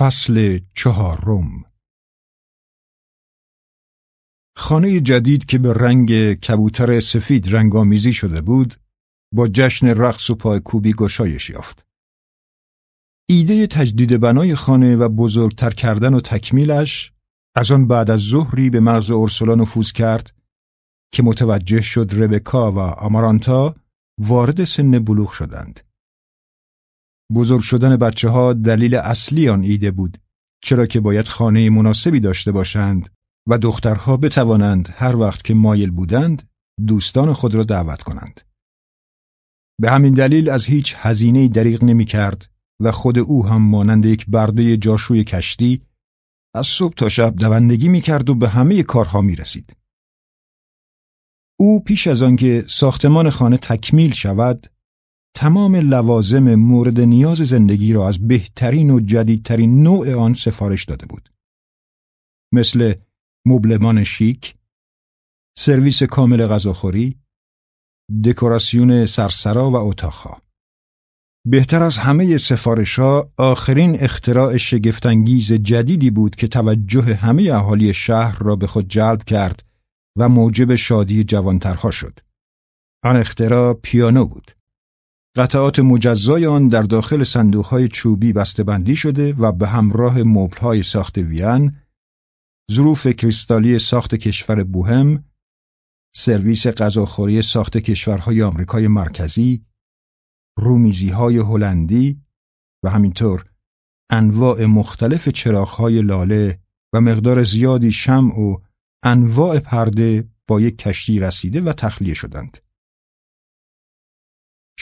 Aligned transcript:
فصل 0.00 0.58
چهارم 0.74 1.64
خانه 4.56 5.00
جدید 5.00 5.44
که 5.44 5.58
به 5.58 5.72
رنگ 5.72 6.34
کبوتر 6.34 7.00
سفید 7.00 7.54
رنگامیزی 7.56 8.12
شده 8.12 8.40
بود 8.40 8.80
با 9.34 9.48
جشن 9.48 9.86
رقص 9.86 10.30
و 10.30 10.34
پایکوبی 10.34 10.92
گشایش 10.92 11.50
یافت. 11.50 11.86
ایده 13.28 13.66
تجدید 13.66 14.20
بنای 14.20 14.54
خانه 14.54 14.96
و 14.96 15.08
بزرگتر 15.08 15.70
کردن 15.70 16.14
و 16.14 16.20
تکمیلش 16.20 17.12
از 17.56 17.70
آن 17.70 17.86
بعد 17.86 18.10
از 18.10 18.20
ظهری 18.20 18.70
به 18.70 18.80
مغز 18.80 19.10
اورسولا 19.10 19.54
نفوذ 19.54 19.92
کرد 19.92 20.34
که 21.12 21.22
متوجه 21.22 21.82
شد 21.82 22.10
ربکا 22.12 22.72
و 22.72 22.78
آمارانتا 22.78 23.76
وارد 24.20 24.64
سن 24.64 24.98
بلوغ 24.98 25.30
شدند. 25.30 25.89
بزرگ 27.34 27.60
شدن 27.60 27.96
بچه 27.96 28.28
ها 28.28 28.52
دلیل 28.52 28.94
اصلی 28.94 29.48
آن 29.48 29.62
ایده 29.62 29.90
بود 29.90 30.18
چرا 30.62 30.86
که 30.86 31.00
باید 31.00 31.28
خانه 31.28 31.70
مناسبی 31.70 32.20
داشته 32.20 32.52
باشند 32.52 33.08
و 33.48 33.58
دخترها 33.58 34.16
بتوانند 34.16 34.88
هر 34.92 35.16
وقت 35.16 35.44
که 35.44 35.54
مایل 35.54 35.90
بودند 35.90 36.50
دوستان 36.86 37.32
خود 37.32 37.54
را 37.54 37.64
دعوت 37.64 38.02
کنند. 38.02 38.40
به 39.80 39.90
همین 39.90 40.14
دلیل 40.14 40.50
از 40.50 40.64
هیچ 40.64 40.94
هزینه‌ای 40.98 41.48
دریغ 41.48 41.84
نمی 41.84 42.04
کرد 42.04 42.50
و 42.80 42.92
خود 42.92 43.18
او 43.18 43.46
هم 43.46 43.62
مانند 43.62 44.06
یک 44.06 44.26
برده 44.26 44.76
جاشوی 44.76 45.24
کشتی 45.24 45.82
از 46.54 46.66
صبح 46.66 46.94
تا 46.94 47.08
شب 47.08 47.36
دوندگی 47.36 47.88
می 47.88 48.00
کرد 48.00 48.30
و 48.30 48.34
به 48.34 48.48
همه 48.48 48.82
کارها 48.82 49.20
می 49.20 49.36
رسید. 49.36 49.76
او 51.58 51.82
پیش 51.82 52.06
از 52.06 52.22
آنکه 52.22 52.64
ساختمان 52.68 53.30
خانه 53.30 53.56
تکمیل 53.56 54.12
شود 54.12 54.66
تمام 55.34 55.76
لوازم 55.76 56.54
مورد 56.54 57.00
نیاز 57.00 57.38
زندگی 57.38 57.92
را 57.92 58.08
از 58.08 58.28
بهترین 58.28 58.90
و 58.90 59.00
جدیدترین 59.00 59.82
نوع 59.82 60.14
آن 60.14 60.34
سفارش 60.34 60.84
داده 60.84 61.06
بود. 61.06 61.32
مثل 62.52 62.94
مبلمان 63.46 64.04
شیک، 64.04 64.54
سرویس 65.58 66.02
کامل 66.02 66.46
غذاخوری، 66.46 67.16
دکوراسیون 68.24 69.06
سرسرا 69.06 69.70
و 69.70 69.74
اتاقها. 69.74 70.42
بهتر 71.46 71.82
از 71.82 71.98
همه 71.98 72.38
سفارش 72.38 72.98
ها 72.98 73.32
آخرین 73.36 74.02
اختراع 74.02 74.56
شگفتانگیز 74.56 75.52
جدیدی 75.52 76.10
بود 76.10 76.36
که 76.36 76.48
توجه 76.48 77.14
همه 77.14 77.42
اهالی 77.42 77.94
شهر 77.94 78.38
را 78.38 78.56
به 78.56 78.66
خود 78.66 78.88
جلب 78.88 79.24
کرد 79.24 79.64
و 80.18 80.28
موجب 80.28 80.74
شادی 80.74 81.24
جوانترها 81.24 81.90
شد. 81.90 82.18
آن 83.04 83.16
اختراع 83.16 83.72
پیانو 83.72 84.24
بود. 84.24 84.59
قطعات 85.36 85.78
مجزای 85.78 86.46
آن 86.46 86.68
در 86.68 86.82
داخل 86.82 87.24
صندوقهای 87.24 87.88
چوبی 87.88 88.32
بندی 88.66 88.96
شده 88.96 89.32
و 89.32 89.52
به 89.52 89.68
همراه 89.68 90.22
مبلهای 90.22 90.82
ساخت 90.82 91.18
وین، 91.18 91.76
ظروف 92.72 93.06
کریستالی 93.06 93.78
ساخت 93.78 94.14
کشور 94.14 94.64
بوهم، 94.64 95.24
سرویس 96.14 96.66
غذاخوری 96.66 97.42
ساخت 97.42 97.76
کشورهای 97.76 98.42
آمریکای 98.42 98.88
مرکزی، 98.88 99.64
رومیزی 100.58 101.08
های 101.08 101.38
هلندی 101.38 102.20
و 102.84 102.90
همینطور 102.90 103.44
انواع 104.10 104.64
مختلف 104.64 105.28
چراغهای 105.28 106.02
لاله 106.02 106.60
و 106.94 107.00
مقدار 107.00 107.44
زیادی 107.44 107.92
شمع 107.92 108.40
و 108.40 108.56
انواع 109.02 109.58
پرده 109.58 110.28
با 110.46 110.60
یک 110.60 110.78
کشتی 110.78 111.20
رسیده 111.20 111.60
و 111.60 111.72
تخلیه 111.72 112.14
شدند. 112.14 112.58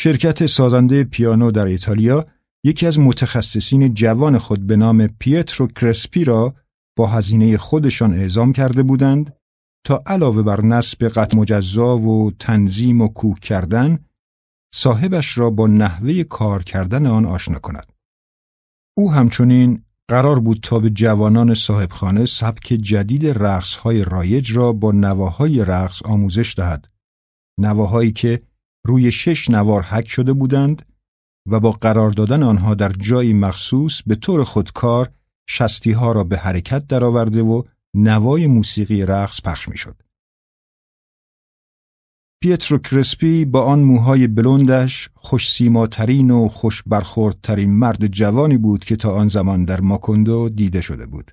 شرکت 0.00 0.46
سازنده 0.46 1.04
پیانو 1.04 1.50
در 1.50 1.66
ایتالیا 1.66 2.26
یکی 2.64 2.86
از 2.86 2.98
متخصصین 2.98 3.94
جوان 3.94 4.38
خود 4.38 4.66
به 4.66 4.76
نام 4.76 5.06
پیترو 5.06 5.66
کرسپی 5.66 6.24
را 6.24 6.54
با 6.96 7.06
هزینه 7.06 7.58
خودشان 7.58 8.12
اعزام 8.12 8.52
کرده 8.52 8.82
بودند 8.82 9.36
تا 9.86 10.02
علاوه 10.06 10.42
بر 10.42 10.60
نصب 10.60 11.08
قط 11.08 11.34
مجزا 11.34 11.98
و 11.98 12.30
تنظیم 12.30 13.00
و 13.00 13.08
کوک 13.08 13.38
کردن 13.38 13.98
صاحبش 14.74 15.38
را 15.38 15.50
با 15.50 15.66
نحوه 15.66 16.22
کار 16.22 16.62
کردن 16.62 17.06
آن 17.06 17.26
آشنا 17.26 17.58
کند. 17.58 17.92
او 18.96 19.12
همچنین 19.12 19.82
قرار 20.08 20.40
بود 20.40 20.60
تا 20.62 20.78
به 20.78 20.90
جوانان 20.90 21.54
صاحبخانه 21.54 22.26
سبک 22.26 22.66
جدید 22.66 23.26
رقصهای 23.26 24.04
رایج 24.04 24.56
را 24.56 24.72
با 24.72 24.92
نواهای 24.92 25.64
رقص 25.64 26.02
آموزش 26.02 26.54
دهد. 26.56 26.88
نواهایی 27.60 28.12
که 28.12 28.42
روی 28.86 29.12
شش 29.12 29.50
نوار 29.50 29.82
حک 29.82 30.08
شده 30.08 30.32
بودند 30.32 30.86
و 31.50 31.60
با 31.60 31.72
قرار 31.72 32.10
دادن 32.10 32.42
آنها 32.42 32.74
در 32.74 32.92
جایی 32.92 33.32
مخصوص 33.32 34.02
به 34.02 34.14
طور 34.14 34.44
خودکار 34.44 35.10
شستی 35.48 35.92
ها 35.92 36.12
را 36.12 36.24
به 36.24 36.38
حرکت 36.38 36.86
درآورده 36.86 37.42
و 37.42 37.62
نوای 37.94 38.46
موسیقی 38.46 39.02
رقص 39.02 39.40
پخش 39.40 39.68
می‌شد. 39.68 40.02
پیترو 42.42 42.78
کرسپی 42.78 43.44
با 43.44 43.64
آن 43.64 43.78
موهای 43.78 44.26
بلندش 44.26 45.08
خوش 45.14 45.52
سیماترین 45.52 46.30
و 46.30 46.48
خوش 46.48 46.82
برخوردترین 46.82 47.78
مرد 47.78 48.06
جوانی 48.06 48.56
بود 48.56 48.84
که 48.84 48.96
تا 48.96 49.14
آن 49.14 49.28
زمان 49.28 49.64
در 49.64 49.80
ماکوندو 49.80 50.48
دیده 50.48 50.80
شده 50.80 51.06
بود. 51.06 51.30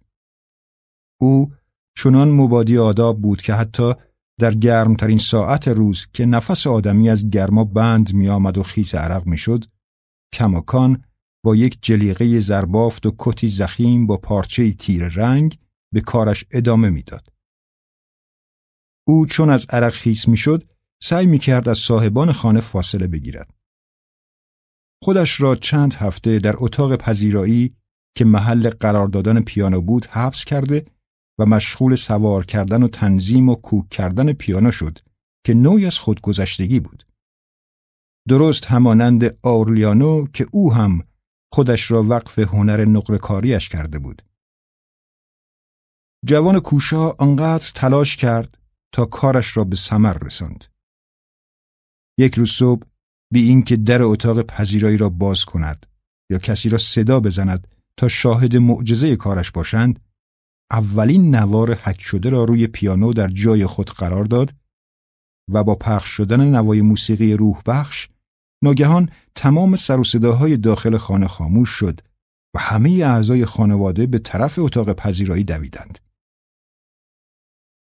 او 1.22 1.52
چنان 1.98 2.32
مبادی 2.32 2.78
آداب 2.78 3.22
بود 3.22 3.42
که 3.42 3.54
حتی 3.54 3.94
در 4.40 4.53
گرمترین 4.53 5.18
ساعت 5.18 5.68
روز 5.68 6.07
که 6.13 6.25
نفس 6.25 6.68
آدمی 6.68 7.09
از 7.09 7.29
گرما 7.29 7.63
بند 7.63 8.13
می 8.13 8.29
آمد 8.29 8.57
و 8.57 8.63
خیس 8.63 8.96
عرق 8.96 9.25
می 9.25 9.38
شد، 9.38 9.66
کماکان 10.34 11.03
با 11.46 11.56
یک 11.56 11.78
جلیقه 11.81 12.40
زربافت 12.40 13.06
و 13.06 13.16
کتی 13.19 13.50
زخیم 13.50 14.07
با 14.07 14.18
پارچه 14.18 14.72
تیر 14.72 15.07
رنگ 15.07 15.57
به 15.94 16.01
کارش 16.01 16.46
ادامه 16.51 16.90
می‌داد. 16.90 17.34
او 19.07 19.25
چون 19.25 19.50
از 19.50 19.66
عرق 19.69 19.94
خیس 19.94 20.28
می 20.28 20.38
شد، 20.38 20.63
سعی 21.03 21.25
می 21.25 21.38
کرد 21.38 21.69
از 21.69 21.78
صاحبان 21.78 22.31
خانه 22.31 22.62
فاصله 22.62 23.07
بگیرد. 23.07 23.53
خودش 25.03 25.41
را 25.41 25.56
چند 25.56 25.94
هفته 25.94 26.40
در 26.40 26.56
اتاق 26.57 26.96
پذیرایی 26.96 27.75
که 28.17 28.25
محل 28.25 28.69
قرار 28.69 29.07
دادن 29.07 29.41
پیانو 29.41 29.81
بود 29.81 30.06
حبس 30.06 30.46
کرده 30.46 30.85
و 31.40 31.46
مشغول 31.46 31.96
سوار 31.96 32.46
کردن 32.46 32.84
و 32.84 32.88
تنظیم 32.88 33.50
و 33.50 33.56
کوک 33.56 33.90
کردن 33.90 34.34
پیانو 34.34 34.72
شد 34.72 35.00
که 35.46 35.53
نوعی 35.53 35.85
از 35.85 36.00
خودگذشتگی 36.00 36.79
بود. 36.79 37.07
درست 38.28 38.66
همانند 38.66 39.40
آورلیانو 39.44 40.28
که 40.28 40.47
او 40.51 40.73
هم 40.73 41.03
خودش 41.53 41.91
را 41.91 42.03
وقف 42.03 42.40
هنر 42.40 42.85
نقرکاریش 42.85 43.69
کرده 43.69 44.00
بود. 44.00 44.22
جوان 46.25 46.59
کوشا 46.59 47.09
آنقدر 47.09 47.72
تلاش 47.75 48.17
کرد 48.17 48.57
تا 48.94 49.06
کارش 49.06 49.57
را 49.57 49.63
به 49.63 49.75
ثمر 49.75 50.13
رساند. 50.13 50.63
یک 52.19 52.35
روز 52.35 52.52
صبح 52.52 52.88
بی 53.34 53.47
اینکه 53.47 53.75
در 53.75 54.03
اتاق 54.03 54.41
پذیرایی 54.41 54.97
را 54.97 55.09
باز 55.09 55.46
کند 55.46 55.85
یا 56.31 56.38
کسی 56.38 56.69
را 56.69 56.78
صدا 56.78 57.19
بزند 57.19 57.67
تا 57.97 58.07
شاهد 58.07 58.56
معجزه 58.56 59.16
کارش 59.16 59.52
باشند 59.52 60.05
اولین 60.72 61.36
نوار 61.36 61.74
حک 61.74 62.02
شده 62.02 62.30
را 62.30 62.44
روی 62.44 62.68
پیانو 62.68 63.14
در 63.14 63.28
جای 63.28 63.66
خود 63.66 63.90
قرار 63.90 64.24
داد 64.24 64.53
و 65.52 65.64
با 65.64 65.76
پخش 65.76 66.09
شدن 66.09 66.50
نوای 66.56 66.81
موسیقی 66.81 67.34
روح 67.34 67.62
بخش 67.66 68.09
ناگهان 68.64 69.09
تمام 69.36 69.76
سر 69.76 70.00
و 70.00 70.03
صداهای 70.03 70.58
داخل 70.58 70.98
خانه 70.98 71.28
خاموش 71.28 71.70
شد 71.70 72.00
و 72.56 72.59
همه 72.59 72.90
اعضای 72.90 73.46
خانواده 73.46 74.08
به 74.08 74.20
طرف 74.20 74.59
اتاق 74.59 74.94
پذیرایی 74.94 75.44
دویدند. 75.44 76.00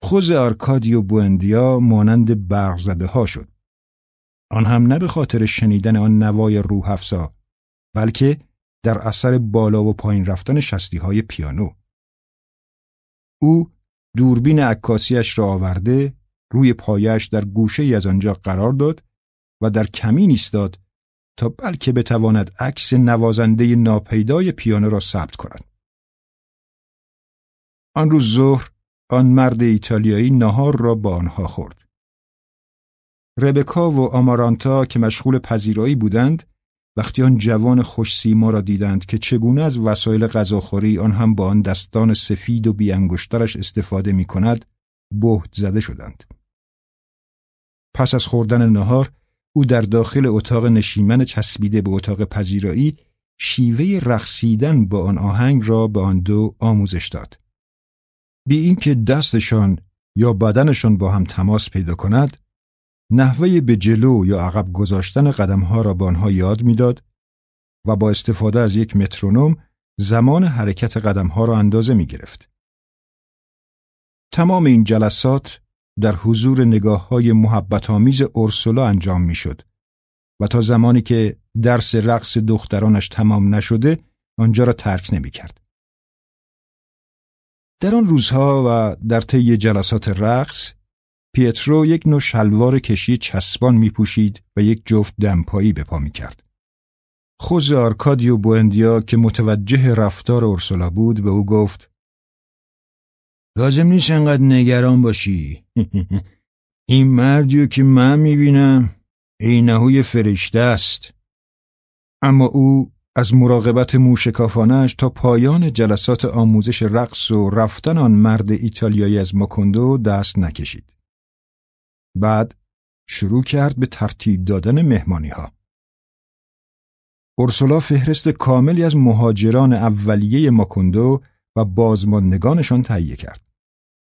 خوز 0.03 0.31
آرکادیو 0.31 1.01
بوندیا 1.01 1.79
مانند 1.79 2.47
برق 2.47 2.79
زده 2.79 3.05
ها 3.05 3.25
شد. 3.25 3.51
آن 4.51 4.65
هم 4.65 4.87
نه 4.87 4.99
به 4.99 5.07
خاطر 5.07 5.45
شنیدن 5.45 5.95
آن 5.95 6.23
نوای 6.23 6.57
روح 6.57 6.89
افزا 6.89 7.33
بلکه 7.95 8.39
در 8.85 8.97
اثر 8.97 9.37
بالا 9.37 9.83
و 9.83 9.93
پایین 9.93 10.25
رفتن 10.25 10.59
شستی 10.59 10.97
های 10.97 11.21
پیانو. 11.21 11.69
او 13.41 13.71
دوربین 14.17 14.59
عکاسیش 14.59 15.37
را 15.37 15.45
آورده 15.45 16.15
روی 16.53 16.73
پایش 16.73 17.27
در 17.27 17.45
گوشه 17.45 17.83
از 17.83 18.05
آنجا 18.05 18.33
قرار 18.33 18.73
داد 18.73 19.03
و 19.61 19.69
در 19.69 19.87
کمین 19.87 20.29
ایستاد 20.29 20.79
تا 21.37 21.49
بلکه 21.49 21.91
بتواند 21.91 22.51
عکس 22.59 22.93
نوازنده 22.93 23.75
ناپیدای 23.75 24.51
پیانو 24.51 24.89
را 24.89 24.99
ثبت 24.99 25.35
کند. 25.35 25.63
آن 27.95 28.11
روز 28.11 28.35
ظهر 28.35 28.69
آن 29.09 29.25
مرد 29.25 29.61
ایتالیایی 29.61 30.29
نهار 30.29 30.77
را 30.77 30.95
با 30.95 31.15
آنها 31.15 31.47
خورد. 31.47 31.85
ربکا 33.39 33.91
و 33.91 33.99
آمارانتا 33.99 34.85
که 34.85 34.99
مشغول 34.99 35.39
پذیرایی 35.39 35.95
بودند 35.95 36.50
وقتی 36.97 37.23
آن 37.23 37.37
جوان 37.37 37.81
خوش 37.81 38.17
سیما 38.17 38.49
را 38.49 38.61
دیدند 38.61 39.05
که 39.05 39.17
چگونه 39.17 39.63
از 39.63 39.77
وسایل 39.77 40.27
غذاخوری 40.27 40.97
آن 40.99 41.11
هم 41.11 41.35
با 41.35 41.47
آن 41.47 41.61
دستان 41.61 42.13
سفید 42.13 42.67
و 42.67 42.73
بیانگشترش 42.73 43.55
استفاده 43.55 44.11
می 44.11 44.25
کند 44.25 44.65
بهت 45.21 45.49
زده 45.53 45.79
شدند. 45.79 46.23
پس 47.95 48.13
از 48.13 48.25
خوردن 48.25 48.69
نهار 48.69 49.11
او 49.55 49.65
در 49.65 49.81
داخل 49.81 50.25
اتاق 50.25 50.65
نشیمن 50.65 51.25
چسبیده 51.25 51.81
به 51.81 51.89
اتاق 51.89 52.23
پذیرایی 52.23 52.97
شیوه 53.39 53.99
رقصیدن 54.03 54.85
با 54.85 55.03
آن 55.03 55.17
آهنگ 55.17 55.63
را 55.65 55.87
به 55.87 56.01
آن 56.01 56.19
دو 56.19 56.55
آموزش 56.59 57.07
داد. 57.07 57.39
بی 58.47 58.59
اینکه 58.59 58.95
دستشان 58.95 59.79
یا 60.15 60.33
بدنشان 60.33 60.97
با 60.97 61.11
هم 61.11 61.23
تماس 61.23 61.69
پیدا 61.69 61.95
کند، 61.95 62.37
نحوه 63.11 63.61
به 63.61 63.75
جلو 63.75 64.25
یا 64.25 64.39
عقب 64.39 64.73
گذاشتن 64.73 65.31
قدمها 65.31 65.81
را 65.81 65.93
به 65.93 66.05
آنها 66.05 66.31
یاد 66.31 66.63
می‌داد 66.63 67.03
و 67.87 67.95
با 67.95 68.09
استفاده 68.09 68.59
از 68.59 68.75
یک 68.75 68.97
مترونوم 68.97 69.57
زمان 69.99 70.43
حرکت 70.43 70.97
قدمها 70.97 71.45
را 71.45 71.57
اندازه 71.57 71.93
می 71.93 72.05
گرفت. 72.05 72.49
تمام 74.33 74.65
این 74.65 74.83
جلسات 74.83 75.61
در 75.99 76.15
حضور 76.15 76.65
نگاه 76.65 77.07
های 77.07 77.31
محبت 77.31 77.89
آمیز 77.89 78.21
ارسولا 78.35 78.87
انجام 78.87 79.21
می 79.21 79.35
شد 79.35 79.61
و 80.41 80.47
تا 80.47 80.61
زمانی 80.61 81.01
که 81.01 81.37
درس 81.61 81.95
رقص 81.95 82.37
دخترانش 82.37 83.07
تمام 83.07 83.55
نشده 83.55 83.99
آنجا 84.39 84.63
را 84.63 84.73
ترک 84.73 85.09
نمی 85.13 85.29
کرد. 85.29 85.61
در 87.81 87.95
آن 87.95 88.05
روزها 88.05 88.63
و 88.67 88.95
در 89.07 89.21
طی 89.21 89.57
جلسات 89.57 90.09
رقص 90.09 90.73
پیترو 91.33 91.85
یک 91.85 92.07
نوع 92.07 92.19
شلوار 92.19 92.79
کشی 92.79 93.17
چسبان 93.17 93.75
می 93.75 93.89
پوشید 93.89 94.43
و 94.55 94.61
یک 94.61 94.81
جفت 94.85 95.13
دمپایی 95.21 95.73
به 95.73 95.83
پا 95.83 95.99
می 95.99 96.11
کرد. 96.11 96.43
خوز 97.41 97.71
آرکادیو 97.71 98.37
بوندیا 98.37 99.01
که 99.01 99.17
متوجه 99.17 99.95
رفتار 99.95 100.45
ارسولا 100.45 100.89
بود 100.89 101.23
به 101.23 101.29
او 101.29 101.45
گفت 101.45 101.91
لازم 103.57 103.87
نیست 103.87 104.11
انقدر 104.11 104.41
نگران 104.41 105.01
باشی 105.01 105.63
این 106.89 107.07
مردیو 107.07 107.67
که 107.67 107.83
من 107.83 108.19
می‌بینم 108.19 108.95
اینهوی 109.39 110.03
فرشته 110.03 110.59
است 110.59 111.13
اما 112.23 112.45
او 112.45 112.91
از 113.15 113.33
مراقبت 113.33 113.95
موشکافانش 113.95 114.93
تا 114.93 115.09
پایان 115.09 115.73
جلسات 115.73 116.25
آموزش 116.25 116.83
رقص 116.83 117.31
و 117.31 117.49
رفتن 117.49 117.97
آن 117.97 118.11
مرد 118.11 118.51
ایتالیایی 118.51 119.17
از 119.17 119.35
ماکوندو 119.35 119.97
دست 119.97 120.39
نکشید. 120.39 121.00
بعد 122.15 122.55
شروع 123.09 123.43
کرد 123.43 123.79
به 123.79 123.85
ترتیب 123.85 124.45
دادن 124.45 124.81
مهمانی 124.81 125.29
ها. 125.29 125.51
اورسولا 127.37 127.79
فهرست 127.79 128.29
کاملی 128.29 128.83
از 128.83 128.95
مهاجران 128.95 129.73
اولیه 129.73 130.49
ماکوندو 130.49 131.21
و 131.55 131.65
بازماندگانشان 131.65 132.83
تهیه 132.83 133.15
کرد. 133.15 133.41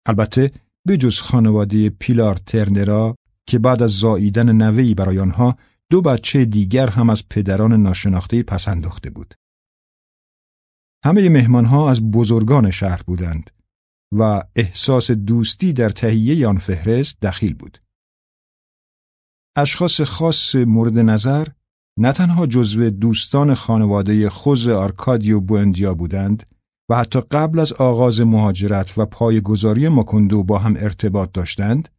البته 0.07 0.51
بجز 0.87 1.19
خانواده 1.19 1.89
پیلار 1.89 2.35
ترنرا 2.35 3.15
که 3.45 3.59
بعد 3.59 3.83
از 3.83 3.91
زاییدن 3.91 4.51
نوهی 4.51 4.93
برای 4.93 5.19
آنها 5.19 5.57
دو 5.89 6.01
بچه 6.01 6.45
دیگر 6.45 6.89
هم 6.89 7.09
از 7.09 7.29
پدران 7.29 7.73
ناشناخته 7.73 8.43
پسنداخته 8.43 9.09
بود. 9.09 9.33
همه 11.05 11.29
مهمانها 11.29 11.91
از 11.91 12.11
بزرگان 12.11 12.71
شهر 12.71 13.01
بودند 13.07 13.49
و 14.11 14.43
احساس 14.55 15.11
دوستی 15.11 15.73
در 15.73 15.89
تهیه 15.89 16.47
آن 16.47 16.57
فهرست 16.57 17.21
دخیل 17.21 17.53
بود. 17.53 17.81
اشخاص 19.57 20.01
خاص 20.01 20.55
مورد 20.55 20.97
نظر 20.97 21.47
نه 21.99 22.11
تنها 22.11 22.47
جزو 22.47 22.89
دوستان 22.89 23.53
خانواده 23.53 24.29
خوز 24.29 24.67
آرکادیو 24.67 25.39
بوندیا 25.39 25.93
بودند 25.93 26.43
و 26.89 26.95
حتی 26.95 27.21
قبل 27.21 27.59
از 27.59 27.73
آغاز 27.73 28.21
مهاجرت 28.21 28.97
و 28.97 29.05
پایگذاری 29.05 29.87
ماکندو 29.87 30.43
با 30.43 30.57
هم 30.57 30.75
ارتباط 30.77 31.29
داشتند 31.33 31.89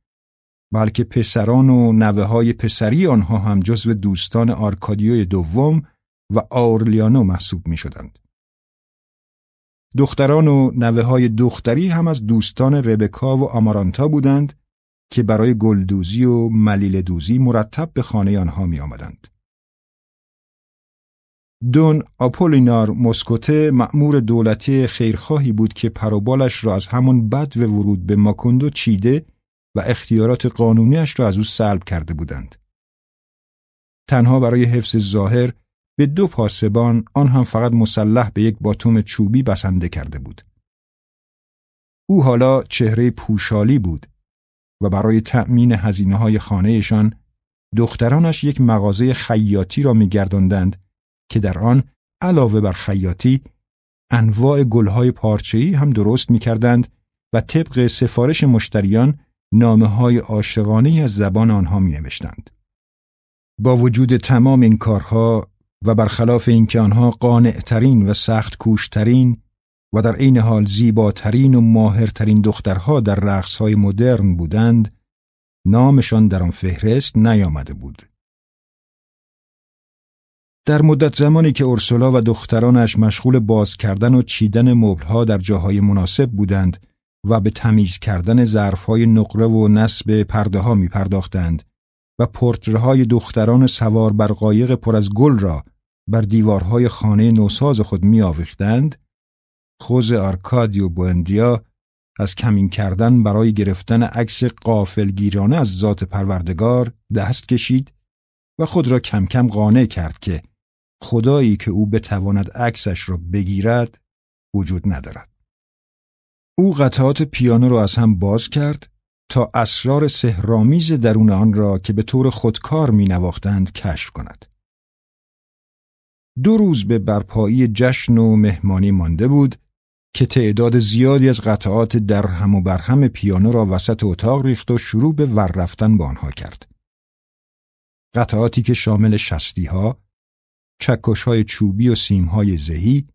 بلکه 0.72 1.05
پسران 1.05 1.70
و 1.70 1.93
نوه 1.93 2.22
های 2.22 2.52
پسری 2.52 3.06
آنها 3.06 3.38
هم 3.38 3.60
جزو 3.60 3.94
دوستان 3.94 4.50
آرکادیوی 4.50 5.25
دوم 5.25 5.82
و 6.34 6.43
آورلیانو 6.50 7.22
محسوب 7.22 7.69
می 7.69 7.76
شدند. 7.76 8.19
دختران 9.96 10.49
و 10.49 10.70
نوه 10.75 11.02
های 11.02 11.28
دختری 11.28 11.88
هم 11.88 12.08
از 12.08 12.26
دوستان 12.26 12.75
ربکا 12.75 13.37
و 13.37 13.44
آمارانتا 13.44 14.08
بودند 14.08 14.52
که 15.10 15.22
برای 15.22 15.55
گلدوزی 15.55 16.25
و 16.25 16.49
ملیل 16.49 17.02
دوزی 17.02 17.38
مرتب 17.38 17.90
به 17.93 18.02
خانه 18.02 18.38
آنها 18.38 18.66
می 18.66 18.81
آمدند. 18.81 19.26
دون 21.72 22.02
آپولینار 22.19 22.90
مسکوته 22.90 23.70
مأمور 23.70 24.20
دولتی 24.20 24.87
خیرخواهی 24.87 25.52
بود 25.52 25.72
که 25.72 25.88
پروبالش 25.88 26.64
را 26.64 26.75
از 26.75 26.87
همون 26.87 27.28
بد 27.28 27.56
و 27.56 27.60
ورود 27.60 28.06
به 28.06 28.16
ماکوندو 28.16 28.70
چیده 28.70 29.26
و 29.76 29.81
اختیارات 29.87 30.46
قانونیش 30.46 31.20
را 31.20 31.28
از 31.28 31.37
او 31.37 31.44
سلب 31.44 31.84
کرده 31.84 32.14
بودند. 32.14 32.55
تنها 34.08 34.40
برای 34.40 34.64
حفظ 34.64 34.96
ظاهر 34.96 35.52
به 35.99 36.06
دو 36.06 36.26
پاسبان 36.26 37.05
آن 37.14 37.28
هم 37.28 37.44
فقط 37.44 37.72
مسلح 37.72 38.31
به 38.31 38.43
یک 38.43 38.56
باتوم 38.60 39.02
چوبی 39.02 39.43
بسنده 39.43 39.88
کرده 39.88 40.19
بود. 40.19 40.44
او 42.08 42.22
حالا 42.22 42.62
چهره 42.62 43.10
پوشالی 43.10 43.78
بود 43.78 44.06
و 44.82 44.88
برای 44.88 45.20
تأمین 45.20 45.72
هزینه 45.72 46.16
های 46.16 46.38
خانهشان 46.38 47.14
دخترانش 47.76 48.44
یک 48.44 48.60
مغازه 48.60 49.14
خیاطی 49.14 49.82
را 49.82 49.92
میگرداندند 49.92 50.76
که 51.30 51.40
در 51.40 51.58
آن 51.58 51.84
علاوه 52.22 52.60
بر 52.60 52.72
خیاطی 52.72 53.40
انواع 54.10 54.64
گلهای 54.64 55.10
پارچه‌ای 55.10 55.75
هم 55.75 55.90
درست 55.90 56.30
می‌کردند 56.30 56.88
و 57.32 57.40
طبق 57.40 57.86
سفارش 57.86 58.44
مشتریان 58.44 59.19
نامه 59.52 59.86
های 59.86 60.19
عاشقانه 60.19 61.00
از 61.00 61.14
زبان 61.14 61.50
آنها 61.50 61.78
می 61.78 61.92
نوشتند. 61.92 62.50
با 63.60 63.76
وجود 63.76 64.16
تمام 64.16 64.60
این 64.60 64.78
کارها 64.78 65.48
و 65.84 65.94
برخلاف 65.94 66.48
اینکه 66.48 66.81
آنها 66.81 67.10
قانعترین 67.10 68.10
و 68.10 68.14
سخت 68.14 68.56
کوشترین 68.56 69.42
و 69.94 70.02
در 70.02 70.17
عین 70.17 70.38
حال 70.38 70.67
زیباترین 70.67 71.55
و 71.55 71.61
ماهرترین 71.61 72.40
دخترها 72.40 73.00
در 73.00 73.14
رقصهای 73.14 73.75
مدرن 73.75 74.37
بودند 74.37 74.99
نامشان 75.67 76.29
در 76.29 76.43
آن 76.43 76.50
فهرست 76.50 77.17
نیامده 77.17 77.75
بود. 77.75 78.02
در 80.67 80.82
مدت 80.82 81.17
زمانی 81.17 81.52
که 81.52 81.64
اورسولا 81.64 82.12
و 82.12 82.20
دخترانش 82.20 82.99
مشغول 82.99 83.38
باز 83.38 83.76
کردن 83.76 84.14
و 84.14 84.23
چیدن 84.23 84.73
مبلها 84.73 85.25
در 85.25 85.38
جاهای 85.38 85.81
مناسب 85.81 86.31
بودند 86.31 86.87
و 87.26 87.41
به 87.41 87.50
تمیز 87.50 87.99
کردن 87.99 88.44
ظرفهای 88.44 89.06
نقره 89.06 89.46
و 89.46 89.69
نصب 89.69 90.23
پرده 90.23 90.58
ها 90.58 90.75
می 90.75 90.88
پرداختند 90.88 91.62
و 92.19 92.26
پورترهای 92.26 93.05
دختران 93.05 93.67
سوار 93.67 94.12
بر 94.12 94.26
قایق 94.26 94.75
پر 94.75 94.96
از 94.96 95.11
گل 95.11 95.38
را 95.38 95.64
بر 96.08 96.20
دیوارهای 96.20 96.88
خانه 96.88 97.31
نوساز 97.31 97.81
خود 97.81 98.05
می 98.05 98.23
آویختند 98.23 98.96
خوز 99.80 100.12
آرکادیو 100.12 100.88
بوندیا 100.88 101.64
از 102.19 102.34
کمین 102.34 102.69
کردن 102.69 103.22
برای 103.22 103.53
گرفتن 103.53 104.03
عکس 104.03 104.44
قافلگیرانه 104.44 105.56
از 105.56 105.76
ذات 105.76 106.05
پروردگار 106.05 106.93
دست 107.14 107.48
کشید 107.48 107.93
و 108.60 108.67
خود 108.67 108.88
را 108.88 109.00
کم 109.00 109.26
کم 109.26 109.48
قانع 109.48 109.86
کرد 109.86 110.19
که 110.19 110.43
خدایی 111.03 111.56
که 111.56 111.70
او 111.70 111.86
بتواند 111.86 112.50
عکسش 112.50 113.08
را 113.08 113.17
بگیرد 113.32 114.00
وجود 114.55 114.82
ندارد. 114.93 115.29
او 116.58 116.74
قطعات 116.74 117.22
پیانو 117.22 117.69
را 117.69 117.82
از 117.82 117.94
هم 117.94 118.19
باز 118.19 118.48
کرد 118.48 118.91
تا 119.31 119.50
اسرار 119.55 120.08
سهرامیز 120.08 120.93
درون 120.93 121.31
آن 121.31 121.53
را 121.53 121.79
که 121.79 121.93
به 121.93 122.03
طور 122.03 122.31
خودکار 122.31 122.91
می 122.91 123.05
نواختند 123.05 123.72
کشف 123.72 124.10
کند. 124.10 124.46
دو 126.43 126.56
روز 126.56 126.84
به 126.84 126.98
برپایی 126.98 127.69
جشن 127.69 128.19
و 128.19 128.36
مهمانی 128.36 128.91
مانده 128.91 129.29
بود 129.29 129.56
که 130.15 130.27
تعداد 130.27 130.79
زیادی 130.79 131.29
از 131.29 131.41
قطعات 131.41 131.96
در 131.96 132.27
هم 132.27 132.55
و 132.55 132.62
برهم 132.62 133.08
پیانو 133.08 133.53
را 133.53 133.67
وسط 133.67 134.05
اتاق 134.05 134.46
ریخت 134.46 134.70
و 134.70 134.79
شروع 134.79 135.15
به 135.15 135.27
ور 135.27 135.46
رفتن 135.46 135.96
با 135.96 136.06
آنها 136.06 136.31
کرد. 136.31 136.69
قطعاتی 138.15 138.62
که 138.62 138.74
شامل 138.74 139.17
شستی 139.17 139.65
ها، 139.65 140.03
چکش 140.81 141.22
های 141.22 141.44
چوبی 141.44 141.88
و 141.88 141.94
سیم 141.94 142.24
های 142.24 142.58
زهی 142.58 143.08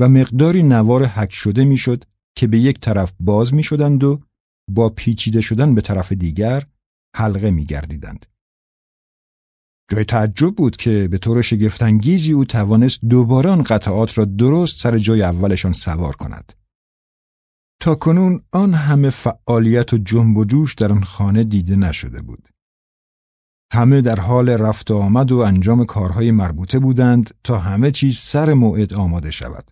و 0.00 0.08
مقداری 0.08 0.62
نوار 0.62 1.06
حک 1.06 1.32
شده 1.32 1.64
می‌شد 1.64 2.04
که 2.36 2.46
به 2.46 2.58
یک 2.58 2.80
طرف 2.80 3.12
باز 3.20 3.54
می 3.54 3.62
شدند 3.62 4.04
و 4.04 4.22
با 4.70 4.88
پیچیده 4.88 5.40
شدن 5.40 5.74
به 5.74 5.80
طرف 5.80 6.12
دیگر 6.12 6.66
حلقه 7.16 7.50
می 7.50 7.64
گردیدند. 7.64 8.26
جای 9.90 10.04
تعجب 10.04 10.54
بود 10.54 10.76
که 10.76 11.08
به 11.10 11.18
طور 11.18 11.42
شگفتانگیزی 11.42 12.32
او 12.32 12.44
توانست 12.44 13.00
دوباره 13.04 13.50
آن 13.50 13.62
قطعات 13.62 14.18
را 14.18 14.24
درست 14.24 14.78
سر 14.78 14.98
جای 14.98 15.22
اولشان 15.22 15.72
سوار 15.72 16.16
کند. 16.16 16.52
تا 17.80 17.94
کنون 17.94 18.44
آن 18.52 18.74
همه 18.74 19.10
فعالیت 19.10 19.92
و 19.92 19.98
جنب 19.98 20.36
و 20.36 20.44
جوش 20.44 20.74
در 20.74 20.92
آن 20.92 21.04
خانه 21.04 21.44
دیده 21.44 21.76
نشده 21.76 22.22
بود. 22.22 22.48
همه 23.72 24.00
در 24.00 24.20
حال 24.20 24.48
رفت 24.48 24.90
و 24.90 24.96
آمد 24.96 25.32
و 25.32 25.38
انجام 25.38 25.84
کارهای 25.84 26.30
مربوطه 26.30 26.78
بودند 26.78 27.34
تا 27.44 27.58
همه 27.58 27.90
چیز 27.90 28.18
سر 28.18 28.52
موعد 28.54 28.94
آماده 28.94 29.30
شود. 29.30 29.70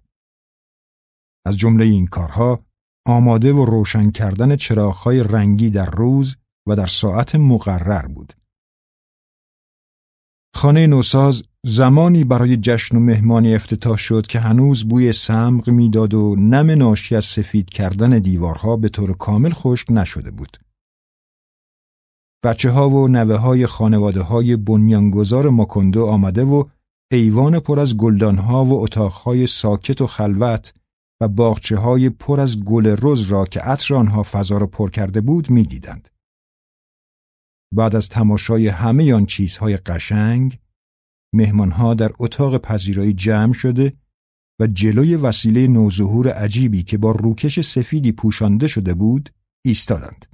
از 1.46 1.56
جمله 1.56 1.84
این 1.84 2.06
کارها 2.06 2.66
آماده 3.06 3.52
و 3.52 3.64
روشن 3.64 4.10
کردن 4.10 4.56
چراغهای 4.56 5.22
رنگی 5.22 5.70
در 5.70 5.90
روز 5.90 6.36
و 6.68 6.76
در 6.76 6.86
ساعت 6.86 7.34
مقرر 7.34 8.06
بود. 8.06 8.32
خانه 10.54 10.86
نوساز 10.86 11.42
زمانی 11.66 12.24
برای 12.24 12.56
جشن 12.56 12.96
و 12.96 13.00
مهمانی 13.00 13.54
افتتاح 13.54 13.96
شد 13.96 14.26
که 14.26 14.40
هنوز 14.40 14.84
بوی 14.88 15.12
سمق 15.12 15.70
می‌داد 15.70 16.14
و 16.14 16.36
نم 16.38 16.70
ناشی 16.70 17.16
از 17.16 17.24
سفید 17.24 17.70
کردن 17.70 18.18
دیوارها 18.18 18.76
به 18.76 18.88
طور 18.88 19.16
کامل 19.16 19.50
خشک 19.52 19.86
نشده 19.90 20.30
بود. 20.30 20.58
بچه 22.44 22.70
ها 22.70 22.90
و 22.90 23.08
نوه 23.08 23.36
های 23.36 23.66
خانواده 23.66 24.20
های 24.20 24.56
بنیانگذار 24.56 25.48
ماکندو 25.48 26.06
آمده 26.06 26.44
و 26.44 26.64
ایوان 27.12 27.60
پر 27.60 27.80
از 27.80 27.96
گلدان 27.96 28.38
ها 28.38 28.64
و 28.64 28.82
اتاق 28.82 29.44
ساکت 29.44 30.00
و 30.00 30.06
خلوت 30.06 30.74
و 31.20 31.28
باغچه 31.28 31.76
های 31.76 32.10
پر 32.10 32.40
از 32.40 32.64
گل 32.64 32.96
رز 33.02 33.22
را 33.22 33.44
که 33.44 33.60
عطر 33.60 33.94
آنها 33.94 34.22
فضا 34.22 34.58
را 34.58 34.66
پر 34.66 34.90
کرده 34.90 35.20
بود 35.20 35.50
می‌دیدند. 35.50 36.08
بعد 37.72 37.96
از 37.96 38.08
تماشای 38.08 38.68
همه 38.68 39.14
آن 39.14 39.26
چیزهای 39.26 39.76
قشنگ 39.76 40.58
مهمانها 41.34 41.94
در 41.94 42.12
اتاق 42.18 42.58
پذیرایی 42.58 43.12
جمع 43.12 43.52
شده 43.52 43.92
و 44.60 44.66
جلوی 44.66 45.14
وسیله 45.16 45.66
نوظهور 45.66 46.28
عجیبی 46.28 46.82
که 46.82 46.98
با 46.98 47.10
روکش 47.10 47.60
سفیدی 47.60 48.12
پوشانده 48.12 48.68
شده 48.68 48.94
بود 48.94 49.30
ایستادند. 49.64 50.26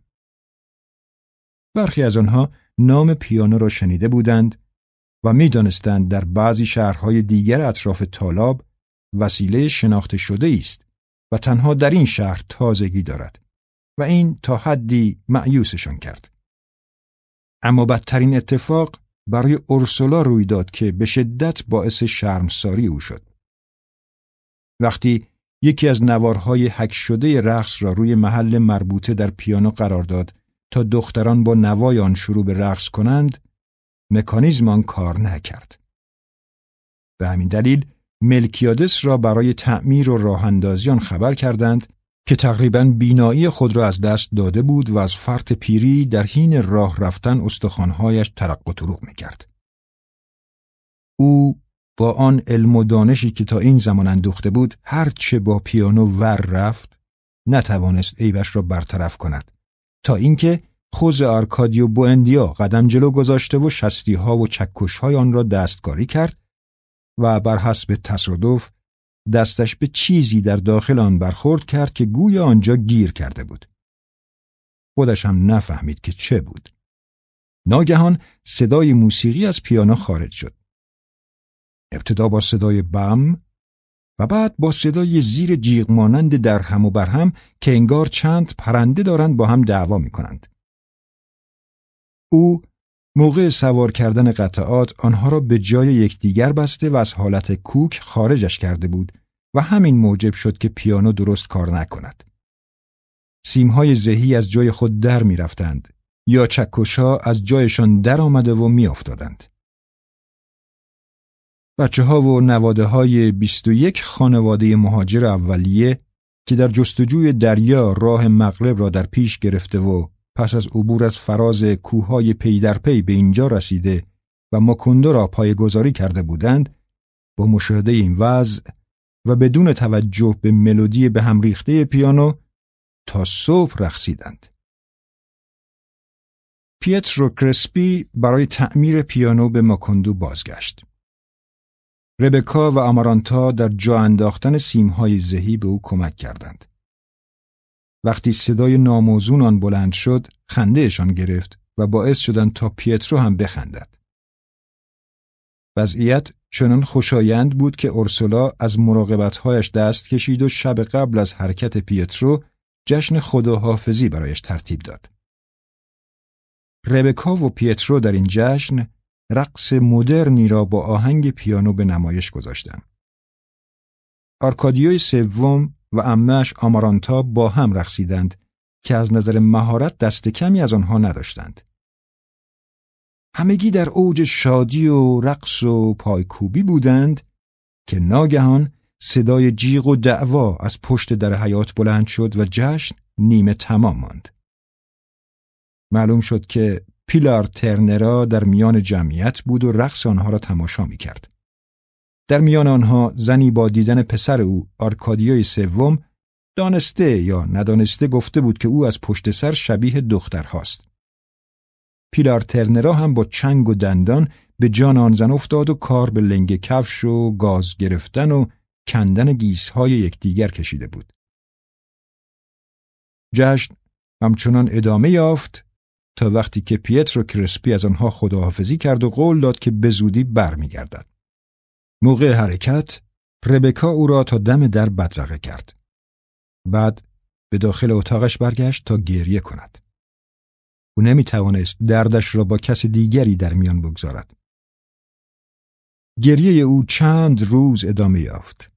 برخی 1.76 2.02
از 2.02 2.16
آنها 2.16 2.50
نام 2.78 3.14
پیانو 3.14 3.58
را 3.58 3.68
شنیده 3.68 4.08
بودند 4.08 4.56
و 5.24 5.32
می‌دانستند 5.32 6.10
در 6.10 6.24
بعضی 6.24 6.66
شهرهای 6.66 7.22
دیگر 7.22 7.60
اطراف 7.60 8.02
تالاب 8.12 8.64
وسیله 9.14 9.68
شناخته 9.68 10.16
شده 10.16 10.56
است 10.58 10.86
و 11.32 11.38
تنها 11.38 11.74
در 11.74 11.90
این 11.90 12.04
شهر 12.04 12.44
تازگی 12.48 13.02
دارد 13.02 13.38
و 13.98 14.02
این 14.02 14.38
تا 14.42 14.56
حدی 14.56 15.20
معیوسشان 15.28 15.98
کرد. 15.98 16.37
اما 17.62 17.84
بدترین 17.84 18.36
اتفاق 18.36 19.00
برای 19.28 19.58
اورسولا 19.66 20.22
روی 20.22 20.44
داد 20.44 20.70
که 20.70 20.92
به 20.92 21.06
شدت 21.06 21.64
باعث 21.66 22.02
شرمساری 22.02 22.86
او 22.86 23.00
شد. 23.00 23.28
وقتی 24.80 25.26
یکی 25.62 25.88
از 25.88 26.02
نوارهای 26.02 26.66
حک 26.66 26.92
شده 26.92 27.40
رقص 27.40 27.82
را 27.82 27.92
روی 27.92 28.14
محل 28.14 28.58
مربوطه 28.58 29.14
در 29.14 29.30
پیانو 29.30 29.70
قرار 29.70 30.02
داد 30.02 30.34
تا 30.70 30.82
دختران 30.82 31.44
با 31.44 31.54
نوای 31.54 31.98
آن 31.98 32.14
شروع 32.14 32.44
به 32.44 32.54
رقص 32.54 32.88
کنند، 32.88 33.38
مکانیزم 34.12 34.68
آن 34.68 34.82
کار 34.82 35.20
نکرد. 35.20 35.80
به 37.20 37.28
همین 37.28 37.48
دلیل 37.48 37.86
ملکیادس 38.22 39.04
را 39.04 39.16
برای 39.16 39.54
تعمیر 39.54 40.10
و 40.10 40.16
راه 40.16 40.44
آن 40.44 40.98
خبر 40.98 41.34
کردند 41.34 41.86
که 42.28 42.36
تقریبا 42.36 42.84
بینایی 42.84 43.48
خود 43.48 43.76
را 43.76 43.86
از 43.86 44.00
دست 44.00 44.30
داده 44.36 44.62
بود 44.62 44.90
و 44.90 44.98
از 44.98 45.14
فرط 45.14 45.52
پیری 45.52 46.06
در 46.06 46.22
حین 46.22 46.62
راه 46.62 46.96
رفتن 46.96 47.40
استخوانهایش 47.40 48.32
ترق 48.36 48.68
و 48.68 48.72
طروق 48.72 49.02
می‌کرد. 49.02 49.48
او 51.18 51.60
با 51.98 52.12
آن 52.12 52.42
علم 52.46 52.76
و 52.76 52.84
دانشی 52.84 53.30
که 53.30 53.44
تا 53.44 53.58
این 53.58 53.78
زمان 53.78 54.06
اندوخته 54.06 54.50
بود 54.50 54.74
هرچه 54.82 55.38
با 55.38 55.58
پیانو 55.58 56.18
ور 56.18 56.36
رفت 56.36 56.98
نتوانست 57.48 58.20
عیبش 58.20 58.56
را 58.56 58.62
برطرف 58.62 59.16
کند 59.16 59.50
تا 60.04 60.14
اینکه 60.14 60.62
خوز 60.92 61.22
آرکادیو 61.22 61.88
بوندیا 61.88 62.46
قدم 62.46 62.86
جلو 62.86 63.10
گذاشته 63.10 63.58
و 63.58 63.70
شستی 63.70 64.14
ها 64.14 64.36
و 64.36 64.46
چکش 64.46 64.98
های 64.98 65.16
آن 65.16 65.32
را 65.32 65.42
دستکاری 65.42 66.06
کرد 66.06 66.36
و 67.18 67.40
بر 67.40 67.58
حسب 67.58 67.98
تصادف 68.04 68.70
دستش 69.32 69.76
به 69.76 69.86
چیزی 69.86 70.40
در 70.40 70.56
داخل 70.56 70.98
آن 70.98 71.18
برخورد 71.18 71.64
کرد 71.64 71.92
که 71.92 72.06
گوی 72.06 72.38
آنجا 72.38 72.76
گیر 72.76 73.12
کرده 73.12 73.44
بود. 73.44 73.68
خودش 74.98 75.26
هم 75.26 75.50
نفهمید 75.50 76.00
که 76.00 76.12
چه 76.12 76.40
بود. 76.40 76.74
ناگهان 77.66 78.18
صدای 78.46 78.92
موسیقی 78.92 79.46
از 79.46 79.62
پیانو 79.62 79.94
خارج 79.94 80.32
شد. 80.32 80.54
ابتدا 81.92 82.28
با 82.28 82.40
صدای 82.40 82.82
بم 82.82 83.42
و 84.18 84.26
بعد 84.26 84.54
با 84.58 84.72
صدای 84.72 85.20
زیر 85.20 85.56
جیغ 85.56 85.90
مانند 85.90 86.36
در 86.36 86.62
هم 86.62 86.84
و 86.84 86.90
برهم 86.90 87.32
که 87.60 87.70
انگار 87.70 88.06
چند 88.06 88.52
پرنده 88.58 89.02
دارند 89.02 89.36
با 89.36 89.46
هم 89.46 89.62
دعوا 89.62 89.98
می 89.98 90.10
کنند. 90.10 90.46
او 92.32 92.62
موقع 93.16 93.48
سوار 93.48 93.92
کردن 93.92 94.32
قطعات 94.32 95.00
آنها 95.00 95.28
را 95.28 95.40
به 95.40 95.58
جای 95.58 95.94
یکدیگر 95.94 96.52
بسته 96.52 96.90
و 96.90 96.96
از 96.96 97.14
حالت 97.14 97.52
کوک 97.52 98.00
خارجش 98.00 98.58
کرده 98.58 98.88
بود 98.88 99.12
و 99.54 99.60
همین 99.60 99.96
موجب 99.96 100.34
شد 100.34 100.58
که 100.58 100.68
پیانو 100.68 101.12
درست 101.12 101.48
کار 101.48 101.70
نکند. 101.70 102.24
سیمهای 103.46 103.94
زهی 103.94 104.34
از 104.34 104.50
جای 104.50 104.70
خود 104.70 105.00
در 105.00 105.22
می 105.22 105.36
رفتند 105.36 105.88
یا 106.26 106.46
چکشها 106.46 107.18
از 107.18 107.44
جایشان 107.44 108.00
در 108.00 108.20
آمده 108.20 108.54
و 108.54 108.68
می 108.68 108.86
افتادند. 108.86 109.44
بچه 111.78 112.02
ها 112.02 112.22
و 112.22 112.40
نواده 112.40 112.84
های 112.84 113.32
21 113.32 114.02
خانواده 114.02 114.76
مهاجر 114.76 115.24
اولیه 115.24 116.00
که 116.48 116.56
در 116.56 116.68
جستجوی 116.68 117.32
دریا 117.32 117.92
راه 117.92 118.28
مغرب 118.28 118.80
را 118.80 118.90
در 118.90 119.06
پیش 119.06 119.38
گرفته 119.38 119.78
و 119.78 120.06
پس 120.36 120.54
از 120.54 120.66
عبور 120.66 121.04
از 121.04 121.18
فراز 121.18 121.64
کوههای 121.64 122.34
پی 122.34 122.60
در 122.60 122.78
پی 122.78 123.02
به 123.02 123.12
اینجا 123.12 123.46
رسیده 123.46 124.02
و 124.52 124.60
مکندو 124.60 125.12
را 125.12 125.26
پایگذاری 125.26 125.92
کرده 125.92 126.22
بودند 126.22 126.74
با 127.38 127.46
مشاهده 127.46 127.92
این 127.92 128.16
وضع 128.16 128.62
و 129.28 129.36
بدون 129.36 129.72
توجه 129.72 130.38
به 130.40 130.52
ملودی 130.52 131.08
به 131.08 131.22
هم 131.22 131.40
ریخته 131.40 131.84
پیانو 131.84 132.32
تا 133.08 133.24
صبح 133.24 133.74
رقصیدند. 133.78 134.46
پیترو 136.82 137.28
کرسپی 137.28 138.10
برای 138.14 138.46
تعمیر 138.46 139.02
پیانو 139.02 139.48
به 139.48 139.62
ماکندو 139.62 140.14
بازگشت. 140.14 140.84
ربکا 142.20 142.72
و 142.72 142.78
آمارانتا 142.78 143.52
در 143.52 143.68
جا 143.68 143.98
انداختن 143.98 144.58
سیمهای 144.58 145.20
زهی 145.20 145.56
به 145.56 145.66
او 145.66 145.80
کمک 145.82 146.16
کردند. 146.16 146.64
وقتی 148.04 148.32
صدای 148.32 148.78
ناموزون 148.78 149.42
آن 149.42 149.60
بلند 149.60 149.92
شد 149.92 150.26
خندهشان 150.48 151.14
گرفت 151.14 151.58
و 151.78 151.86
باعث 151.86 152.18
شدند 152.18 152.52
تا 152.52 152.68
پیترو 152.68 153.18
هم 153.18 153.36
بخندد. 153.36 153.94
وضعیت 155.76 156.28
چنان 156.50 156.84
خوشایند 156.84 157.58
بود 157.58 157.76
که 157.76 157.88
اورسولا 157.88 158.52
از 158.60 158.78
مراقبتهایش 158.78 159.70
دست 159.70 160.08
کشید 160.08 160.42
و 160.42 160.48
شب 160.48 160.80
قبل 160.80 161.18
از 161.18 161.34
حرکت 161.34 161.78
پیترو 161.78 162.44
جشن 162.88 163.20
خداحافظی 163.20 164.08
برایش 164.08 164.40
ترتیب 164.40 164.80
داد. 164.80 165.10
ربکا 166.86 167.36
و 167.36 167.50
پیترو 167.50 168.00
در 168.00 168.12
این 168.12 168.26
جشن 168.28 168.88
رقص 169.32 169.72
مدرنی 169.72 170.48
را 170.48 170.64
با 170.64 170.86
آهنگ 170.86 171.30
پیانو 171.30 171.72
به 171.72 171.84
نمایش 171.84 172.30
گذاشتند. 172.30 172.82
آرکادیوی 174.40 174.98
سوم 174.98 175.74
و 175.92 176.00
امهش 176.00 176.54
آمارانتا 176.56 177.22
با 177.22 177.48
هم 177.48 177.72
رقصیدند 177.72 178.34
که 178.84 178.94
از 178.94 179.12
نظر 179.12 179.38
مهارت 179.38 179.98
دست 179.98 180.28
کمی 180.28 180.60
از 180.60 180.72
آنها 180.72 180.98
نداشتند. 180.98 181.67
همگی 183.34 183.70
در 183.70 183.88
اوج 183.88 184.24
شادی 184.24 184.88
و 184.88 185.20
رقص 185.20 185.62
و 185.62 185.94
پایکوبی 185.94 186.62
بودند 186.62 187.20
که 187.88 188.00
ناگهان 188.00 188.72
صدای 189.00 189.52
جیغ 189.52 189.86
و 189.86 189.96
دعوا 189.96 190.56
از 190.56 190.80
پشت 190.82 191.12
در 191.12 191.34
حیات 191.34 191.74
بلند 191.74 192.06
شد 192.06 192.36
و 192.36 192.44
جشن 192.44 192.96
نیمه 193.18 193.54
تمام 193.54 194.00
ماند. 194.00 194.28
معلوم 195.92 196.20
شد 196.20 196.46
که 196.46 196.84
پیلار 197.06 197.44
ترنرا 197.44 198.24
در 198.24 198.44
میان 198.44 198.82
جمعیت 198.82 199.40
بود 199.40 199.64
و 199.64 199.72
رقص 199.72 200.06
آنها 200.06 200.30
را 200.30 200.38
تماشا 200.38 200.84
می 200.84 200.96
کرد. 200.96 201.28
در 202.28 202.40
میان 202.40 202.66
آنها 202.66 203.12
زنی 203.16 203.50
با 203.50 203.68
دیدن 203.68 204.02
پسر 204.02 204.42
او 204.42 204.68
آرکادیوی 204.78 205.42
سوم 205.42 205.98
دانسته 206.56 207.22
یا 207.22 207.44
ندانسته 207.44 208.08
گفته 208.08 208.40
بود 208.40 208.58
که 208.58 208.68
او 208.68 208.86
از 208.86 209.00
پشت 209.00 209.30
سر 209.30 209.52
شبیه 209.52 210.00
دختر 210.00 210.42
هاست. 210.42 210.87
پیلار 212.12 212.40
ترنرا 212.40 212.92
هم 212.92 213.14
با 213.14 213.24
چنگ 213.24 213.68
و 213.68 213.74
دندان 213.74 214.28
به 214.58 214.68
جان 214.68 214.96
آن 214.96 215.12
زن 215.12 215.30
افتاد 215.30 215.70
و 215.70 215.74
کار 215.74 216.10
به 216.10 216.20
لنگ 216.20 216.56
کفش 216.56 217.04
و 217.04 217.36
گاز 217.36 217.76
گرفتن 217.76 218.32
و 218.32 218.46
کندن 218.88 219.32
گیسهای 219.32 219.90
یکدیگر 219.90 220.48
کشیده 220.48 220.88
بود. 220.88 221.12
جشن 223.34 223.74
همچنان 224.22 224.68
ادامه 224.72 225.10
یافت 225.10 225.64
تا 226.18 226.30
وقتی 226.30 226.60
که 226.60 226.76
پیترو 226.76 227.22
کرسپی 227.22 227.72
از 227.72 227.84
آنها 227.84 228.10
خداحافظی 228.10 228.76
کرد 228.76 229.04
و 229.04 229.10
قول 229.10 229.40
داد 229.40 229.58
که 229.58 229.70
به 229.70 229.90
زودی 229.90 230.24
برمیگردد. 230.24 231.06
موقع 232.02 232.32
حرکت 232.32 233.00
ربکا 233.46 233.88
او 233.88 234.06
را 234.06 234.24
تا 234.24 234.38
دم 234.38 234.66
در 234.66 234.88
بدرقه 234.88 235.38
کرد. 235.38 235.76
بعد 236.68 237.02
به 237.50 237.58
داخل 237.58 237.90
اتاقش 237.90 238.38
برگشت 238.38 238.84
تا 238.84 238.96
گریه 238.96 239.40
کند. 239.40 239.78
او 240.98 241.04
نمی 241.04 241.24
توانست 241.24 241.76
دردش 241.82 242.34
را 242.34 242.44
با 242.44 242.58
کس 242.58 242.86
دیگری 242.86 243.36
در 243.36 243.54
میان 243.54 243.82
بگذارد. 243.82 244.36
گریه 246.22 246.62
او 246.62 246.84
چند 246.84 247.42
روز 247.42 247.84
ادامه 247.84 248.20
یافت. 248.20 248.72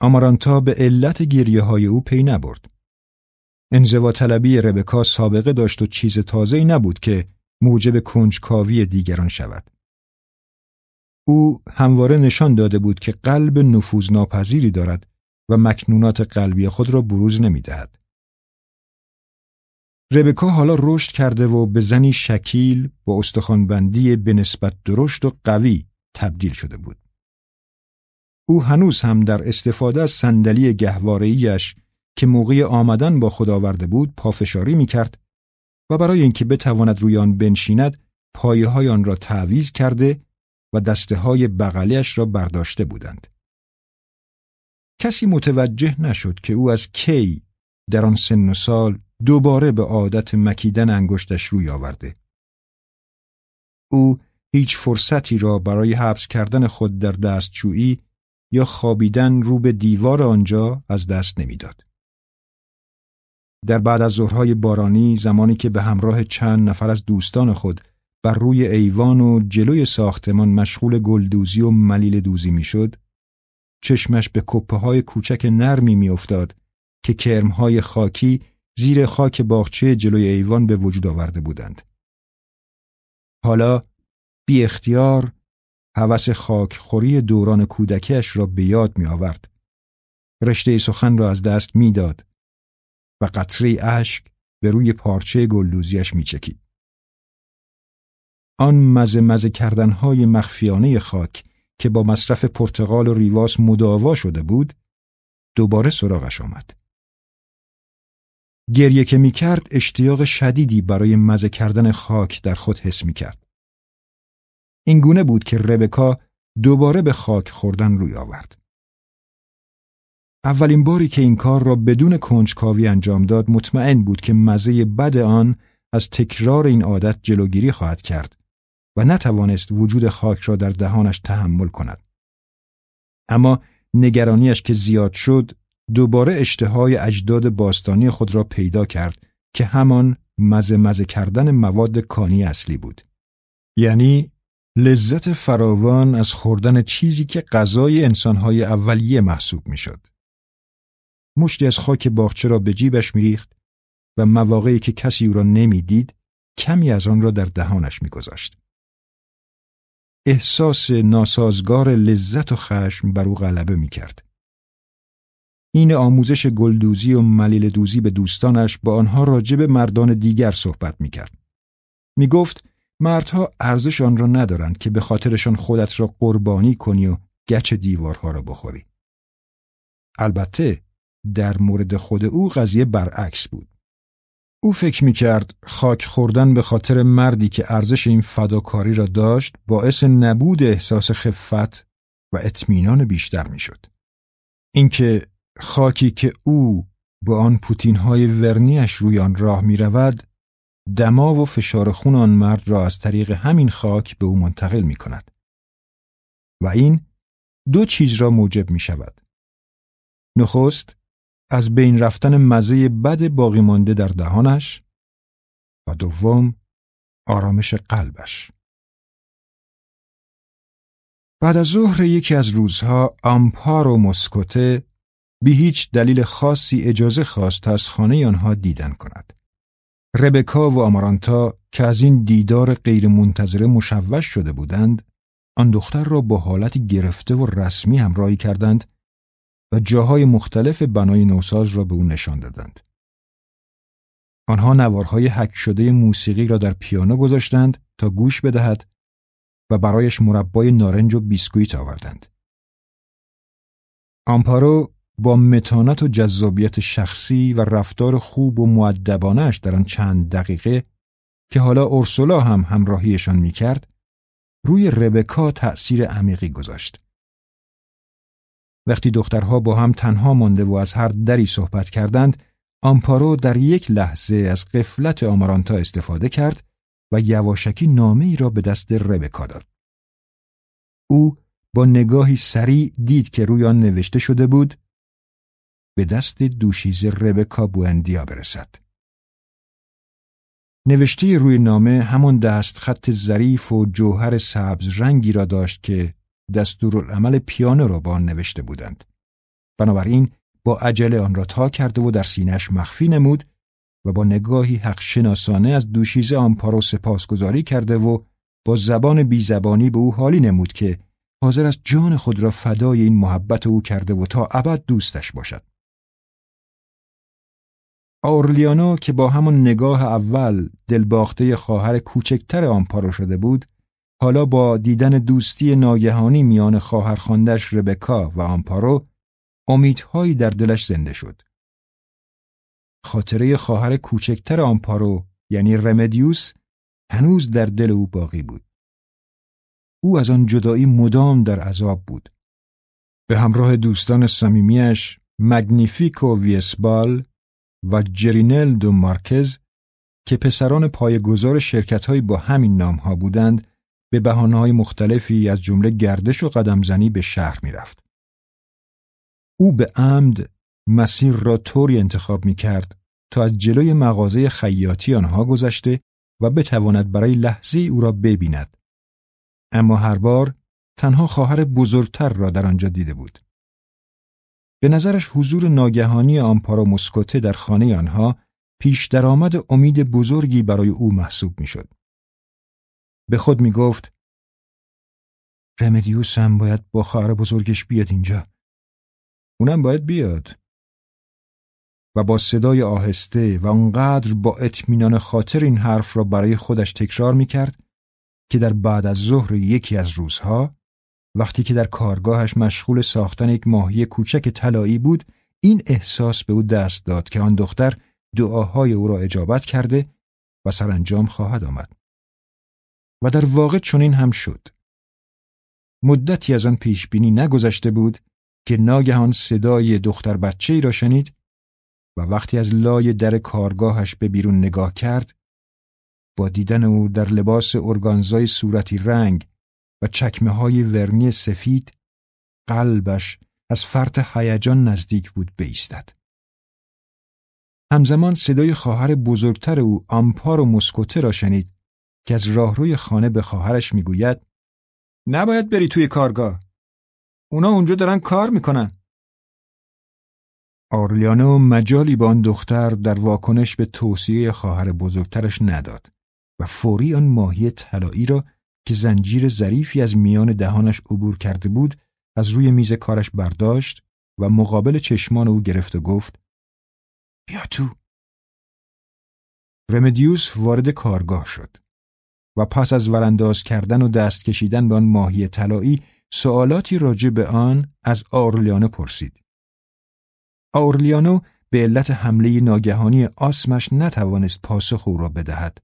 آمارانتا 0.00 0.60
به 0.60 0.74
علت 0.74 1.22
گریه 1.22 1.62
های 1.62 1.86
او 1.86 2.00
پی 2.00 2.22
نبرد. 2.22 2.64
انزوا 3.72 4.12
طلبی 4.12 4.60
ربکا 4.60 5.02
سابقه 5.02 5.52
داشت 5.52 5.82
و 5.82 5.86
چیز 5.86 6.18
تازه‌ای 6.18 6.64
نبود 6.64 6.98
که 6.98 7.28
موجب 7.62 8.02
کنجکاوی 8.02 8.86
دیگران 8.86 9.28
شود. 9.28 9.70
او 11.28 11.62
همواره 11.72 12.16
نشان 12.16 12.54
داده 12.54 12.78
بود 12.78 13.00
که 13.00 13.12
قلب 13.12 13.58
نفوذناپذیری 13.58 14.70
دارد 14.70 15.06
و 15.50 15.56
مکنونات 15.56 16.20
قلبی 16.20 16.68
خود 16.68 16.90
را 16.90 17.02
بروز 17.02 17.40
نمی 17.40 17.60
دهد. 17.60 18.03
ربکا 20.12 20.50
حالا 20.50 20.76
رشد 20.78 21.12
کرده 21.12 21.46
و 21.46 21.66
به 21.66 21.80
زنی 21.80 22.12
شکیل 22.12 22.90
با 23.04 23.18
استخوانبندی 23.18 24.16
به 24.16 24.32
نسبت 24.32 24.76
درشت 24.84 25.24
و 25.24 25.32
قوی 25.44 25.84
تبدیل 26.16 26.52
شده 26.52 26.76
بود. 26.76 26.96
او 28.48 28.62
هنوز 28.62 29.00
هم 29.00 29.20
در 29.20 29.48
استفاده 29.48 30.02
از 30.02 30.10
صندلی 30.10 30.74
گهواره‌ایش 30.74 31.76
که 32.18 32.26
موقع 32.26 32.64
آمدن 32.64 33.20
با 33.20 33.30
خود 33.30 33.50
آورده 33.50 33.86
بود 33.86 34.14
پافشاری 34.16 34.74
می 34.74 34.86
کرد 34.86 35.18
و 35.90 35.98
برای 35.98 36.22
اینکه 36.22 36.44
بتواند 36.44 37.00
روی 37.00 37.16
آن 37.16 37.38
بنشیند 37.38 38.02
پایه 38.34 38.68
های 38.68 38.88
آن 38.88 39.04
را 39.04 39.14
تعویز 39.14 39.72
کرده 39.72 40.20
و 40.74 40.80
دسته 40.80 41.16
های 41.16 41.48
بغلیش 41.48 42.18
را 42.18 42.24
برداشته 42.24 42.84
بودند. 42.84 43.26
کسی 45.00 45.26
متوجه 45.26 46.00
نشد 46.00 46.40
که 46.42 46.52
او 46.52 46.70
از 46.70 46.92
کی 46.92 47.42
در 47.90 48.04
آن 48.06 48.14
سن 48.14 48.48
و 48.48 48.54
سال 48.54 48.98
دوباره 49.26 49.72
به 49.72 49.82
عادت 49.82 50.34
مکیدن 50.34 50.90
انگشتش 50.90 51.44
روی 51.44 51.68
آورده. 51.68 52.16
او 53.90 54.18
هیچ 54.54 54.76
فرصتی 54.76 55.38
را 55.38 55.58
برای 55.58 55.92
حبس 55.92 56.26
کردن 56.26 56.66
خود 56.66 56.98
در 56.98 57.12
دستچویی 57.12 58.00
یا 58.52 58.64
خوابیدن 58.64 59.42
رو 59.42 59.58
به 59.58 59.72
دیوار 59.72 60.22
آنجا 60.22 60.82
از 60.88 61.06
دست 61.06 61.40
نمی‌داد. 61.40 61.84
در 63.66 63.78
بعد 63.78 64.02
از 64.02 64.12
ظهرهای 64.12 64.54
بارانی 64.54 65.16
زمانی 65.16 65.54
که 65.54 65.70
به 65.70 65.82
همراه 65.82 66.24
چند 66.24 66.68
نفر 66.68 66.90
از 66.90 67.04
دوستان 67.04 67.52
خود 67.52 67.80
بر 68.24 68.34
روی 68.34 68.66
ایوان 68.66 69.20
و 69.20 69.40
جلوی 69.48 69.84
ساختمان 69.84 70.48
مشغول 70.48 70.98
گلدوزی 70.98 71.60
و 71.60 71.70
ملیل 71.70 72.20
دوزی 72.20 72.50
می‌شد 72.50 72.96
چشمش 73.82 74.28
به 74.28 74.42
کپه 74.46 74.76
های 74.76 75.02
کوچک 75.02 75.46
نرمی 75.52 75.94
میافتاد 75.94 76.56
که 77.04 77.14
کرمهای 77.14 77.80
خاکی 77.80 78.40
زیر 78.78 79.06
خاک 79.06 79.42
باغچه 79.42 79.96
جلوی 79.96 80.26
ایوان 80.26 80.66
به 80.66 80.76
وجود 80.76 81.06
آورده 81.06 81.40
بودند. 81.40 81.82
حالا 83.44 83.82
بی 84.46 84.64
اختیار 84.64 85.32
هوس 85.96 86.30
خاکخوری 86.30 87.20
دوران 87.20 87.64
کودکش 87.64 88.36
را 88.36 88.46
به 88.46 88.64
یاد 88.64 88.98
می 88.98 89.06
آورد. 89.06 89.50
رشته 90.42 90.78
سخن 90.78 91.18
را 91.18 91.30
از 91.30 91.42
دست 91.42 91.76
می‌داد 91.76 92.26
و 93.20 93.30
قطره 93.34 93.76
اشک 93.82 94.26
به 94.62 94.70
روی 94.70 94.92
پارچه 94.92 95.46
گلدوزیش 95.46 96.14
می 96.14 96.24
چکید. 96.24 96.60
آن 98.58 98.74
مزه 98.74 99.20
مزه 99.20 99.50
کردنهای 99.50 100.26
مخفیانه 100.26 100.98
خاک 100.98 101.44
که 101.78 101.88
با 101.88 102.02
مصرف 102.02 102.44
پرتقال 102.44 103.08
و 103.08 103.14
ریواس 103.14 103.60
مداوا 103.60 104.14
شده 104.14 104.42
بود 104.42 104.72
دوباره 105.56 105.90
سراغش 105.90 106.40
آمد. 106.40 106.83
گریه 108.72 109.04
که 109.04 109.18
می 109.18 109.30
کرد 109.30 109.62
اشتیاق 109.70 110.24
شدیدی 110.24 110.82
برای 110.82 111.16
مزه 111.16 111.48
کردن 111.48 111.92
خاک 111.92 112.42
در 112.42 112.54
خود 112.54 112.78
حس 112.78 113.04
می 113.04 113.12
کرد. 113.12 113.46
این 114.86 115.00
گونه 115.00 115.24
بود 115.24 115.44
که 115.44 115.58
ربکا 115.58 116.18
دوباره 116.62 117.02
به 117.02 117.12
خاک 117.12 117.48
خوردن 117.48 117.98
روی 117.98 118.14
آورد. 118.14 118.58
اولین 120.44 120.84
باری 120.84 121.08
که 121.08 121.22
این 121.22 121.36
کار 121.36 121.64
را 121.64 121.76
بدون 121.76 122.16
کنجکاوی 122.16 122.86
انجام 122.86 123.26
داد 123.26 123.50
مطمئن 123.50 124.04
بود 124.04 124.20
که 124.20 124.32
مزه 124.32 124.84
بد 124.84 125.16
آن 125.16 125.56
از 125.94 126.10
تکرار 126.10 126.66
این 126.66 126.82
عادت 126.82 127.18
جلوگیری 127.22 127.72
خواهد 127.72 128.02
کرد 128.02 128.36
و 128.96 129.04
نتوانست 129.04 129.72
وجود 129.72 130.08
خاک 130.08 130.40
را 130.40 130.56
در 130.56 130.70
دهانش 130.70 131.18
تحمل 131.18 131.68
کند. 131.68 132.02
اما 133.28 133.62
نگرانیش 133.94 134.62
که 134.62 134.74
زیاد 134.74 135.12
شد 135.12 135.52
دوباره 135.94 136.34
اشتهای 136.34 136.96
اجداد 136.96 137.48
باستانی 137.48 138.10
خود 138.10 138.34
را 138.34 138.44
پیدا 138.44 138.84
کرد 138.84 139.26
که 139.54 139.64
همان 139.64 140.16
مزه 140.38 140.76
مزه 140.76 141.04
کردن 141.04 141.50
مواد 141.50 141.98
کانی 141.98 142.44
اصلی 142.44 142.78
بود. 142.78 143.02
یعنی 143.78 144.32
لذت 144.78 145.32
فراوان 145.32 146.14
از 146.14 146.32
خوردن 146.32 146.82
چیزی 146.82 147.24
که 147.24 147.40
غذای 147.40 148.04
انسانهای 148.04 148.64
اولیه 148.64 149.20
محسوب 149.20 149.68
می‌شد. 149.68 150.06
مشتی 151.38 151.66
از 151.66 151.78
خاک 151.78 152.08
باغچه 152.08 152.48
را 152.48 152.58
به 152.58 152.74
جیبش 152.74 153.14
میریخت 153.14 153.52
و 154.18 154.26
مواقعی 154.26 154.78
که 154.78 154.92
کسی 154.92 155.26
او 155.26 155.32
را 155.32 155.42
نمی‌دید 155.42 156.14
کمی 156.58 156.90
از 156.90 157.06
آن 157.08 157.22
را 157.22 157.30
در 157.30 157.44
دهانش 157.44 158.02
میگذاشت. 158.02 158.58
احساس 160.26 160.90
ناسازگار 160.90 161.88
لذت 161.88 162.52
و 162.52 162.56
خشم 162.56 163.12
بر 163.12 163.24
او 163.24 163.34
غلبه 163.34 163.76
می‌کرد. 163.76 164.24
این 165.76 165.92
آموزش 165.92 166.46
گلدوزی 166.46 167.14
و 167.14 167.20
ملیل 167.22 167.70
دوزی 167.70 168.00
به 168.00 168.10
دوستانش 168.10 168.78
با 168.82 168.96
آنها 168.96 169.24
راجب 169.24 169.62
مردان 169.62 170.14
دیگر 170.14 170.50
صحبت 170.50 171.00
می‌کرد. 171.00 171.32
می‌گفت 172.16 172.64
مردها 173.00 173.52
ارزش 173.60 174.00
آن 174.00 174.16
را 174.16 174.26
ندارند 174.26 174.78
که 174.78 174.90
به 174.90 175.00
خاطرشان 175.00 175.56
خودت 175.56 176.00
را 176.00 176.14
قربانی 176.18 176.74
کنی 176.74 177.06
و 177.06 177.16
گچ 177.48 177.74
دیوارها 177.74 178.30
را 178.30 178.42
بخوری. 178.42 178.84
البته 180.18 180.80
در 181.34 181.58
مورد 181.58 181.96
خود 181.96 182.24
او 182.24 182.48
قضیه 182.48 182.84
برعکس 182.84 183.48
بود. 183.48 183.68
او 184.62 184.72
فکر 184.72 185.04
می 185.04 185.12
کرد 185.12 185.54
خاک 185.66 186.04
خوردن 186.04 186.54
به 186.54 186.62
خاطر 186.62 187.02
مردی 187.02 187.48
که 187.48 187.64
ارزش 187.68 188.06
این 188.06 188.20
فداکاری 188.20 188.94
را 188.94 189.06
داشت 189.06 189.56
باعث 189.66 190.04
نبود 190.04 190.62
احساس 190.62 191.10
خفت 191.10 191.86
و 192.32 192.38
اطمینان 192.42 193.04
بیشتر 193.04 193.48
می 193.48 193.58
شد. 193.58 193.86
اینکه 194.74 195.26
خاکی 195.58 196.10
که 196.10 196.32
او 196.42 196.88
با 197.24 197.42
آن 197.42 197.58
پوتین 197.58 197.96
های 197.96 198.26
ورنیش 198.26 198.92
روی 198.92 199.18
آن 199.18 199.34
راه 199.34 199.60
می 199.60 199.76
رود 199.76 200.22
دما 200.96 201.34
و 201.34 201.44
فشار 201.44 201.92
خون 201.92 202.14
آن 202.14 202.30
مرد 202.30 202.68
را 202.68 202.86
از 202.86 202.98
طریق 202.98 203.30
همین 203.30 203.70
خاک 203.70 204.18
به 204.18 204.26
او 204.26 204.38
منتقل 204.38 204.82
می 204.82 204.94
کند. 204.94 205.30
و 206.62 206.66
این 206.66 207.06
دو 207.72 207.84
چیز 207.84 208.14
را 208.14 208.30
موجب 208.30 208.70
می 208.70 208.80
شود. 208.80 209.20
نخست 210.38 210.96
از 211.50 211.74
بین 211.74 211.98
رفتن 211.98 212.36
مزه 212.36 212.88
بد 212.88 213.28
باقی 213.28 213.60
مانده 213.60 213.94
در 213.94 214.08
دهانش 214.08 214.82
و 215.88 215.94
دوم 215.94 216.54
آرامش 217.28 217.74
قلبش. 217.74 218.52
بعد 221.42 221.56
از 221.56 221.66
ظهر 221.66 222.00
یکی 222.00 222.34
از 222.34 222.48
روزها 222.48 223.16
آمپار 223.22 223.88
و 223.88 223.96
مسکوته 223.96 224.86
بی 225.44 225.52
هیچ 225.52 225.90
دلیل 225.90 226.22
خاصی 226.22 226.82
اجازه 226.82 227.24
خواست 227.24 227.62
تا 227.62 227.72
از 227.72 227.88
خانه 227.88 228.26
آنها 228.26 228.54
دیدن 228.54 228.92
کند. 228.92 229.32
ربکا 230.20 230.70
و 230.70 230.82
آمارانتا 230.82 231.58
که 231.72 231.84
از 231.84 232.00
این 232.00 232.24
دیدار 232.24 232.74
غیرمنتظره 232.74 233.66
مشوش 233.66 234.26
شده 234.26 234.52
بودند، 234.52 235.02
آن 235.56 235.70
دختر 235.70 236.04
را 236.04 236.20
با 236.20 236.38
حالتی 236.38 236.86
گرفته 236.86 237.34
و 237.34 237.46
رسمی 237.46 237.98
همراهی 237.98 238.36
کردند 238.36 238.84
و 239.72 239.80
جاهای 239.80 240.24
مختلف 240.24 240.82
بنای 240.82 241.24
نوساز 241.24 241.68
را 241.68 241.84
به 241.84 241.94
او 241.94 242.04
نشان 242.04 242.40
دادند. 242.40 242.80
آنها 244.48 244.72
نوارهای 244.72 245.26
حک 245.26 245.54
شده 245.54 245.92
موسیقی 245.92 246.46
را 246.46 246.58
در 246.58 246.72
پیانو 246.72 247.16
گذاشتند 247.16 247.78
تا 247.98 248.10
گوش 248.10 248.40
بدهد 248.40 248.86
و 249.70 249.78
برایش 249.78 250.20
مربای 250.20 250.72
نارنج 250.72 251.14
و 251.14 251.20
بیسکویت 251.20 251.74
آوردند. 251.74 252.26
آمپارو 254.26 254.93
با 255.18 255.36
متانت 255.36 256.02
و 256.02 256.08
جذابیت 256.08 256.80
شخصی 256.80 257.52
و 257.52 257.60
رفتار 257.60 258.18
خوب 258.18 258.60
و 258.60 258.66
معدبانش 258.66 259.56
در 259.56 259.74
آن 259.74 259.84
چند 259.84 260.30
دقیقه 260.30 260.84
که 261.50 261.60
حالا 261.60 261.84
اورسولا 261.84 262.40
هم 262.40 262.60
همراهیشان 262.60 263.36
می‌کرد 263.36 263.88
روی 264.66 264.90
ربکا 264.90 265.50
تأثیر 265.50 266.04
عمیقی 266.04 266.48
گذاشت. 266.48 267.00
وقتی 268.86 269.10
دخترها 269.10 269.60
با 269.60 269.76
هم 269.76 269.92
تنها 269.92 270.34
مانده 270.34 270.64
و 270.64 270.74
از 270.74 270.92
هر 270.92 271.08
دری 271.08 271.46
صحبت 271.46 271.90
کردند 271.90 272.42
آمپارو 272.82 273.36
در 273.36 273.56
یک 273.56 273.90
لحظه 273.90 274.36
از 274.36 274.64
قفلت 274.64 275.22
آمارانتا 275.22 275.74
استفاده 275.74 276.28
کرد 276.28 276.64
و 277.12 277.20
یواشکی 277.20 277.86
نامه 277.86 278.36
را 278.36 278.50
به 278.50 278.60
دست 278.60 278.92
ربکا 278.92 279.46
داد. 279.46 279.66
او 281.10 281.36
با 281.74 281.84
نگاهی 281.84 282.36
سریع 282.36 282.92
دید 283.04 283.30
که 283.30 283.44
روی 283.44 283.64
آن 283.64 283.80
نوشته 283.80 284.18
شده 284.18 284.46
بود 284.46 284.74
به 285.96 286.04
دست 286.04 286.42
دوشیز 286.42 287.04
ربکا 287.04 287.66
بوندیا 287.66 288.24
برسد. 288.24 288.74
نوشته 290.86 291.38
روی 291.38 291.58
نامه 291.58 292.02
همان 292.02 292.38
دست 292.38 292.78
خط 292.78 293.10
ظریف 293.10 293.72
و 293.72 293.86
جوهر 293.86 294.38
سبز 294.38 295.00
رنگی 295.00 295.32
را 295.32 295.44
داشت 295.44 295.82
که 295.82 296.14
دستورالعمل 296.54 297.38
پیانو 297.38 297.86
را 297.86 298.00
با 298.00 298.12
آن 298.12 298.24
نوشته 298.24 298.62
بودند. 298.62 299.04
بنابراین 299.78 300.30
با 300.64 300.78
عجله 300.78 301.20
آن 301.20 301.34
را 301.34 301.44
تا 301.44 301.68
کرده 301.68 302.02
و 302.02 302.10
در 302.10 302.22
سینهش 302.22 302.72
مخفی 302.72 303.08
نمود 303.08 303.46
و 304.06 304.12
با 304.12 304.24
نگاهی 304.24 304.76
حق 304.76 305.00
شناسانه 305.00 305.70
از 305.70 305.92
دوشیزه 305.92 306.36
آمپارو 306.36 306.80
سپاسگزاری 306.80 307.62
کرده 307.62 307.96
و 307.96 308.18
با 308.66 308.76
زبان 308.76 309.22
بیزبانی 309.22 309.90
به 309.90 309.98
او 309.98 310.14
حالی 310.14 310.40
نمود 310.40 310.72
که 310.72 310.98
حاضر 311.42 311.64
است 311.64 311.80
جان 311.84 312.16
خود 312.16 312.38
را 312.40 312.50
فدای 312.50 313.00
این 313.00 313.16
محبت 313.16 313.66
او 313.66 313.82
کرده 313.82 314.14
و 314.14 314.26
تا 314.26 314.48
ابد 314.52 314.84
دوستش 314.86 315.32
باشد. 315.32 315.62
آورلیانو 318.24 318.96
که 318.96 319.12
با 319.12 319.28
همان 319.28 319.60
نگاه 319.60 320.02
اول 320.02 320.68
دلباخته 320.88 321.56
خواهر 321.56 321.98
کوچکتر 321.98 322.64
آمپارو 322.64 323.12
شده 323.12 323.36
بود، 323.36 323.64
حالا 324.22 324.44
با 324.44 324.76
دیدن 324.76 325.10
دوستی 325.10 325.76
ناگهانی 325.76 326.42
میان 326.42 326.78
خواهر 326.78 327.14
خاندش 327.14 327.72
ربکا 327.72 328.30
و 328.30 328.40
آمپارو 328.40 329.06
امیدهایی 329.68 330.34
در 330.34 330.50
دلش 330.50 330.86
زنده 330.86 331.12
شد. 331.12 331.42
خاطره 333.04 333.56
خواهر 333.56 333.96
کوچکتر 333.96 334.60
آمپارو 334.60 335.24
یعنی 335.50 335.76
رمدیوس 335.76 336.52
هنوز 337.12 337.50
در 337.50 337.66
دل 337.66 337.90
او 337.90 338.06
باقی 338.06 338.42
بود. 338.42 338.64
او 340.04 340.18
از 340.18 340.30
آن 340.30 340.46
جدایی 340.46 340.86
مدام 340.86 341.42
در 341.42 341.60
عذاب 341.60 342.02
بود. 342.06 342.32
به 343.28 343.38
همراه 343.38 343.76
دوستان 343.76 344.26
صمیمیش 344.26 345.20
مگنیفیکو 345.40 346.40
ویسبال 346.40 347.24
و 347.90 348.02
جرینل 348.02 348.74
دو 348.74 348.92
مارکز 348.92 349.58
که 350.28 350.36
پسران 350.36 350.88
پایگزار 350.88 351.58
شرکتهایی 351.58 352.20
با 352.20 352.36
همین 352.36 352.76
نامها 352.76 353.14
بودند 353.14 353.66
به 354.12 354.20
بحانه‌های 354.20 354.72
مختلفی 354.72 355.48
از 355.48 355.62
جمله 355.62 355.90
گردش 355.90 356.42
و 356.42 356.48
قدمزنی 356.48 357.10
به 357.10 357.20
شهر 357.20 357.58
می‌رفت. 357.62 358.04
او 359.60 359.72
به 359.72 359.92
عمد 359.96 360.50
مسیر 360.88 361.32
را 361.32 361.56
طوری 361.56 361.98
انتخاب 361.98 362.44
می 362.44 362.54
کرد 362.54 362.98
تا 363.32 363.44
از 363.44 363.58
جلوی 363.58 363.92
مغازه 363.92 364.48
خیاطی 364.48 365.14
آنها 365.14 365.44
گذشته 365.44 366.00
و 366.42 366.50
بتواند 366.50 367.12
برای 367.12 367.34
لحظه 367.34 367.78
او 367.78 368.00
را 368.00 368.12
ببیند. 368.12 368.76
اما 369.72 369.96
هر 369.96 370.18
بار 370.18 370.54
تنها 370.98 371.26
خواهر 371.26 371.64
بزرگتر 371.64 372.28
را 372.28 372.50
در 372.50 372.66
آنجا 372.66 372.88
دیده 372.88 373.14
بود. 373.14 373.43
به 374.84 374.88
نظرش 374.88 375.28
حضور 375.28 375.68
ناگهانی 375.68 376.38
آمپارا 376.38 376.84
مسکوته 376.84 377.40
در 377.40 377.52
خانه 377.52 377.96
آنها 377.98 378.38
پیش 378.80 379.06
درآمد 379.06 379.72
امید 379.72 380.10
بزرگی 380.10 380.62
برای 380.62 380.88
او 380.88 381.12
محسوب 381.12 381.60
می‌شد. 381.60 381.88
به 383.30 383.38
خود 383.38 383.60
می 383.60 383.72
گفت 383.72 384.12
رمدیوس 385.80 386.38
هم 386.38 386.58
باید 386.58 386.90
با 386.90 387.02
خواهر 387.02 387.34
بزرگش 387.34 387.84
بیاد 387.84 388.06
اینجا. 388.10 388.46
اونم 389.60 389.82
باید 389.82 390.06
بیاد. 390.06 390.58
و 392.16 392.24
با 392.24 392.38
صدای 392.38 392.82
آهسته 392.82 393.58
و 393.58 393.66
انقدر 393.66 394.34
با 394.34 394.56
اطمینان 394.56 395.18
خاطر 395.18 395.64
این 395.64 395.78
حرف 395.78 396.16
را 396.16 396.24
برای 396.24 396.56
خودش 396.56 396.92
تکرار 396.92 397.34
می 397.34 397.46
کرد 397.46 397.84
که 398.50 398.58
در 398.58 398.72
بعد 398.72 399.06
از 399.06 399.16
ظهر 399.16 399.52
یکی 399.52 399.96
از 399.96 400.10
روزها 400.10 400.76
وقتی 401.34 401.62
که 401.62 401.74
در 401.74 401.86
کارگاهش 401.86 402.56
مشغول 402.56 403.02
ساختن 403.02 403.48
یک 403.48 403.66
ماهی 403.68 404.06
کوچک 404.06 404.48
طلایی 404.48 404.98
بود 404.98 405.24
این 405.60 405.82
احساس 405.86 406.44
به 406.44 406.52
او 406.52 406.62
دست 406.62 407.06
داد 407.06 407.28
که 407.28 407.40
آن 407.40 407.54
دختر 407.54 407.96
دعاهای 408.36 408.92
او 408.92 409.08
را 409.08 409.18
اجابت 409.18 409.64
کرده 409.64 410.06
و 410.66 410.70
سرانجام 410.70 411.26
خواهد 411.26 411.64
آمد. 411.64 411.92
و 413.24 413.30
در 413.30 413.44
واقع 413.44 413.78
چنین 413.78 414.14
هم 414.14 414.30
شد. 414.30 414.68
مدتی 416.04 416.54
از 416.54 416.66
آن 416.66 416.76
پیش 416.76 417.08
بینی 417.08 417.30
نگذشته 417.30 417.90
بود 417.90 418.18
که 418.66 418.76
ناگهان 418.76 419.32
صدای 419.32 419.98
دختر 419.98 420.36
بچه 420.36 420.72
ای 420.72 420.80
را 420.80 420.90
شنید 420.90 421.32
و 422.18 422.22
وقتی 422.22 422.58
از 422.58 422.74
لای 422.74 423.12
در 423.12 423.38
کارگاهش 423.38 424.14
به 424.14 424.28
بیرون 424.28 424.58
نگاه 424.58 424.94
کرد 424.94 425.34
با 426.38 426.48
دیدن 426.48 426.84
او 426.84 427.08
در 427.08 427.28
لباس 427.28 427.76
ارگانزای 427.76 428.46
صورتی 428.46 428.98
رنگ 428.98 429.48
چکمه 430.06 430.50
های 430.50 430.82
ورنی 430.82 431.30
سفید 431.30 431.92
قلبش 432.68 433.38
از 433.70 433.84
فرط 433.84 434.20
هیجان 434.36 434.88
نزدیک 434.88 435.30
بود 435.30 435.52
بیستد. 435.56 436.08
همزمان 437.92 438.34
صدای 438.34 438.74
خواهر 438.74 439.14
بزرگتر 439.14 439.80
او 439.80 440.04
آمپار 440.08 440.60
و 440.60 440.64
مسکوته 440.64 441.20
را 441.20 441.32
شنید 441.32 441.70
که 442.26 442.34
از 442.34 442.48
راهروی 442.48 442.96
خانه 442.96 443.28
به 443.28 443.42
خواهرش 443.42 443.94
می‌گوید 443.94 444.46
نباید 445.28 445.70
بری 445.70 445.88
توی 445.88 446.08
کارگاه. 446.08 446.60
اونا 447.52 447.68
اونجا 447.68 447.94
دارن 447.94 448.18
کار 448.18 448.50
می‌کنن. 448.50 448.90
آرلیانو 450.90 451.58
مجالی 451.58 452.16
با 452.16 452.28
آن 452.28 452.40
دختر 452.40 452.90
در 452.90 453.20
واکنش 453.20 453.76
به 453.76 453.86
توصیه 453.86 454.52
خواهر 454.52 454.92
بزرگترش 454.92 455.62
نداد 455.62 456.12
و 456.60 456.66
فوری 456.66 457.14
آن 457.14 457.26
ماهی 457.26 457.70
طلایی 457.70 458.26
را 458.26 458.44
که 458.86 458.94
زنجیر 458.94 459.48
ظریفی 459.48 460.02
از 460.02 460.16
میان 460.16 460.52
دهانش 460.52 461.00
عبور 461.10 461.38
کرده 461.38 461.68
بود 461.68 461.94
از 462.36 462.48
روی 462.48 462.70
میز 462.70 462.92
کارش 462.92 463.30
برداشت 463.30 464.02
و 464.40 464.48
مقابل 464.48 464.98
چشمان 464.98 465.48
او 465.48 465.60
گرفت 465.60 465.96
و 465.96 466.00
گفت 466.00 466.38
بیا 467.48 467.60
تو. 467.70 467.88
رمدیوس 469.90 470.56
وارد 470.56 470.90
کارگاه 470.90 471.46
شد 471.46 471.76
و 472.56 472.64
پس 472.64 472.92
از 472.92 473.08
ورانداز 473.08 473.62
کردن 473.62 474.02
و 474.02 474.08
دست 474.08 474.44
کشیدن 474.44 474.88
به 474.88 474.94
آن 474.94 475.04
ماهی 475.04 475.48
طلایی 475.48 476.02
سوالاتی 476.32 476.98
راجع 476.98 477.30
به 477.30 477.46
آن 477.46 477.94
از 478.02 478.24
آرلیانو 478.30 478.88
پرسید. 478.88 479.40
آورلیانو 480.74 481.40
به 481.70 481.82
علت 481.82 482.10
حمله 482.10 482.60
ناگهانی 482.60 483.24
آسمش 483.36 483.92
نتوانست 483.92 484.62
پاسخ 484.62 485.08
او 485.08 485.16
را 485.16 485.28
بدهد 485.28 485.78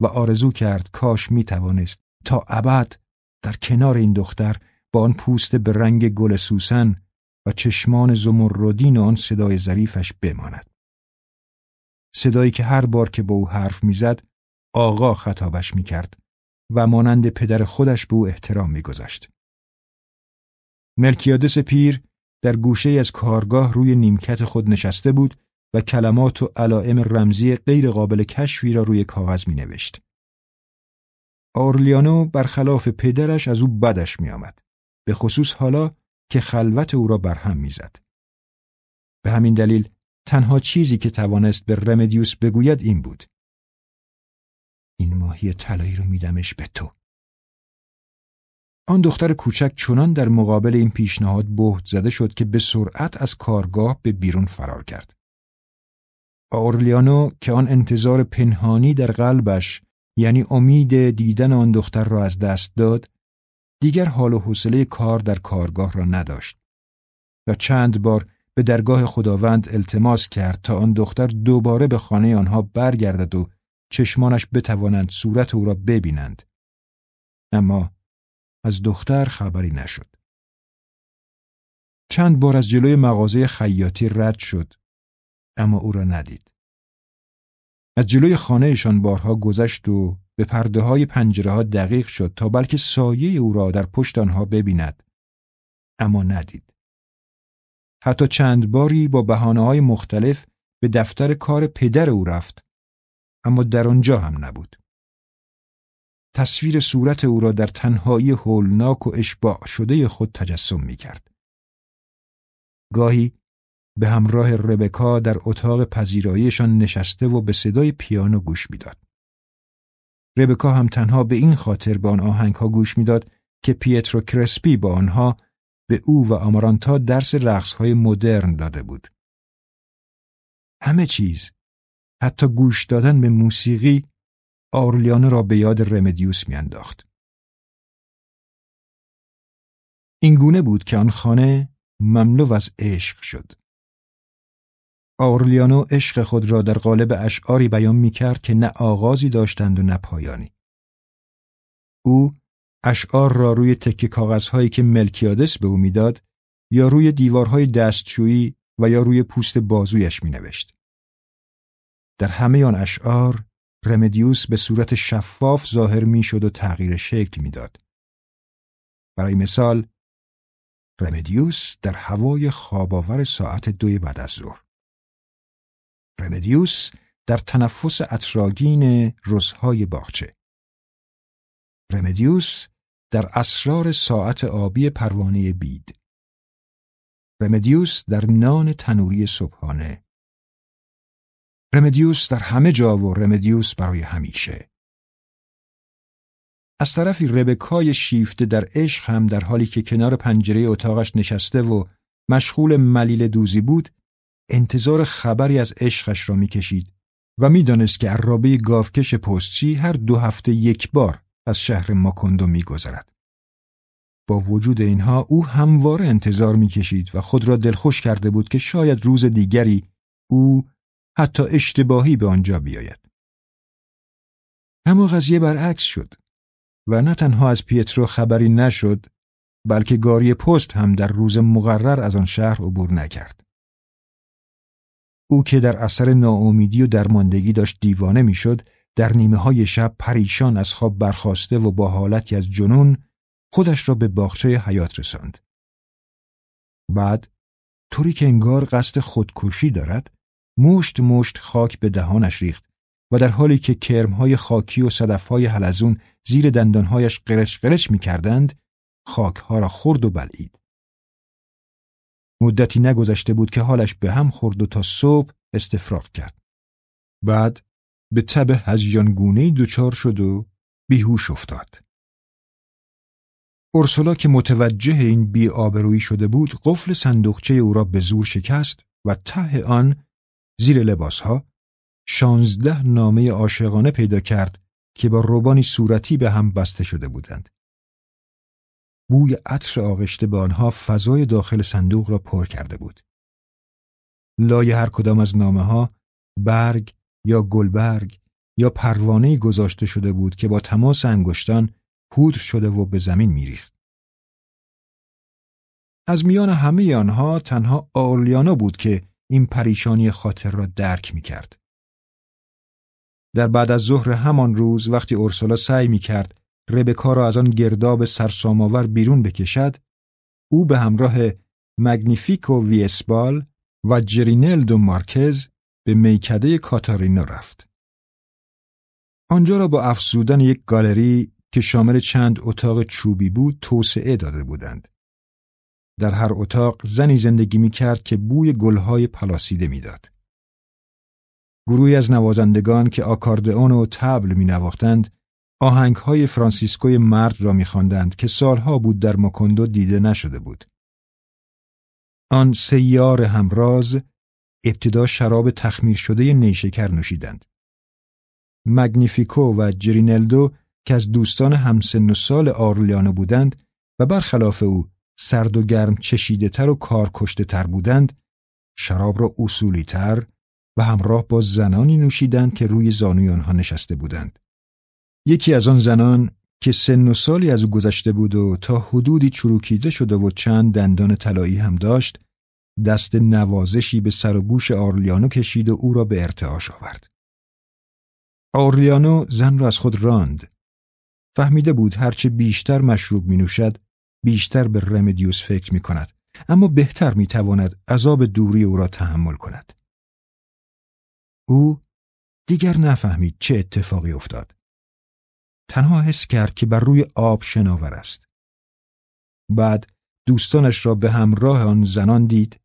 و 0.00 0.06
آرزو 0.06 0.52
کرد 0.52 0.90
کاش 0.92 1.32
می 1.32 1.44
توانست 1.44 2.00
تا 2.24 2.44
ابد 2.48 2.96
در 3.44 3.52
کنار 3.52 3.96
این 3.96 4.12
دختر 4.12 4.56
با 4.92 5.02
آن 5.02 5.12
پوست 5.12 5.56
به 5.56 5.72
رنگ 5.72 6.08
گل 6.08 6.36
سوسن 6.36 7.02
و 7.46 7.52
چشمان 7.52 8.14
زمردین 8.14 8.98
آن 8.98 9.16
صدای 9.16 9.58
ظریفش 9.58 10.12
بماند. 10.22 10.70
صدایی 12.14 12.50
که 12.50 12.64
هر 12.64 12.86
بار 12.86 13.10
که 13.10 13.22
با 13.22 13.34
او 13.34 13.48
حرف 13.48 13.84
می‌زد 13.84 14.22
آقا 14.74 15.14
خطابش 15.14 15.74
می‌کرد 15.74 16.16
و 16.74 16.86
مانند 16.86 17.28
پدر 17.28 17.64
خودش 17.64 18.06
به 18.06 18.14
او 18.14 18.26
احترام 18.26 18.70
میگذاشت. 18.70 19.28
ملکیادس 20.98 21.58
پیر 21.58 22.02
در 22.42 22.56
گوشه 22.56 22.90
از 22.90 23.10
کارگاه 23.10 23.72
روی 23.72 23.94
نیمکت 23.94 24.44
خود 24.44 24.68
نشسته 24.68 25.12
بود 25.12 25.34
و 25.74 25.80
کلمات 25.80 26.42
و 26.42 26.48
علائم 26.56 26.98
رمزی 26.98 27.56
غیر 27.56 27.90
قابل 27.90 28.22
کشفی 28.22 28.72
را 28.72 28.82
روی 28.82 29.04
کاغذ 29.04 29.48
می 29.48 29.54
نوشت. 29.54 30.00
آرلیانو 31.54 32.24
برخلاف 32.24 32.88
پدرش 32.88 33.48
از 33.48 33.62
او 33.62 33.68
بدش 33.68 34.20
می 34.20 34.30
آمد. 34.30 34.58
به 35.06 35.14
خصوص 35.14 35.52
حالا 35.52 35.90
که 36.30 36.40
خلوت 36.40 36.94
او 36.94 37.06
را 37.06 37.18
برهم 37.18 37.56
می‌زد. 37.56 37.96
به 39.24 39.30
همین 39.30 39.54
دلیل 39.54 39.88
تنها 40.28 40.60
چیزی 40.60 40.98
که 40.98 41.10
توانست 41.10 41.64
به 41.64 41.74
رمدیوس 41.74 42.36
بگوید 42.36 42.82
این 42.82 43.02
بود. 43.02 43.24
این 45.00 45.16
ماهی 45.16 45.52
طلایی 45.54 45.96
رو 45.96 46.04
میدمش 46.04 46.54
به 46.54 46.66
تو. 46.74 46.92
آن 48.88 49.00
دختر 49.00 49.32
کوچک 49.32 49.72
چنان 49.76 50.12
در 50.12 50.28
مقابل 50.28 50.74
این 50.74 50.90
پیشنهاد 50.90 51.46
بهت 51.46 51.86
زده 51.86 52.10
شد 52.10 52.34
که 52.34 52.44
به 52.44 52.58
سرعت 52.58 53.22
از 53.22 53.34
کارگاه 53.34 54.00
به 54.02 54.12
بیرون 54.12 54.46
فرار 54.46 54.84
کرد. 54.84 55.16
اورلیانو 56.52 57.30
که 57.40 57.52
آن 57.52 57.68
انتظار 57.68 58.24
پنهانی 58.24 58.94
در 58.94 59.12
قلبش 59.12 59.82
یعنی 60.16 60.44
امید 60.50 61.10
دیدن 61.10 61.52
آن 61.52 61.72
دختر 61.72 62.04
را 62.04 62.24
از 62.24 62.38
دست 62.38 62.76
داد 62.76 63.10
دیگر 63.80 64.04
حال 64.04 64.32
و 64.32 64.38
حوصله 64.38 64.84
کار 64.84 65.18
در 65.18 65.38
کارگاه 65.38 65.92
را 65.92 66.04
نداشت 66.04 66.58
و 67.48 67.54
چند 67.54 68.02
بار 68.02 68.26
به 68.54 68.62
درگاه 68.62 69.06
خداوند 69.06 69.68
التماس 69.70 70.28
کرد 70.28 70.60
تا 70.62 70.78
آن 70.78 70.92
دختر 70.92 71.26
دوباره 71.26 71.86
به 71.86 71.98
خانه 71.98 72.36
آنها 72.36 72.62
برگردد 72.62 73.34
و 73.34 73.50
چشمانش 73.90 74.46
بتوانند 74.54 75.10
صورت 75.10 75.54
او 75.54 75.64
را 75.64 75.74
ببینند 75.74 76.42
اما 77.52 77.92
از 78.64 78.82
دختر 78.82 79.24
خبری 79.24 79.70
نشد. 79.70 80.16
چند 82.10 82.40
بار 82.40 82.56
از 82.56 82.68
جلوی 82.68 82.96
مغازه 82.96 83.46
خیاطی 83.46 84.08
رد 84.08 84.38
شد 84.38 84.74
اما 85.56 85.78
او 85.78 85.92
را 85.92 86.04
ندید. 86.04 86.51
از 87.96 88.06
جلوی 88.06 88.36
خانهشان 88.36 89.02
بارها 89.02 89.34
گذشت 89.34 89.88
و 89.88 90.18
به 90.38 90.44
پرده 90.44 90.80
های 90.80 91.06
پنجره 91.06 91.50
ها 91.50 91.62
دقیق 91.62 92.06
شد 92.06 92.32
تا 92.36 92.48
بلکه 92.48 92.76
سایه 92.76 93.40
او 93.40 93.52
را 93.52 93.70
در 93.70 93.86
پشت 93.86 94.18
آنها 94.18 94.44
ببیند 94.44 95.02
اما 95.98 96.22
ندید. 96.22 96.74
حتی 98.04 98.28
چند 98.28 98.70
باری 98.70 99.08
با 99.08 99.22
بحانه 99.22 99.60
های 99.60 99.80
مختلف 99.80 100.46
به 100.82 100.88
دفتر 100.88 101.34
کار 101.34 101.66
پدر 101.66 102.10
او 102.10 102.24
رفت 102.24 102.64
اما 103.44 103.62
در 103.62 103.88
آنجا 103.88 104.18
هم 104.18 104.44
نبود. 104.44 104.76
تصویر 106.36 106.80
صورت 106.80 107.24
او 107.24 107.40
را 107.40 107.52
در 107.52 107.66
تنهایی 107.66 108.30
هولناک 108.30 109.06
و 109.06 109.12
اشباع 109.14 109.66
شده 109.66 110.08
خود 110.08 110.30
تجسم 110.34 110.80
می 110.80 110.96
کرد. 110.96 111.30
گاهی 112.94 113.32
به 113.98 114.08
همراه 114.08 114.56
ربکا 114.56 115.20
در 115.20 115.36
اتاق 115.40 115.84
پذیراییشان 115.84 116.78
نشسته 116.78 117.26
و 117.26 117.40
به 117.40 117.52
صدای 117.52 117.92
پیانو 117.92 118.40
گوش 118.40 118.70
می‌داد. 118.70 118.98
ربکا 120.38 120.70
هم 120.70 120.86
تنها 120.86 121.24
به 121.24 121.36
این 121.36 121.54
خاطر 121.54 121.98
به 121.98 122.08
آن 122.08 122.20
آهنگ 122.20 122.54
ها 122.54 122.68
گوش 122.68 122.98
می‌داد 122.98 123.30
که 123.64 123.72
پیترو 123.72 124.20
کرسپی 124.20 124.76
با 124.76 124.94
آنها 124.94 125.36
به 125.88 126.02
او 126.04 126.28
و 126.28 126.34
آمارانتا 126.34 126.98
درس 126.98 127.34
رقصهای 127.34 127.94
مدرن 127.94 128.56
داده 128.56 128.82
بود. 128.82 129.08
همه 130.82 131.06
چیز، 131.06 131.50
حتی 132.22 132.48
گوش 132.48 132.84
دادن 132.84 133.20
به 133.20 133.28
موسیقی، 133.28 134.04
آرلیانو 134.72 135.30
را 135.30 135.42
به 135.42 135.56
یاد 135.56 135.94
رمدیوس 135.94 136.48
میانداخت. 136.48 137.06
این 140.22 140.34
گونه 140.34 140.62
بود 140.62 140.84
که 140.84 140.96
آن 140.96 141.10
خانه 141.10 141.68
مملو 142.00 142.52
از 142.52 142.70
عشق 142.78 143.22
شد. 143.22 143.52
آورلیانو 145.22 145.84
عشق 145.90 146.22
خود 146.22 146.50
را 146.50 146.62
در 146.62 146.78
قالب 146.78 147.12
اشعاری 147.18 147.68
بیان 147.68 147.96
می 147.96 148.10
کرد 148.10 148.40
که 148.40 148.54
نه 148.54 148.68
آغازی 148.76 149.28
داشتند 149.28 149.78
و 149.78 149.82
نه 149.82 149.96
پایانی. 149.96 150.52
او 152.04 152.36
اشعار 152.84 153.36
را 153.36 153.52
روی 153.52 153.74
تکه 153.74 154.08
کاغذهایی 154.08 154.68
که 154.68 154.82
ملکیادس 154.82 155.58
به 155.58 155.66
او 155.66 155.76
می‌داد 155.76 156.22
یا 156.72 156.88
روی 156.88 157.12
دیوارهای 157.12 157.66
دستشویی 157.66 158.54
و 158.80 158.90
یا 158.90 159.02
روی 159.02 159.22
پوست 159.22 159.58
بازویش 159.58 160.22
می 160.22 160.30
نوشت. 160.30 160.74
در 162.20 162.28
همه 162.28 162.64
آن 162.64 162.74
اشعار 162.74 163.44
رمدیوس 163.84 164.46
به 164.46 164.56
صورت 164.56 164.94
شفاف 164.94 165.66
ظاهر 165.66 166.04
می 166.04 166.22
شد 166.22 166.44
و 166.44 166.50
تغییر 166.50 166.96
شکل 166.96 167.42
می‌داد. 167.42 167.76
برای 169.18 169.34
مثال 169.34 169.86
رمدیوس 171.00 171.76
در 171.82 171.92
هوای 171.92 172.50
خواباور 172.50 173.24
ساعت 173.24 173.68
دوی 173.68 173.98
بعد 173.98 174.20
از 174.20 174.30
ظهر 174.30 174.62
رمدیوس 176.20 176.90
در 177.26 177.36
تنفس 177.36 178.00
اطراگین 178.00 179.12
روزهای 179.24 179.86
باغچه. 179.86 180.36
رمدیوس 181.92 182.66
در 183.12 183.30
اسرار 183.34 183.92
ساعت 183.92 184.44
آبی 184.44 184.90
پروانه 184.90 185.52
بید. 185.52 185.98
رمدیوس 187.42 188.04
در 188.08 188.24
نان 188.30 188.72
تنوری 188.72 189.26
صبحانه. 189.26 190.04
رمدیوس 191.74 192.28
در 192.28 192.38
همه 192.38 192.72
جا 192.72 192.96
و 192.96 193.14
رمدیوس 193.14 193.74
برای 193.74 194.00
همیشه. 194.00 194.70
از 196.80 196.92
طرفی 196.92 197.26
ربکای 197.26 197.94
شیفته 197.94 198.46
در 198.46 198.68
عشق 198.74 199.10
هم 199.10 199.26
در 199.26 199.44
حالی 199.44 199.66
که 199.66 199.82
کنار 199.82 200.16
پنجره 200.16 200.60
اتاقش 200.60 201.16
نشسته 201.16 201.62
و 201.62 201.84
مشغول 202.30 202.76
ملیل 202.76 203.28
دوزی 203.28 203.60
بود 203.60 203.88
انتظار 204.52 205.04
خبری 205.04 205.58
از 205.58 205.74
عشقش 205.80 206.28
را 206.28 206.34
می‌کشید 206.34 206.92
و 207.40 207.48
می‌دانست 207.48 208.00
که 208.00 208.10
عرابه 208.10 208.56
گاوکش 208.56 209.14
پستچی 209.14 209.74
هر 209.74 209.92
دو 209.92 210.16
هفته 210.16 210.52
یک 210.52 210.90
بار 210.92 211.22
از 211.46 211.58
شهر 211.58 211.92
ماکندو 211.92 212.46
میگذرد. 212.46 213.12
با 214.28 214.40
وجود 214.40 214.80
اینها 214.80 215.18
او 215.18 215.46
همواره 215.46 216.06
انتظار 216.06 216.56
می‌کشید 216.56 217.14
و 217.14 217.20
خود 217.20 217.48
را 217.48 217.56
دلخوش 217.56 218.00
کرده 218.00 218.30
بود 218.30 218.48
که 218.48 218.58
شاید 218.58 219.04
روز 219.04 219.24
دیگری 219.24 219.84
او 220.30 220.68
حتی 221.18 221.42
اشتباهی 221.42 222.16
به 222.16 222.26
آنجا 222.26 222.60
بیاید. 222.60 222.98
اما 224.86 225.06
قضیه 225.06 225.38
برعکس 225.38 225.82
شد. 225.82 226.14
و 226.88 227.02
نه 227.02 227.14
تنها 227.14 227.50
از 227.50 227.64
پیترو 227.64 228.06
خبری 228.06 228.48
نشد 228.48 229.06
بلکه 229.68 229.96
گاری 229.96 230.34
پست 230.34 230.76
هم 230.76 230.94
در 230.94 231.08
روز 231.08 231.38
مقرر 231.38 232.00
از 232.00 232.16
آن 232.16 232.24
شهر 232.24 232.62
عبور 232.62 232.92
نکرد. 232.92 233.40
او 235.32 235.42
که 235.42 235.60
در 235.60 235.76
اثر 235.76 236.12
ناامیدی 236.12 236.82
و 236.82 236.86
درماندگی 236.86 237.52
داشت 237.52 237.78
دیوانه 237.80 238.22
می‌شد 238.22 238.68
در 238.96 239.12
نیمه 239.12 239.36
های 239.36 239.66
شب 239.66 239.94
پریشان 239.98 240.56
از 240.56 240.74
خواب 240.74 240.98
برخواسته 240.98 241.58
و 241.58 241.70
با 241.70 241.88
حالتی 241.88 242.36
از 242.36 242.50
جنون 242.50 242.96
خودش 243.54 243.88
را 243.88 243.94
به 243.94 244.08
باغچه 244.08 244.48
حیات 244.48 244.98
رساند. 244.98 245.38
بعد 246.94 247.28
طوری 247.90 248.12
که 248.12 248.26
انگار 248.26 248.64
قصد 248.64 249.00
خودکشی 249.00 249.70
دارد 249.70 250.10
مشت 250.58 251.00
مشت 251.00 251.38
خاک 251.38 251.78
به 251.78 251.88
دهانش 251.88 252.42
ریخت 252.42 252.64
و 253.12 253.18
در 253.18 253.28
حالی 253.28 253.58
که 253.58 253.74
کرمهای 253.74 254.36
خاکی 254.36 254.82
و 254.82 254.90
صدفهای 254.90 255.46
حلزون 255.46 256.00
زیر 256.28 256.50
دندانهایش 256.50 257.20
قرش 257.26 257.58
قرش 257.58 257.90
می 257.90 257.98
کردند، 257.98 258.58
خاکها 259.06 259.58
را 259.58 259.68
خورد 259.68 260.04
و 260.04 260.10
بلعید. 260.10 260.61
مدتی 262.42 262.80
نگذشته 262.80 263.34
بود 263.34 263.50
که 263.50 263.60
حالش 263.60 263.94
به 263.94 264.12
هم 264.12 264.30
خورد 264.30 264.62
و 264.62 264.66
تا 264.66 264.82
صبح 264.82 265.32
استفراغ 265.54 266.08
کرد. 266.12 266.38
بعد 267.24 267.60
به 268.12 268.22
تب 268.22 268.50
هزیانگونهی 268.50 269.50
دچار 269.50 269.92
شد 269.92 270.20
و 270.20 270.46
بیهوش 270.90 271.30
افتاد. 271.30 271.80
اورسولا 273.74 274.14
که 274.14 274.28
متوجه 274.28 274.94
این 274.94 275.32
بی 275.32 275.48
آبرویی 275.48 276.00
شده 276.00 276.28
بود 276.28 276.54
قفل 276.64 276.92
صندوقچه 276.92 277.54
او 277.54 277.72
را 277.72 277.84
به 277.84 278.00
زور 278.00 278.24
شکست 278.24 278.80
و 279.06 279.14
ته 279.14 279.64
آن 279.64 279.96
زیر 280.60 280.82
لباسها 280.82 281.44
شانزده 282.08 282.82
نامه 282.82 283.30
عاشقانه 283.30 283.90
پیدا 283.90 284.20
کرد 284.20 284.62
که 284.96 285.08
با 285.08 285.20
روبانی 285.20 285.62
صورتی 285.62 286.16
به 286.16 286.30
هم 286.30 286.52
بسته 286.52 286.84
شده 286.84 287.08
بودند. 287.08 287.48
بوی 289.12 289.36
عطر 289.46 289.80
آغشته 289.80 290.26
به 290.26 290.38
آنها 290.38 290.70
فضای 290.70 291.26
داخل 291.26 291.62
صندوق 291.62 292.10
را 292.10 292.18
پر 292.18 292.46
کرده 292.46 292.76
بود. 292.76 293.00
لای 294.40 294.70
هر 294.70 294.88
کدام 294.88 295.18
از 295.18 295.36
نامه 295.36 295.62
ها 295.62 295.90
برگ 296.38 296.94
یا 297.26 297.42
گلبرگ 297.42 298.20
یا 298.58 298.70
پروانه 298.70 299.38
گذاشته 299.38 299.86
شده 299.86 300.12
بود 300.12 300.34
که 300.34 300.48
با 300.48 300.60
تماس 300.60 301.04
انگشتان 301.04 301.74
پودر 302.12 302.38
شده 302.38 302.68
و 302.68 302.86
به 302.86 302.98
زمین 302.98 303.32
میریخت. 303.32 303.74
از 306.08 306.24
میان 306.24 306.48
همه 306.48 306.96
آنها 306.96 307.38
تنها 307.38 307.90
آرلیانا 307.94 308.54
بود 308.54 308.76
که 308.76 309.02
این 309.30 309.46
پریشانی 309.46 310.10
خاطر 310.10 310.50
را 310.50 310.66
درک 310.66 311.14
می 311.14 311.20
کرد. 311.20 311.56
در 313.36 313.48
بعد 313.48 313.70
از 313.70 313.80
ظهر 313.80 314.12
همان 314.12 314.54
روز 314.54 314.88
وقتی 314.88 315.14
اورسولا 315.14 315.56
سعی 315.56 315.88
می 315.88 315.98
کرد 315.98 316.41
ربکا 316.70 317.12
را 317.12 317.28
از 317.28 317.36
آن 317.36 317.50
گرداب 317.50 318.04
سرسامآور 318.04 318.86
بیرون 318.86 319.22
بکشد 319.22 319.76
او 320.52 320.64
به 320.64 320.78
همراه 320.78 321.14
مگنیفیکو 321.80 322.66
ویسبال 322.66 323.46
و 323.90 324.00
جرینلدو 324.00 324.78
مارکز 324.78 325.48
به 325.86 325.94
میکده 325.94 326.58
کاتارینا 326.58 327.24
رفت. 327.24 327.68
آنجا 329.30 329.58
را 329.58 329.68
با 329.68 329.82
افزودن 329.82 330.40
یک 330.40 330.62
گالری 330.66 331.32
که 331.52 331.60
شامل 331.60 332.00
چند 332.00 332.38
اتاق 332.40 332.82
چوبی 332.82 333.30
بود 333.30 333.58
توسعه 333.60 334.16
داده 334.16 334.44
بودند. 334.44 334.88
در 336.00 336.10
هر 336.10 336.28
اتاق 336.32 336.86
زنی 336.86 337.18
زندگی 337.18 337.58
می 337.58 337.70
کرد 337.70 338.02
که 338.02 338.16
بوی 338.16 338.52
گلهای 338.52 339.06
پلاسیده 339.06 339.68
می‌داد. 339.68 340.10
گروهی 341.68 341.96
از 341.96 342.10
نوازندگان 342.10 342.90
که 342.90 343.04
آکاردئون 343.04 343.70
و 343.70 343.86
تبل 343.86 344.34
می 344.34 344.44
نواختند 344.44 345.14
آهنگ 345.62 345.96
های 345.96 346.26
فرانسیسکوی 346.26 346.98
مرد 346.98 347.40
را 347.40 347.52
می 347.52 347.64
خواندند 347.64 348.16
که 348.16 348.28
سالها 348.28 348.78
بود 348.78 348.98
در 348.98 349.16
ماکندو 349.16 349.66
دیده 349.66 350.00
نشده 350.00 350.38
بود. 350.38 350.64
آن 352.30 352.52
سیار 352.52 353.22
همراز 353.22 354.00
ابتدا 354.64 355.06
شراب 355.06 355.50
تخمیر 355.50 355.96
شده 355.96 356.34
نیشکر 356.34 356.90
نوشیدند. 356.90 357.44
مگنیفیکو 358.66 359.54
و 359.56 359.72
جرینلدو 359.78 360.50
که 360.86 360.94
از 360.94 361.12
دوستان 361.12 361.52
همسن 361.52 362.10
و 362.10 362.14
سال 362.14 362.48
آرلیانو 362.48 363.12
بودند 363.12 363.56
و 363.98 364.06
برخلاف 364.06 364.62
او 364.62 364.88
سرد 365.18 365.56
و 365.56 365.62
گرم 365.62 365.96
چشیده 365.96 366.48
تر 366.48 366.70
و 366.70 366.74
کار 366.74 367.10
کشته 367.14 367.44
تر 367.44 367.66
بودند 367.66 368.12
شراب 368.78 369.20
را 369.20 369.34
اصولی 369.38 369.84
تر 369.84 370.26
و 370.78 370.82
همراه 370.82 371.26
با 371.28 371.40
زنانی 371.40 371.96
نوشیدند 371.96 372.54
که 372.54 372.66
روی 372.66 372.90
زانوی 372.90 373.28
آنها 373.28 373.52
نشسته 373.52 373.96
بودند. 373.96 374.38
یکی 375.26 375.54
از 375.54 375.68
آن 375.68 375.78
زنان 375.78 376.30
که 376.62 376.72
سن 376.72 377.08
و 377.08 377.14
سالی 377.14 377.50
از 377.50 377.62
او 377.62 377.70
گذشته 377.70 378.12
بود 378.12 378.34
و 378.34 378.56
تا 378.56 378.78
حدودی 378.78 379.30
چروکیده 379.30 379.90
شده 379.90 380.14
و 380.14 380.30
چند 380.30 380.74
دندان 380.74 381.16
طلایی 381.16 381.56
هم 381.56 381.76
داشت 381.76 382.18
دست 382.86 383.14
نوازشی 383.14 384.00
به 384.00 384.10
سر 384.10 384.36
و 384.36 384.42
گوش 384.42 384.70
آرلیانو 384.70 385.28
کشید 385.28 385.68
و 385.68 385.76
او 385.80 385.92
را 385.92 386.04
به 386.04 386.22
ارتعاش 386.22 386.70
آورد. 386.70 387.06
آرلیانو 388.54 389.26
زن 389.28 389.58
را 389.58 389.66
از 389.66 389.78
خود 389.78 390.02
راند. 390.02 390.54
فهمیده 391.36 391.72
بود 391.72 391.94
هرچه 391.94 392.28
بیشتر 392.28 392.80
مشروب 392.80 393.26
می 393.26 393.36
نوشد 393.36 393.78
بیشتر 394.24 394.68
به 394.68 394.80
رمدیوس 394.80 395.42
فکر 395.42 395.74
می 395.74 395.80
کند 395.80 396.12
اما 396.48 396.68
بهتر 396.68 397.14
می 397.14 397.26
تواند 397.26 397.80
عذاب 397.88 398.24
دوری 398.24 398.64
او 398.64 398.76
را 398.76 398.88
تحمل 398.88 399.34
کند. 399.34 399.72
او 401.48 401.80
دیگر 402.48 402.78
نفهمید 402.78 403.36
چه 403.40 403.58
اتفاقی 403.58 404.12
افتاد. 404.12 404.61
تنها 405.70 406.02
حس 406.02 406.26
کرد 406.26 406.54
که 406.54 406.66
بر 406.66 406.80
روی 406.80 407.06
آب 407.14 407.42
شناور 407.42 407.94
است. 407.94 408.24
بعد 409.50 409.86
دوستانش 410.26 410.86
را 410.86 410.94
به 410.94 411.10
همراه 411.10 411.62
آن 411.62 411.84
زنان 411.84 412.26
دید 412.26 412.60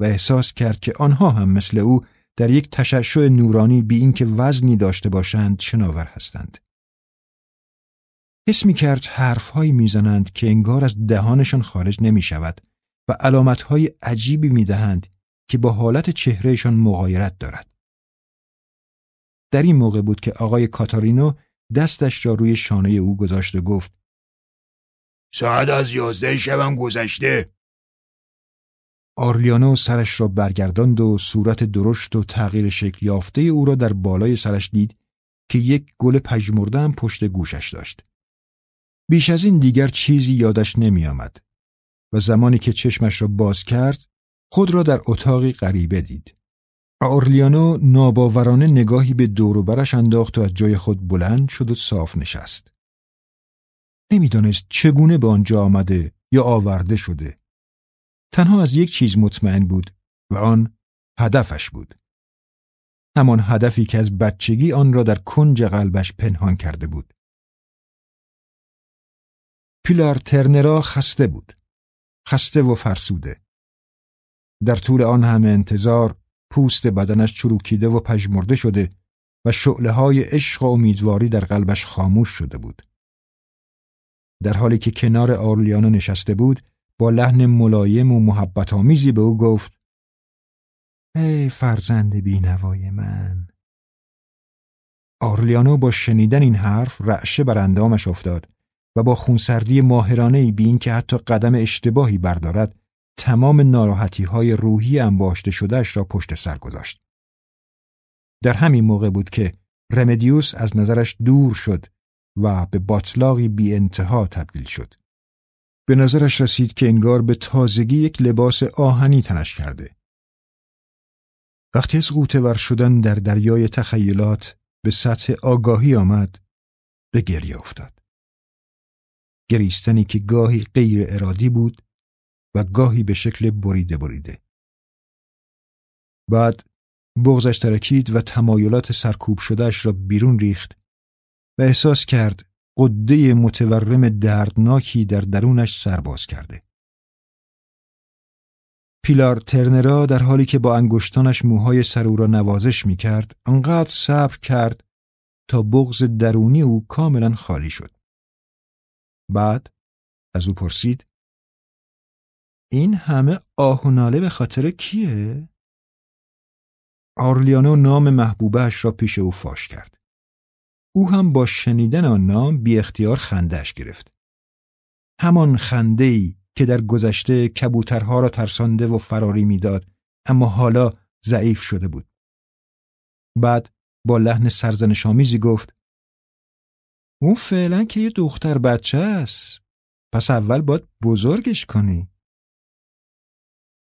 و 0.00 0.04
احساس 0.04 0.52
کرد 0.52 0.80
که 0.80 0.92
آنها 0.98 1.30
هم 1.30 1.50
مثل 1.50 1.78
او 1.78 2.04
در 2.36 2.50
یک 2.50 2.70
تشعشع 2.70 3.28
نورانی 3.28 3.82
بی 3.82 3.98
اینکه 3.98 4.24
وزنی 4.24 4.76
داشته 4.76 5.08
باشند 5.08 5.60
شناور 5.60 6.04
هستند. 6.04 6.58
حس 8.48 8.66
می 8.66 8.74
کرد 8.74 9.04
حرفهایی 9.04 9.72
می‌زنند 9.72 10.32
که 10.32 10.46
انگار 10.46 10.84
از 10.84 11.06
دهانشان 11.06 11.62
خارج 11.62 11.98
نمی 12.00 12.22
شود 12.22 12.60
و 13.08 13.12
علامتهای 13.12 13.90
عجیبی 14.02 14.48
می 14.48 14.64
دهند 14.64 15.06
که 15.50 15.58
با 15.58 15.72
حالت 15.72 16.10
چهرهشان 16.10 16.74
مغایرت 16.74 17.38
دارد. 17.38 17.70
در 19.52 19.62
این 19.62 19.76
موقع 19.76 20.02
بود 20.02 20.20
که 20.20 20.32
آقای 20.32 20.66
کاتارینو 20.66 21.32
دستش 21.74 22.26
را 22.26 22.34
روی 22.34 22.56
شانه 22.56 22.90
او 22.90 23.16
گذاشت 23.16 23.54
و 23.54 23.60
گفت 23.60 24.00
ساعت 25.34 25.68
از 25.68 25.90
یازده 25.90 26.38
شبم 26.38 26.76
گذشته 26.76 27.46
آرلیانو 29.16 29.76
سرش 29.76 30.20
را 30.20 30.28
برگرداند 30.28 31.00
و 31.00 31.18
صورت 31.18 31.64
درشت 31.64 32.16
و 32.16 32.24
تغییر 32.24 32.68
شکل 32.68 33.06
یافته 33.06 33.40
او 33.40 33.64
را 33.64 33.74
در 33.74 33.92
بالای 33.92 34.36
سرش 34.36 34.70
دید 34.70 34.96
که 35.48 35.58
یک 35.58 35.92
گل 35.98 36.18
پژمرده 36.18 36.78
هم 36.78 36.92
پشت 36.92 37.24
گوشش 37.24 37.74
داشت. 37.74 38.02
بیش 39.10 39.30
از 39.30 39.44
این 39.44 39.58
دیگر 39.58 39.88
چیزی 39.88 40.32
یادش 40.32 40.78
نمی 40.78 41.06
آمد 41.06 41.36
و 42.12 42.20
زمانی 42.20 42.58
که 42.58 42.72
چشمش 42.72 43.22
را 43.22 43.28
باز 43.28 43.64
کرد 43.64 44.04
خود 44.52 44.74
را 44.74 44.82
در 44.82 45.00
اتاقی 45.06 45.52
غریبه 45.52 46.00
دید. 46.00 46.34
اورلیانو 47.04 47.78
ناباورانه 47.82 48.66
نگاهی 48.66 49.14
به 49.14 49.26
دور 49.26 49.56
و 49.56 49.62
برش 49.62 49.94
انداخت 49.94 50.38
و 50.38 50.40
از 50.40 50.54
جای 50.54 50.76
خود 50.76 51.08
بلند 51.08 51.48
شد 51.48 51.70
و 51.70 51.74
صاف 51.74 52.16
نشست. 52.16 52.72
نمی‌دانست 54.12 54.66
چگونه 54.68 55.18
به 55.18 55.28
آنجا 55.28 55.62
آمده 55.62 56.12
یا 56.32 56.42
آورده 56.42 56.96
شده. 56.96 57.36
تنها 58.32 58.62
از 58.62 58.74
یک 58.74 58.90
چیز 58.92 59.18
مطمئن 59.18 59.68
بود 59.68 59.94
و 60.32 60.36
آن 60.36 60.76
هدفش 61.20 61.70
بود. 61.70 61.94
همان 63.16 63.40
هدفی 63.42 63.84
که 63.84 63.98
از 63.98 64.18
بچگی 64.18 64.72
آن 64.72 64.92
را 64.92 65.02
در 65.02 65.14
کنج 65.14 65.62
قلبش 65.62 66.12
پنهان 66.12 66.56
کرده 66.56 66.86
بود. 66.86 67.14
پیلار 69.86 70.14
ترنرا 70.14 70.80
خسته 70.80 71.26
بود. 71.26 71.52
خسته 72.28 72.62
و 72.62 72.74
فرسوده. 72.74 73.36
در 74.64 74.76
طول 74.76 75.02
آن 75.02 75.24
همه 75.24 75.48
انتظار 75.48 76.16
پوست 76.54 76.86
بدنش 76.86 77.34
چروکیده 77.34 77.88
و 77.88 78.00
پژمرده 78.00 78.56
شده 78.56 78.88
و 79.46 79.52
شعله 79.52 79.90
های 79.90 80.22
عشق 80.22 80.62
و 80.62 80.66
امیدواری 80.66 81.28
در 81.28 81.40
قلبش 81.40 81.86
خاموش 81.86 82.28
شده 82.28 82.58
بود. 82.58 82.82
در 84.42 84.52
حالی 84.52 84.78
که 84.78 84.90
کنار 84.90 85.32
آرلیانو 85.32 85.90
نشسته 85.90 86.34
بود 86.34 86.60
با 86.98 87.10
لحن 87.10 87.46
ملایم 87.46 88.12
و 88.12 88.20
محبت 88.20 88.72
آمیزی 88.72 89.12
به 89.12 89.20
او 89.20 89.38
گفت 89.38 89.72
ای 91.16 91.48
فرزند 91.48 92.16
بینوای 92.16 92.90
من 92.90 93.46
آرلیانو 95.20 95.76
با 95.76 95.90
شنیدن 95.90 96.42
این 96.42 96.54
حرف 96.54 97.00
رعشه 97.00 97.44
بر 97.44 97.58
اندامش 97.58 98.08
افتاد 98.08 98.48
و 98.96 99.02
با 99.02 99.14
خونسردی 99.14 99.80
ماهرانه 99.80 100.38
ای 100.38 100.52
بین 100.52 100.78
که 100.78 100.92
حتی 100.92 101.18
قدم 101.18 101.54
اشتباهی 101.54 102.18
بردارد 102.18 102.83
تمام 103.16 103.60
ناراحتی 103.60 104.24
های 104.24 104.52
روحی 104.52 105.00
انباشته 105.00 105.50
شدهش 105.50 105.96
را 105.96 106.04
پشت 106.04 106.34
سر 106.34 106.58
گذاشت. 106.58 107.00
در 108.42 108.52
همین 108.52 108.84
موقع 108.84 109.10
بود 109.10 109.30
که 109.30 109.52
رمدیوس 109.92 110.54
از 110.54 110.76
نظرش 110.76 111.16
دور 111.24 111.54
شد 111.54 111.86
و 112.42 112.66
به 112.66 112.78
باطلاقی 112.78 113.48
بی 113.48 113.74
انتها 113.74 114.26
تبدیل 114.26 114.64
شد. 114.64 114.94
به 115.88 115.94
نظرش 115.94 116.40
رسید 116.40 116.74
که 116.74 116.86
انگار 116.86 117.22
به 117.22 117.34
تازگی 117.34 117.96
یک 117.96 118.22
لباس 118.22 118.62
آهنی 118.62 119.22
تنش 119.22 119.54
کرده. 119.54 119.96
وقتی 121.74 121.98
از 121.98 122.10
غوطه 122.10 122.40
ور 122.40 122.54
شدن 122.54 123.00
در 123.00 123.14
دریای 123.14 123.68
تخیلات 123.68 124.56
به 124.84 124.90
سطح 124.90 125.32
آگاهی 125.42 125.94
آمد 125.94 126.38
به 127.12 127.20
گریه 127.20 127.56
افتاد. 127.56 127.98
گریستنی 129.50 130.04
که 130.04 130.18
گاهی 130.18 130.66
غیر 130.74 131.06
ارادی 131.08 131.48
بود 131.48 131.83
و 132.54 132.64
گاهی 132.64 133.02
به 133.02 133.14
شکل 133.14 133.50
بریده 133.50 133.96
بریده. 133.96 134.38
بعد 136.30 136.60
بغزش 137.24 137.58
ترکید 137.58 138.10
و 138.10 138.20
تمایلات 138.20 138.92
سرکوب 138.92 139.38
شدهش 139.38 139.86
را 139.86 139.92
بیرون 139.92 140.38
ریخت 140.38 140.78
و 141.58 141.62
احساس 141.62 142.04
کرد 142.04 142.48
قده 142.78 143.34
متورم 143.34 144.08
دردناکی 144.08 145.04
در 145.04 145.20
درونش 145.20 145.82
سرباز 145.82 146.26
کرده. 146.26 146.60
پیلار 149.04 149.36
ترنرا 149.36 150.06
در 150.06 150.22
حالی 150.22 150.46
که 150.46 150.58
با 150.58 150.76
انگشتانش 150.76 151.44
موهای 151.44 151.82
سر 151.82 152.08
او 152.08 152.16
را 152.16 152.26
نوازش 152.26 152.86
می 152.86 152.96
کرد 152.96 153.36
انقدر 153.46 153.90
صبر 153.90 154.36
کرد 154.36 154.84
تا 155.50 155.62
بغز 155.62 156.02
درونی 156.02 156.62
او 156.62 156.86
کاملا 156.86 157.34
خالی 157.34 157.70
شد. 157.70 157.90
بعد 159.32 159.70
از 160.34 160.48
او 160.48 160.54
پرسید 160.54 161.06
این 162.72 162.94
همه 162.94 163.38
آه 163.58 164.10
به 164.10 164.28
خاطر 164.28 164.70
کیه؟ 164.70 165.40
آرلیانو 167.18 167.76
نام 167.76 168.10
محبوبهش 168.10 168.84
را 168.84 168.92
پیش 168.92 169.18
او 169.18 169.30
فاش 169.30 169.68
کرد. 169.68 169.98
او 170.96 171.10
هم 171.10 171.32
با 171.32 171.46
شنیدن 171.46 172.04
آن 172.04 172.26
نام 172.26 172.62
بی 172.62 172.78
اختیار 172.78 173.16
خندش 173.16 173.74
گرفت. 173.74 174.12
همان 175.20 175.56
خنده 175.56 176.04
ای 176.04 176.34
که 176.56 176.64
در 176.64 176.80
گذشته 176.80 177.48
کبوترها 177.48 178.20
را 178.20 178.28
ترسانده 178.28 178.86
و 178.86 178.98
فراری 178.98 179.44
می‌داد 179.44 179.86
اما 180.28 180.46
حالا 180.46 180.92
ضعیف 181.26 181.62
شده 181.62 181.88
بود. 181.88 182.08
بعد 183.36 183.70
با 184.06 184.18
لحن 184.18 184.48
سرزنشآمیزی 184.48 185.38
گفت 185.38 185.74
او 187.22 187.34
فعلا 187.34 187.84
که 187.84 188.00
یه 188.00 188.10
دختر 188.10 188.58
بچه 188.58 188.98
است 188.98 189.60
پس 190.14 190.30
اول 190.30 190.60
باید 190.60 190.88
بزرگش 191.02 191.66
کنی. 191.66 192.13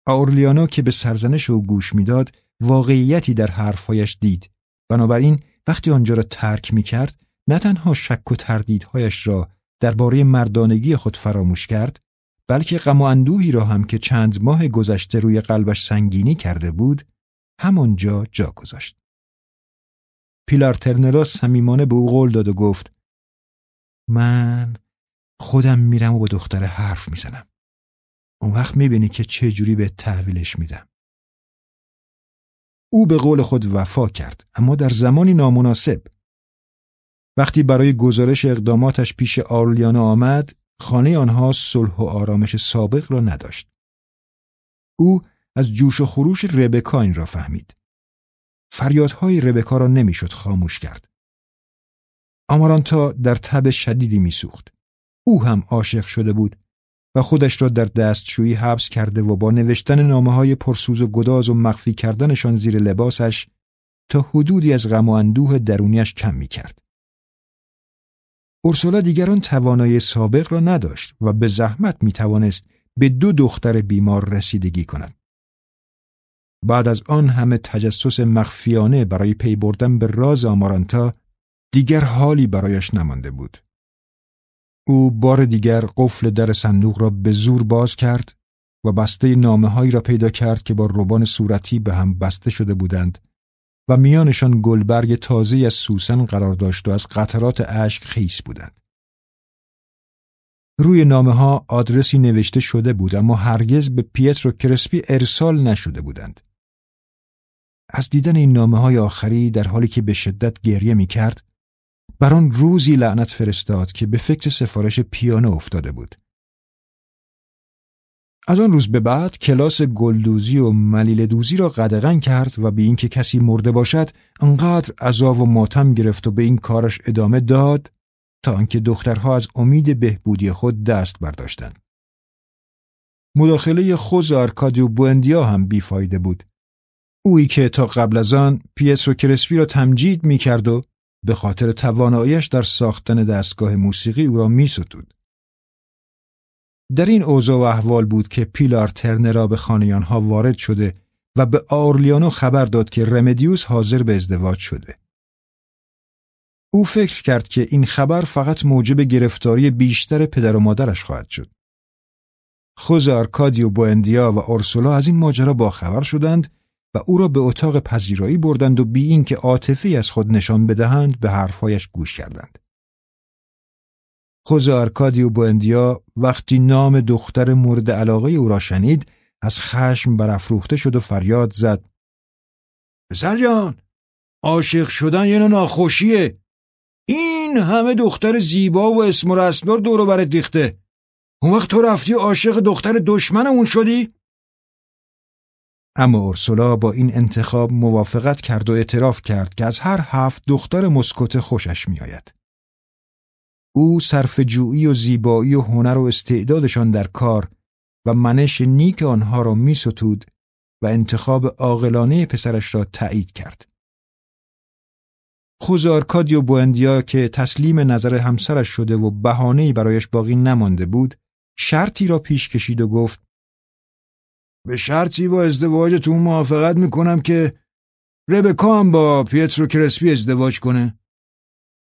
آورلیانو 0.05 0.67
که 0.67 0.81
به 0.81 0.91
سرزنش 0.91 1.49
او 1.49 1.63
گوش 1.63 1.95
می‌داد 1.95 2.31
واقعیتی 2.61 3.33
در 3.33 3.51
حرفهایش 3.51 4.17
دید 4.21 4.49
بنابراین 4.89 5.39
وقتی 5.67 5.91
آنجا 5.91 6.13
را 6.13 6.23
ترک 6.23 6.73
می 6.73 6.83
کرد 6.83 7.23
نه 7.49 7.59
تنها 7.59 7.93
شک 7.93 8.31
و 8.31 8.35
تردیدهایش 8.35 9.27
را 9.27 9.49
درباره 9.79 10.23
مردانگی 10.23 10.95
خود 10.95 11.17
فراموش 11.17 11.67
کرد 11.67 11.99
بلکه 12.47 12.77
غم 12.77 13.01
و 13.01 13.03
اندوهی 13.03 13.51
را 13.51 13.65
هم 13.65 13.83
که 13.83 13.97
چند 13.97 14.43
ماه 14.43 14.67
گذشته 14.67 15.19
روی 15.19 15.41
قلبش 15.41 15.85
سنگینی 15.85 16.35
کرده 16.35 16.71
بود 16.71 17.05
همانجا 17.59 18.25
جا 18.31 18.53
گذاشت. 18.55 18.97
پیلار 20.49 20.73
ترنرا 20.73 21.23
صمیمانه 21.23 21.85
به 21.85 21.95
او 21.95 22.09
قول 22.09 22.31
داد 22.31 22.47
و 22.47 22.53
گفت 22.53 22.91
من 24.09 24.73
خودم 25.41 25.79
میرم 25.79 26.13
و 26.13 26.19
با 26.19 26.25
دختر 26.27 26.63
حرف 26.63 27.09
می‌زنم. 27.09 27.47
اون 28.43 28.53
وقت 28.53 28.77
می‌بینی 28.77 29.09
که 29.09 29.23
چه 29.23 29.51
جوری 29.51 29.75
به 29.75 29.89
تحویلش 29.89 30.59
میدم. 30.59 30.87
او 32.93 33.07
به 33.07 33.17
قول 33.17 33.41
خود 33.41 33.65
وفا 33.65 34.07
کرد 34.07 34.47
اما 34.55 34.75
در 34.75 34.89
زمانی 34.89 35.33
نامناسب. 35.33 36.07
وقتی 37.37 37.63
برای 37.63 37.93
گزارش 37.93 38.45
اقداماتش 38.45 39.13
پیش 39.13 39.39
آرلیانا 39.39 40.03
آمد 40.03 40.49
خانه 40.79 41.17
آنها 41.17 41.51
صلح 41.51 41.95
و 41.95 42.03
آرامش 42.03 42.55
سابق 42.55 43.11
را 43.11 43.19
نداشت. 43.19 43.69
او 44.99 45.21
از 45.55 45.73
جوش 45.73 46.01
و 46.01 46.05
خروش 46.05 46.45
ربکا 46.45 47.01
این 47.01 47.13
را 47.13 47.25
فهمید. 47.25 47.75
فریادهای 48.71 49.41
ربکا 49.41 49.77
را 49.77 49.87
نمی‌شد 49.87 50.33
خاموش 50.33 50.79
کرد. 50.79 51.07
آمارانتا 52.49 53.11
در 53.11 53.35
تب 53.35 53.69
شدیدی 53.69 54.19
میسوخت. 54.19 54.73
او 55.27 55.43
هم 55.43 55.63
عاشق 55.67 56.05
شده 56.05 56.33
بود 56.33 56.62
و 57.15 57.21
خودش 57.21 57.61
را 57.61 57.69
در 57.69 57.85
دستشویی 57.85 58.53
حبس 58.53 58.89
کرده 58.89 59.21
و 59.21 59.35
با 59.35 59.51
نوشتن 59.51 60.07
نامه 60.07 60.33
های 60.33 60.55
پرسوز 60.55 61.01
و 61.01 61.07
گداز 61.07 61.49
و 61.49 61.53
مخفی 61.53 61.93
کردنشان 61.93 62.55
زیر 62.55 62.77
لباسش 62.77 63.47
تا 64.09 64.21
حدودی 64.21 64.73
از 64.73 64.89
غم 64.89 65.09
و 65.09 65.11
اندوه 65.11 65.59
درونیش 65.59 66.13
کم 66.13 66.35
می 66.35 66.47
کرد. 66.47 66.79
اورسولا 68.65 69.01
دیگران 69.01 69.41
توانایی 69.41 69.99
سابق 69.99 70.53
را 70.53 70.59
نداشت 70.59 71.15
و 71.21 71.33
به 71.33 71.47
زحمت 71.47 72.03
می 72.03 72.11
توانست 72.11 72.65
به 72.97 73.09
دو 73.09 73.31
دختر 73.31 73.81
بیمار 73.81 74.29
رسیدگی 74.29 74.85
کند. 74.85 75.15
بعد 76.65 76.87
از 76.87 77.01
آن 77.07 77.29
همه 77.29 77.57
تجسس 77.57 78.19
مخفیانه 78.19 79.05
برای 79.05 79.33
پی 79.33 79.55
بردن 79.55 79.99
به 79.99 80.07
راز 80.07 80.45
آمارانتا 80.45 81.11
دیگر 81.73 82.03
حالی 82.03 82.47
برایش 82.47 82.93
نمانده 82.93 83.31
بود. 83.31 83.57
او 84.87 85.11
بار 85.11 85.45
دیگر 85.45 85.85
قفل 85.97 86.29
در 86.29 86.53
صندوق 86.53 87.01
را 87.01 87.09
به 87.09 87.31
زور 87.31 87.63
باز 87.63 87.95
کرد 87.95 88.35
و 88.85 88.91
بسته 88.91 89.35
نامه 89.35 89.67
هایی 89.67 89.91
را 89.91 90.01
پیدا 90.01 90.29
کرد 90.29 90.63
که 90.63 90.73
با 90.73 90.85
روبان 90.85 91.25
صورتی 91.25 91.79
به 91.79 91.93
هم 91.93 92.19
بسته 92.19 92.49
شده 92.49 92.73
بودند 92.73 93.17
و 93.89 93.97
میانشان 93.97 94.59
گلبرگ 94.63 95.15
تازه 95.15 95.57
از 95.57 95.73
سوسن 95.73 96.25
قرار 96.25 96.53
داشت 96.53 96.87
و 96.87 96.91
از 96.91 97.07
قطرات 97.07 97.61
اشک 97.61 98.03
خیس 98.03 98.41
بودند. 98.41 98.79
روی 100.79 101.05
نامه 101.05 101.33
ها 101.33 101.65
آدرسی 101.67 102.17
نوشته 102.17 102.59
شده 102.59 102.93
بود 102.93 103.15
اما 103.15 103.35
هرگز 103.35 103.89
به 103.89 104.01
پیترو 104.01 104.51
کرسپی 104.51 105.01
ارسال 105.09 105.63
نشده 105.63 106.01
بودند. 106.01 106.39
از 107.89 108.09
دیدن 108.09 108.35
این 108.35 108.51
نامه 108.51 108.79
های 108.79 108.97
آخری 108.97 109.51
در 109.51 109.67
حالی 109.67 109.87
که 109.87 110.01
به 110.01 110.13
شدت 110.13 110.61
گریه 110.61 110.93
می 110.93 111.05
کرد 111.05 111.43
بر 112.23 112.33
آن 112.33 112.51
روزی 112.51 112.95
لعنت 112.95 113.29
فرستاد 113.29 113.91
که 113.91 114.05
به 114.05 114.17
فکر 114.17 114.49
سفارش 114.49 114.99
پیانو 114.99 115.51
افتاده 115.51 115.91
بود. 115.91 116.15
از 118.47 118.59
آن 118.59 118.71
روز 118.71 118.91
به 118.91 118.99
بعد 118.99 119.37
کلاس 119.37 119.81
گلدوزی 119.81 120.57
و 120.57 120.71
ملیل 120.71 121.25
دوزی 121.25 121.57
را 121.57 121.69
قدغن 121.69 122.19
کرد 122.19 122.59
و 122.59 122.71
به 122.71 122.81
اینکه 122.81 123.07
کسی 123.07 123.39
مرده 123.39 123.71
باشد 123.71 124.09
انقدر 124.41 124.93
عذاب 125.01 125.39
و 125.39 125.45
ماتم 125.45 125.93
گرفت 125.93 126.27
و 126.27 126.31
به 126.31 126.43
این 126.43 126.57
کارش 126.57 127.01
ادامه 127.05 127.39
داد 127.39 127.91
تا 128.45 128.53
آنکه 128.53 128.79
دخترها 128.79 129.35
از 129.35 129.47
امید 129.55 129.99
بهبودی 129.99 130.51
خود 130.51 130.83
دست 130.83 131.19
برداشتند. 131.19 131.79
مداخله 133.35 133.95
خوز 133.95 134.31
آرکادیو 134.31 134.87
بوندیا 134.87 135.43
هم 135.43 135.67
بیفایده 135.67 136.19
بود. 136.19 136.43
اویی 137.25 137.47
که 137.47 137.69
تا 137.69 137.87
قبل 137.87 138.17
از 138.17 138.33
آن 138.33 138.61
پیترو 138.75 139.13
کرسپی 139.13 139.57
را 139.57 139.65
تمجید 139.65 140.23
می 140.23 140.37
کرد 140.37 140.67
و 140.67 140.83
به 141.23 141.35
خاطر 141.35 141.71
تواناییش 141.71 142.47
در 142.47 142.61
ساختن 142.61 143.23
دستگاه 143.23 143.75
موسیقی 143.75 144.25
او 144.25 144.37
را 144.37 144.47
می 144.47 144.67
ستود. 144.67 145.13
در 146.95 147.05
این 147.05 147.23
اوضاع 147.23 147.57
و 147.57 147.61
احوال 147.61 148.05
بود 148.05 148.27
که 148.27 148.45
پیلار 148.45 148.87
ترنرا 148.87 149.47
به 149.47 149.57
خانه 149.57 149.95
آنها 149.95 150.21
وارد 150.21 150.57
شده 150.57 150.95
و 151.35 151.45
به 151.45 151.65
آرلیانو 151.69 152.29
خبر 152.29 152.65
داد 152.65 152.89
که 152.89 153.05
رمدیوس 153.05 153.65
حاضر 153.65 154.03
به 154.03 154.15
ازدواج 154.15 154.57
شده. 154.57 154.95
او 156.73 156.83
فکر 156.83 157.23
کرد 157.23 157.47
که 157.47 157.67
این 157.69 157.85
خبر 157.85 158.21
فقط 158.21 158.65
موجب 158.65 159.01
گرفتاری 159.01 159.71
بیشتر 159.71 160.25
پدر 160.25 160.55
و 160.55 160.59
مادرش 160.59 161.03
خواهد 161.03 161.29
شد. 161.29 161.49
خوزه 162.77 163.07
آرکادیو 163.07 163.69
بوئندیا 163.69 164.31
و 164.31 164.39
اورسولا 164.39 164.95
از 164.95 165.07
این 165.07 165.17
ماجرا 165.17 165.53
باخبر 165.53 166.01
شدند 166.01 166.55
و 166.95 166.99
او 167.05 167.17
را 167.17 167.27
به 167.27 167.39
اتاق 167.39 167.79
پذیرایی 167.79 168.37
بردند 168.37 168.79
و 168.79 168.85
بی 168.85 169.07
اینکه 169.09 169.35
عاطفی 169.35 169.97
از 169.97 170.11
خود 170.11 170.31
نشان 170.31 170.67
بدهند 170.67 171.19
به 171.19 171.29
حرفهایش 171.29 171.87
گوش 171.87 172.17
کردند. 172.17 172.59
خوزه 174.47 174.69
آرکادیو 174.69 175.29
بوئندیا 175.29 176.03
وقتی 176.15 176.59
نام 176.59 177.01
دختر 177.01 177.53
مورد 177.53 177.91
علاقه 177.91 178.31
او 178.31 178.49
را 178.49 178.59
شنید 178.59 179.05
از 179.41 179.61
خشم 179.61 180.17
برافروخته 180.17 180.75
شد 180.75 180.95
و 180.95 180.99
فریاد 180.99 181.53
زد 181.53 181.85
پسر 183.11 183.37
جان 183.37 183.77
عاشق 184.43 184.87
شدن 184.87 185.27
یه 185.27 185.39
ناخوشیه 185.39 186.37
این 187.07 187.57
همه 187.57 187.93
دختر 187.93 188.39
زیبا 188.39 188.91
و 188.91 189.03
اسم 189.03 189.31
و 189.31 189.35
رسمدار 189.35 189.77
دورو 189.77 190.05
برت 190.05 190.35
ریخته 190.35 190.75
اون 191.41 191.53
وقت 191.53 191.69
تو 191.69 191.81
رفتی 191.81 192.13
عاشق 192.13 192.59
دختر 192.59 193.01
دشمنمون 193.05 193.65
شدی؟ 193.65 194.13
اما 195.95 196.17
اورسولا 196.17 196.75
با 196.75 196.91
این 196.91 197.15
انتخاب 197.15 197.71
موافقت 197.71 198.41
کرد 198.41 198.69
و 198.69 198.73
اعتراف 198.73 199.21
کرد 199.21 199.55
که 199.55 199.65
از 199.65 199.79
هر 199.79 199.99
هفت 200.01 200.43
دختر 200.47 200.87
مسکوت 200.87 201.39
خوشش 201.39 201.89
میآید. 201.89 202.33
او 203.75 203.99
صرف 203.99 204.39
جویی 204.39 204.87
و 204.87 204.93
زیبایی 204.93 205.55
و 205.55 205.61
هنر 205.61 205.97
و 205.97 206.03
استعدادشان 206.03 206.91
در 206.91 207.07
کار 207.07 207.49
و 208.07 208.13
منش 208.13 208.61
نیک 208.61 209.03
آنها 209.03 209.41
را 209.41 209.55
می 209.55 209.75
ستود 209.75 210.25
و 210.83 210.87
انتخاب 210.87 211.45
عاقلانه 211.45 212.25
پسرش 212.25 212.75
را 212.75 212.85
تایید 212.85 213.31
کرد. 213.31 213.67
خوزارکادیو 215.61 216.41
بوندیا 216.41 217.01
که 217.01 217.27
تسلیم 217.27 217.79
نظر 217.91 218.15
همسرش 218.15 218.67
شده 218.67 218.95
و 218.95 219.11
بهانه‌ای 219.11 219.73
برایش 219.73 220.07
باقی 220.07 220.35
نمانده 220.35 220.85
بود، 220.85 221.15
شرطی 221.59 222.07
را 222.07 222.19
پیش 222.19 222.49
کشید 222.49 222.81
و 222.81 222.87
گفت 222.87 223.21
به 224.67 224.75
شرطی 224.75 225.27
با 225.27 225.43
ازدواجتون 225.43 226.19
موافقت 226.19 226.75
می‌کنم 226.75 227.21
که 227.21 227.53
ربکا 228.29 228.79
هم 228.79 228.91
با 228.91 229.23
پیترو 229.23 229.67
کرسپی 229.67 230.11
ازدواج 230.11 230.59
کنه. 230.59 230.99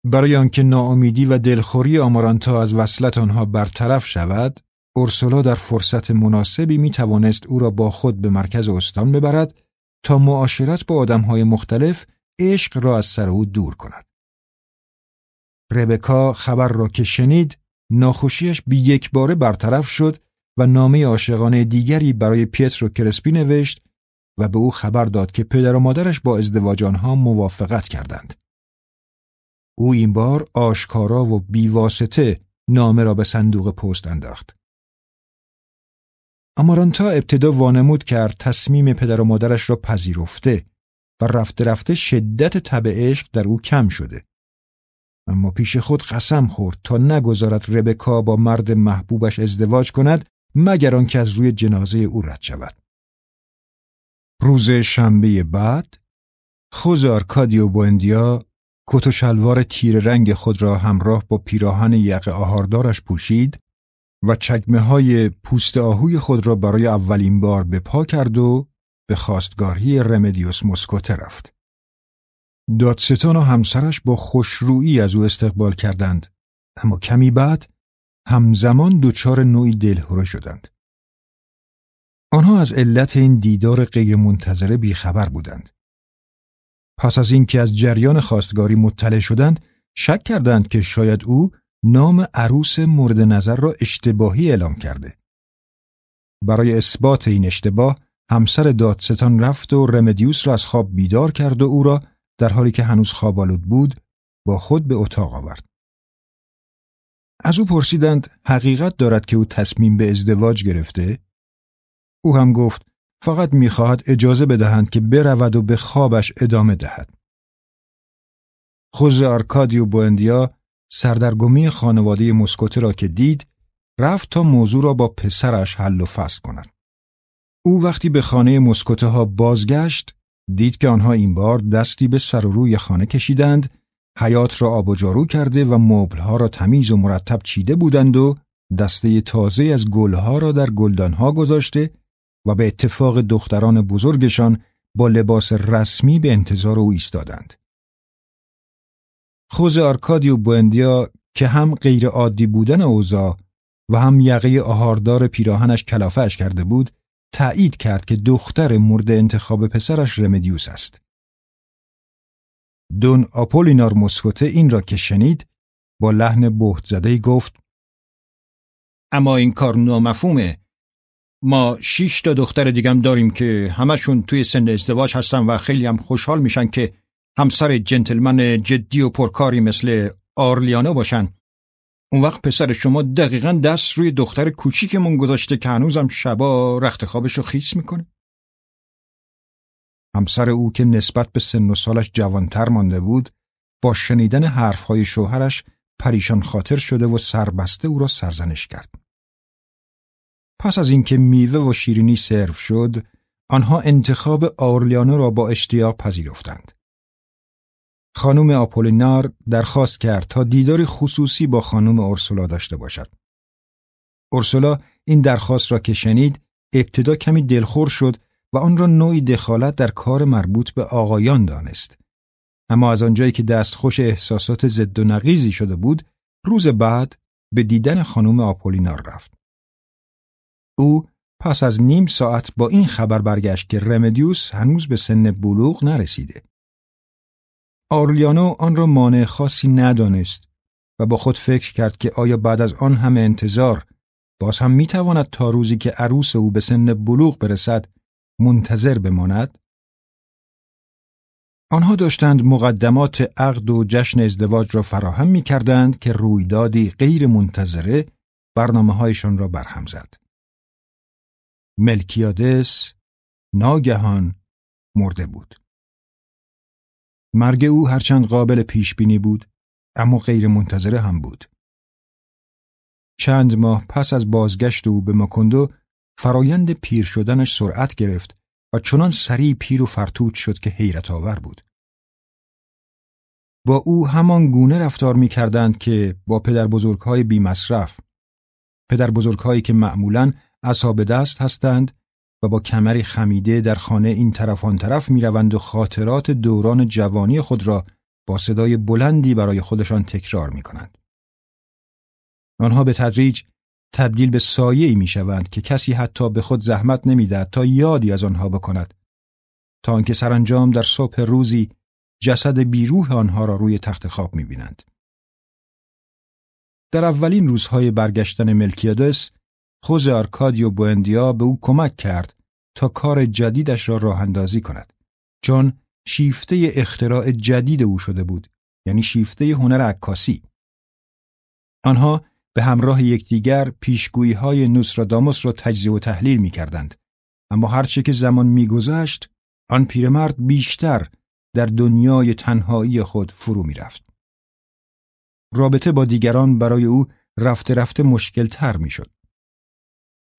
برای 0.05 0.35
آنکه 0.35 0.63
ناامیدی 0.63 1.25
و 1.25 1.37
دلخوری 1.37 1.99
آمارانتا 1.99 2.61
از 2.61 2.73
وصلت 2.73 3.17
آنها 3.17 3.45
برطرف 3.45 4.07
شود، 4.07 4.59
اورسولا 4.95 5.41
در 5.41 5.55
فرصت 5.55 6.11
مناسبی 6.11 6.77
می 6.77 6.91
توانست 6.91 7.45
او 7.45 7.59
را 7.59 7.69
با 7.69 7.91
خود 7.91 8.21
به 8.21 8.29
مرکز 8.29 8.69
استان 8.69 9.11
ببرد 9.11 9.61
تا 10.05 10.17
معاشرت 10.17 10.85
با 10.85 10.95
آدمهای 10.95 11.43
مختلف 11.43 12.05
عشق 12.39 12.77
را 12.83 12.97
از 12.97 13.05
سر 13.05 13.29
او 13.29 13.45
دور 13.45 13.75
کند. 13.75 14.05
ربکا 15.71 16.33
خبر 16.33 16.67
را 16.67 16.87
که 16.87 17.03
شنید 17.03 17.57
ناخوشیش 17.91 18.61
بی 18.67 18.77
یک 18.77 19.11
باره 19.11 19.35
برطرف 19.35 19.87
شد 19.87 20.17
و 20.61 20.65
نامه 20.65 21.05
عاشقانه 21.05 21.63
دیگری 21.63 22.13
برای 22.13 22.45
پیترو 22.45 22.89
کرسپی 22.89 23.31
نوشت 23.31 23.83
و 24.39 24.47
به 24.47 24.57
او 24.57 24.71
خبر 24.71 25.05
داد 25.05 25.31
که 25.31 25.43
پدر 25.43 25.75
و 25.75 25.79
مادرش 25.79 26.19
با 26.19 26.37
ازدواج 26.37 26.83
آنها 26.83 27.15
موافقت 27.15 27.87
کردند. 27.87 28.33
او 29.77 29.93
این 29.93 30.13
بار 30.13 30.47
آشکارا 30.53 31.25
و 31.25 31.39
بیواسطه 31.39 32.39
نامه 32.69 33.03
را 33.03 33.13
به 33.13 33.23
صندوق 33.23 33.75
پست 33.75 34.07
انداخت. 34.07 34.55
امارانتا 36.57 37.09
ابتدا 37.09 37.51
وانمود 37.51 38.03
کرد 38.03 38.35
تصمیم 38.39 38.93
پدر 38.93 39.21
و 39.21 39.23
مادرش 39.23 39.69
را 39.69 39.75
پذیرفته 39.75 40.65
و 41.21 41.25
رفته 41.25 41.63
رفته 41.63 41.95
شدت 41.95 42.57
تب 42.57 42.87
عشق 42.87 43.27
در 43.33 43.47
او 43.47 43.61
کم 43.61 43.89
شده. 43.89 44.23
اما 45.27 45.51
پیش 45.51 45.77
خود 45.77 46.03
قسم 46.03 46.47
خورد 46.47 46.77
تا 46.83 46.97
نگذارد 46.97 47.77
ربکا 47.77 48.21
با 48.21 48.35
مرد 48.35 48.71
محبوبش 48.71 49.39
ازدواج 49.39 49.91
کند 49.91 50.25
مگر 50.55 50.95
آنکه 50.95 51.19
از 51.19 51.29
روی 51.29 51.51
جنازه 51.51 51.97
او 51.97 52.21
رد 52.21 52.41
شود. 52.41 52.81
روز 54.41 54.71
شنبه 54.71 55.43
بعد 55.43 55.97
خوز 56.73 57.05
آرکادیو 57.05 57.67
بوندیا 57.67 58.45
کت 58.87 59.07
و 59.07 59.11
شلوار 59.11 59.63
تیر 59.63 59.99
رنگ 59.99 60.33
خود 60.33 60.61
را 60.61 60.77
همراه 60.77 61.25
با 61.27 61.37
پیراهن 61.37 61.93
یق 61.93 62.27
آهاردارش 62.27 63.01
پوشید 63.01 63.57
و 64.27 64.35
چکمه 64.35 64.79
های 64.79 65.29
پوست 65.29 65.77
آهوی 65.77 66.19
خود 66.19 66.47
را 66.47 66.55
برای 66.55 66.87
اولین 66.87 67.41
بار 67.41 67.63
به 67.63 67.79
پا 67.79 68.05
کرد 68.05 68.37
و 68.37 68.67
به 69.09 69.15
خواستگاهی 69.15 69.99
رمدیوس 69.99 70.65
مسکوته 70.65 71.15
رفت. 71.15 71.53
دادستان 72.79 73.35
و 73.35 73.41
همسرش 73.41 74.01
با 74.01 74.15
خوشرویی 74.15 75.01
از 75.01 75.15
او 75.15 75.23
استقبال 75.23 75.73
کردند 75.73 76.27
اما 76.83 76.97
کمی 76.99 77.31
بعد 77.31 77.70
همزمان 78.31 78.99
دچار 78.99 79.43
نوعی 79.43 79.75
دلهوره 79.75 80.25
شدند. 80.25 80.67
آنها 82.33 82.61
از 82.61 82.73
علت 82.73 83.17
این 83.17 83.39
دیدار 83.39 83.85
غیرمنتظره 83.85 84.77
بیخبر 84.77 85.29
بودند. 85.29 85.69
پس 86.99 87.17
از 87.17 87.31
اینکه 87.31 87.61
از 87.61 87.77
جریان 87.77 88.19
خواستگاری 88.19 88.75
مطلع 88.75 89.19
شدند، 89.19 89.65
شک 89.97 90.23
کردند 90.23 90.67
که 90.67 90.81
شاید 90.81 91.23
او 91.23 91.51
نام 91.83 92.27
عروس 92.33 92.79
مورد 92.79 93.19
نظر 93.19 93.55
را 93.55 93.75
اشتباهی 93.81 94.49
اعلام 94.49 94.75
کرده. 94.75 95.17
برای 96.45 96.77
اثبات 96.77 97.27
این 97.27 97.45
اشتباه، 97.45 97.99
همسر 98.31 98.63
دادستان 98.63 99.39
رفت 99.39 99.73
و 99.73 99.85
رمدیوس 99.85 100.47
را 100.47 100.53
از 100.53 100.65
خواب 100.65 100.95
بیدار 100.95 101.31
کرد 101.31 101.61
و 101.61 101.65
او 101.65 101.83
را 101.83 102.03
در 102.39 102.53
حالی 102.53 102.71
که 102.71 102.83
هنوز 102.83 103.11
خواب 103.11 103.39
آلود 103.39 103.61
بود 103.61 104.01
با 104.47 104.59
خود 104.59 104.87
به 104.87 104.95
اتاق 104.95 105.33
آورد. 105.33 105.70
از 107.43 107.59
او 107.59 107.65
پرسیدند 107.65 108.29
حقیقت 108.45 108.97
دارد 108.97 109.25
که 109.25 109.37
او 109.37 109.45
تصمیم 109.45 109.97
به 109.97 110.11
ازدواج 110.11 110.63
گرفته؟ 110.63 111.19
او 112.23 112.37
هم 112.37 112.53
گفت 112.53 112.87
فقط 113.23 113.53
می‌خواهد 113.53 114.03
اجازه 114.07 114.45
بدهند 114.45 114.89
که 114.89 114.99
برود 114.99 115.55
و 115.55 115.61
به 115.61 115.75
خوابش 115.75 116.31
ادامه 116.41 116.75
دهد. 116.75 117.09
خوز 118.93 119.21
آرکادیو 119.21 119.85
بوندیا 119.85 120.51
سردرگمی 120.91 121.69
خانواده 121.69 122.33
مسکوته 122.33 122.81
را 122.81 122.93
که 122.93 123.07
دید 123.07 123.47
رفت 123.99 124.29
تا 124.29 124.43
موضوع 124.43 124.83
را 124.83 124.93
با 124.93 125.07
پسرش 125.07 125.75
حل 125.75 126.01
و 126.01 126.05
فصل 126.05 126.39
کند. 126.43 126.67
او 127.65 127.83
وقتی 127.83 128.09
به 128.09 128.21
خانه 128.21 128.59
مسکوته 128.59 129.07
ها 129.07 129.25
بازگشت 129.25 130.15
دید 130.55 130.77
که 130.77 130.87
آنها 130.87 131.11
این 131.11 131.33
بار 131.33 131.59
دستی 131.59 132.07
به 132.07 132.17
سر 132.17 132.45
و 132.45 132.51
روی 132.51 132.77
خانه 132.77 133.05
کشیدند 133.05 133.80
حیات 134.21 134.61
را 134.61 134.69
آب 134.69 134.89
و 134.89 134.95
جارو 134.95 135.25
کرده 135.25 135.65
و 135.65 135.77
مبلها 135.77 136.37
را 136.37 136.47
تمیز 136.47 136.91
و 136.91 136.97
مرتب 136.97 137.39
چیده 137.43 137.75
بودند 137.75 138.17
و 138.17 138.35
دسته 138.79 139.21
تازه 139.21 139.63
از 139.63 139.89
گلها 139.89 140.37
را 140.37 140.51
در 140.51 140.69
گلدانها 140.69 141.31
گذاشته 141.31 141.91
و 142.47 142.55
به 142.55 142.67
اتفاق 142.67 143.21
دختران 143.21 143.81
بزرگشان 143.81 144.63
با 144.97 145.07
لباس 145.07 145.53
رسمی 145.53 146.19
به 146.19 146.31
انتظار 146.31 146.79
او 146.79 146.91
ایستادند. 146.91 147.53
خوز 149.49 149.77
آرکادیو 149.77 150.37
بوندیا 150.37 151.09
که 151.35 151.47
هم 151.47 151.75
غیر 151.75 152.07
عادی 152.07 152.47
بودن 152.47 152.81
اوزا 152.81 153.37
و 153.89 153.99
هم 153.99 154.19
یقه 154.19 154.61
آهاردار 154.61 155.27
پیراهنش 155.27 155.83
کلافهش 155.83 156.37
کرده 156.37 156.63
بود 156.63 156.91
تایید 157.33 157.77
کرد 157.77 158.05
که 158.05 158.15
دختر 158.15 158.77
مورد 158.77 159.11
انتخاب 159.11 159.67
پسرش 159.67 160.19
رمدیوس 160.19 160.69
است. 160.69 161.01
دون 162.99 163.27
آپولینار 163.31 163.93
مسکوته 163.93 164.45
این 164.45 164.69
را 164.69 164.81
که 164.81 164.97
شنید 164.97 165.45
با 166.01 166.11
لحن 166.11 166.59
بهت 166.59 166.85
زده 166.85 167.17
گفت 167.17 167.55
اما 169.11 169.35
این 169.35 169.51
کار 169.51 169.75
نامفهومه. 169.75 170.57
ما 171.43 171.77
شیش 171.81 172.21
تا 172.21 172.33
دختر 172.33 172.71
دیگم 172.71 173.01
داریم 173.01 173.31
که 173.31 173.75
همشون 173.77 174.23
توی 174.23 174.43
سن 174.43 174.69
ازدواج 174.69 175.17
هستن 175.17 175.45
و 175.45 175.57
خیلی 175.57 175.85
هم 175.85 175.97
خوشحال 175.97 176.41
میشن 176.41 176.67
که 176.67 176.93
همسر 177.37 177.77
جنتلمن 177.77 178.63
جدی 178.63 179.01
و 179.01 179.09
پرکاری 179.09 179.59
مثل 179.59 180.09
آرلیانو 180.35 180.93
باشن. 180.93 181.33
اون 182.11 182.21
وقت 182.21 182.41
پسر 182.41 182.73
شما 182.73 183.01
دقیقا 183.01 183.51
دست 183.63 183.93
روی 183.93 184.11
دختر 184.11 184.49
کوچیکمون 184.49 185.17
گذاشته 185.17 185.57
که 185.57 185.69
هنوزم 185.69 186.07
شبا 186.07 186.77
رخت 186.77 187.05
خوابش 187.05 187.33
رو 187.33 187.43
خیس 187.43 187.75
می‌کنه. 187.75 188.05
همسر 190.15 190.49
او 190.49 190.71
که 190.71 190.85
نسبت 190.85 191.31
به 191.31 191.39
سن 191.39 191.69
و 191.69 191.75
سالش 191.75 192.11
جوانتر 192.13 192.69
مانده 192.69 192.99
بود 192.99 193.29
با 193.83 193.93
شنیدن 193.93 194.43
حرفهای 194.43 195.05
شوهرش 195.05 195.63
پریشان 195.99 196.43
خاطر 196.43 196.75
شده 196.75 197.05
و 197.05 197.17
سربسته 197.17 197.87
او 197.87 197.99
را 197.99 198.07
سرزنش 198.07 198.67
کرد. 198.67 198.89
پس 200.59 200.77
از 200.77 200.89
اینکه 200.89 201.17
میوه 201.17 201.59
و 201.59 201.73
شیرینی 201.73 202.15
سرو 202.15 202.53
شد، 202.53 203.05
آنها 203.49 203.79
انتخاب 203.79 204.43
آرلیانو 204.57 205.17
را 205.17 205.29
با 205.29 205.49
اشتیاق 205.49 205.97
پذیرفتند. 205.97 206.71
خانم 208.15 208.49
آپولینار 208.49 209.33
درخواست 209.49 210.01
کرد 210.01 210.25
تا 210.29 210.43
دیداری 210.43 210.85
خصوصی 210.85 211.47
با 211.47 211.61
خانم 211.61 211.99
اورسولا 211.99 212.47
داشته 212.47 212.77
باشد. 212.77 213.13
اورسولا 214.31 214.77
این 215.03 215.21
درخواست 215.21 215.71
را 215.71 215.79
که 215.79 215.93
شنید 215.93 216.41
ابتدا 216.73 217.15
کمی 217.15 217.41
دلخور 217.41 217.89
شد 217.89 218.17
و 218.53 218.57
آن 218.57 218.77
را 218.77 218.85
نوعی 218.85 219.21
دخالت 219.21 219.75
در 219.75 219.91
کار 219.91 220.25
مربوط 220.25 220.71
به 220.71 220.83
آقایان 220.83 221.45
دانست. 221.45 221.97
اما 222.69 222.91
از 222.91 223.03
آنجایی 223.03 223.31
که 223.31 223.43
دستخوش 223.43 223.99
احساسات 223.99 224.67
ضد 224.67 224.99
و 224.99 225.03
نقیزی 225.03 225.51
شده 225.51 225.75
بود، 225.75 226.05
روز 226.45 226.67
بعد 226.67 227.15
به 227.53 227.63
دیدن 227.63 228.03
خانم 228.03 228.39
آپولینار 228.39 229.01
رفت. 229.05 229.33
او 230.77 231.07
پس 231.41 231.63
از 231.63 231.81
نیم 231.81 232.05
ساعت 232.05 232.49
با 232.57 232.67
این 232.67 232.85
خبر 232.85 233.21
برگشت 233.21 233.69
که 233.69 233.79
رمدیوس 233.79 234.55
هنوز 234.55 234.87
به 234.87 234.95
سن 234.95 235.31
بلوغ 235.31 235.83
نرسیده. 235.83 236.41
آرلیانو 237.91 238.55
آن 238.59 238.75
را 238.75 238.85
مانع 238.85 239.25
خاصی 239.25 239.67
ندانست 239.67 240.49
و 240.99 241.05
با 241.05 241.17
خود 241.17 241.37
فکر 241.37 241.73
کرد 241.73 241.97
که 241.97 242.11
آیا 242.15 242.37
بعد 242.37 242.61
از 242.61 242.73
آن 242.73 242.93
همه 242.93 243.19
انتظار 243.19 243.85
باز 244.41 244.57
هم 244.57 244.71
می‌تواند 244.71 245.25
تا 245.25 245.49
روزی 245.49 245.77
که 245.77 245.89
عروس 245.89 246.35
او 246.35 246.51
به 246.51 246.59
سن 246.59 246.85
بلوغ 246.93 247.39
برسد 247.39 247.85
منتظر 248.41 248.99
بماند؟ 248.99 249.57
آنها 251.71 251.95
داشتند 251.95 252.41
مقدمات 252.41 253.21
عقد 253.37 253.69
و 253.69 253.83
جشن 253.83 254.19
ازدواج 254.19 254.75
را 254.75 254.81
فراهم 254.81 255.27
می 255.27 255.41
کردند 255.41 255.99
که 255.99 256.13
رویدادی 256.13 256.89
غیر 256.89 257.27
منتظره 257.27 258.05
برنامه 258.55 258.93
هایشان 258.93 259.37
را 259.37 259.47
برهم 259.47 259.85
زد. 259.85 260.13
ملکیادس 261.79 262.93
ناگهان 263.53 264.35
مرده 264.95 265.27
بود. 265.27 265.55
مرگ 267.33 267.65
او 267.65 267.87
هرچند 267.87 268.25
قابل 268.25 268.63
پیش 268.63 268.95
بینی 268.95 269.19
بود 269.19 269.45
اما 269.95 270.17
غیر 270.17 270.47
منتظره 270.47 270.99
هم 270.99 271.21
بود. 271.21 271.45
چند 273.19 273.55
ماه 273.55 273.85
پس 273.89 274.13
از 274.13 274.31
بازگشت 274.31 274.87
او 274.87 275.01
به 275.01 275.13
ماکندو 275.13 275.69
فرایند 276.19 276.71
پیر 276.71 277.05
شدنش 277.05 277.57
سرعت 277.57 277.95
گرفت 277.95 278.37
و 278.73 278.79
چنان 278.79 279.11
سریع 279.11 279.55
پیر 279.59 279.81
و 279.81 279.85
فرتوت 279.85 280.35
شد 280.35 280.59
که 280.59 280.69
حیرت 280.69 281.11
آور 281.11 281.39
بود. 281.39 281.61
با 283.67 283.75
او 283.75 284.07
همان 284.07 284.51
گونه 284.51 284.79
رفتار 284.79 285.15
می 285.15 285.27
کردند 285.27 285.77
که 285.77 286.15
با 286.27 286.39
پدر 286.39 286.67
بزرگهای 286.67 287.23
بی 287.23 287.39
مصرف، 287.39 287.99
پدر 288.91 289.11
بزرگهایی 289.11 289.61
که 289.61 289.73
معمولاً 289.73 290.33
اصاب 290.63 291.03
دست 291.03 291.41
هستند 291.41 291.91
و 292.43 292.47
با 292.47 292.59
کمری 292.59 293.03
خمیده 293.03 293.61
در 293.61 293.75
خانه 293.75 294.09
این 294.09 294.31
طرف 294.31 294.65
آن 294.65 294.77
طرف 294.77 295.09
می 295.09 295.21
روند 295.21 295.53
و 295.53 295.59
خاطرات 295.59 296.31
دوران 296.31 296.87
جوانی 296.87 297.41
خود 297.41 297.67
را 297.67 297.83
با 298.27 298.37
صدای 298.37 298.77
بلندی 298.77 299.33
برای 299.33 299.61
خودشان 299.61 300.03
تکرار 300.03 300.49
می 300.49 300.61
کنند. 300.61 300.97
آنها 302.59 302.83
به 302.83 302.93
تدریج 302.93 303.43
تبدیل 303.93 304.29
به 304.29 304.39
سایه 304.39 304.95
می 304.95 305.07
شوند 305.07 305.49
که 305.49 305.61
کسی 305.61 305.93
حتی 305.93 306.29
به 306.29 306.41
خود 306.41 306.63
زحمت 306.63 307.07
نمی‌دهد 307.07 307.49
تا 307.49 307.65
یادی 307.65 308.11
از 308.11 308.23
آنها 308.23 308.49
بکند. 308.49 308.93
تا 309.83 309.93
آنکه 309.93 310.13
سرانجام 310.13 310.71
در 310.71 310.83
صبح 310.83 311.21
روزی 311.21 311.69
جسد 312.21 312.59
بیروح 312.59 313.13
آنها 313.13 313.45
را 313.45 313.55
روی 313.55 313.79
تخت 313.79 314.07
خواب 314.07 314.35
می 314.35 314.43
بینند. 314.43 314.81
در 316.91 317.05
اولین 317.05 317.47
روزهای 317.47 317.91
برگشتن 317.91 318.53
ملکیادس 318.53 319.31
خوز 319.83 320.07
آرکادیو 320.07 320.69
بوندیا 320.69 321.33
به 321.33 321.43
او 321.43 321.59
کمک 321.61 321.95
کرد 321.95 322.35
تا 322.75 322.87
کار 322.87 323.25
جدیدش 323.25 323.89
را 323.89 323.97
راه 323.97 324.21
اندازی 324.21 324.61
کند. 324.61 324.93
چون 325.43 325.73
شیفته 326.07 326.71
اختراع 326.75 327.31
جدید 327.31 327.83
او 327.83 327.99
شده 327.99 328.23
بود 328.23 328.47
یعنی 328.85 329.03
شیفته 329.03 329.45
هنر 329.45 329.81
عکاسی. 329.81 330.43
آنها 331.85 332.25
به 332.53 332.63
همراه 332.63 333.03
یکدیگر 333.03 333.69
پیشگویی 333.69 334.33
های 334.33 334.67
نوستراداموس 334.67 335.45
را 335.45 335.51
تجزیه 335.51 335.91
و 335.91 335.99
تحلیل 335.99 336.37
می 336.37 336.49
کردند. 336.49 336.95
اما 337.51 337.67
هرچه 337.67 338.01
که 338.01 338.11
زمان 338.11 338.45
میگذشت 338.45 339.29
آن 339.69 339.85
پیرمرد 339.85 340.47
بیشتر 340.47 341.07
در 341.55 341.65
دنیای 341.65 342.33
تنهایی 342.33 343.03
خود 343.03 343.31
فرو 343.31 343.63
می 343.63 343.73
رفت. 343.73 344.03
رابطه 345.53 345.91
با 345.91 346.05
دیگران 346.05 346.59
برای 346.59 346.85
او 346.85 347.05
رفته 347.39 347.73
رفته 347.73 348.03
مشکل 348.03 348.47
تر 348.47 348.77
می 348.77 348.89
شد. 348.89 349.11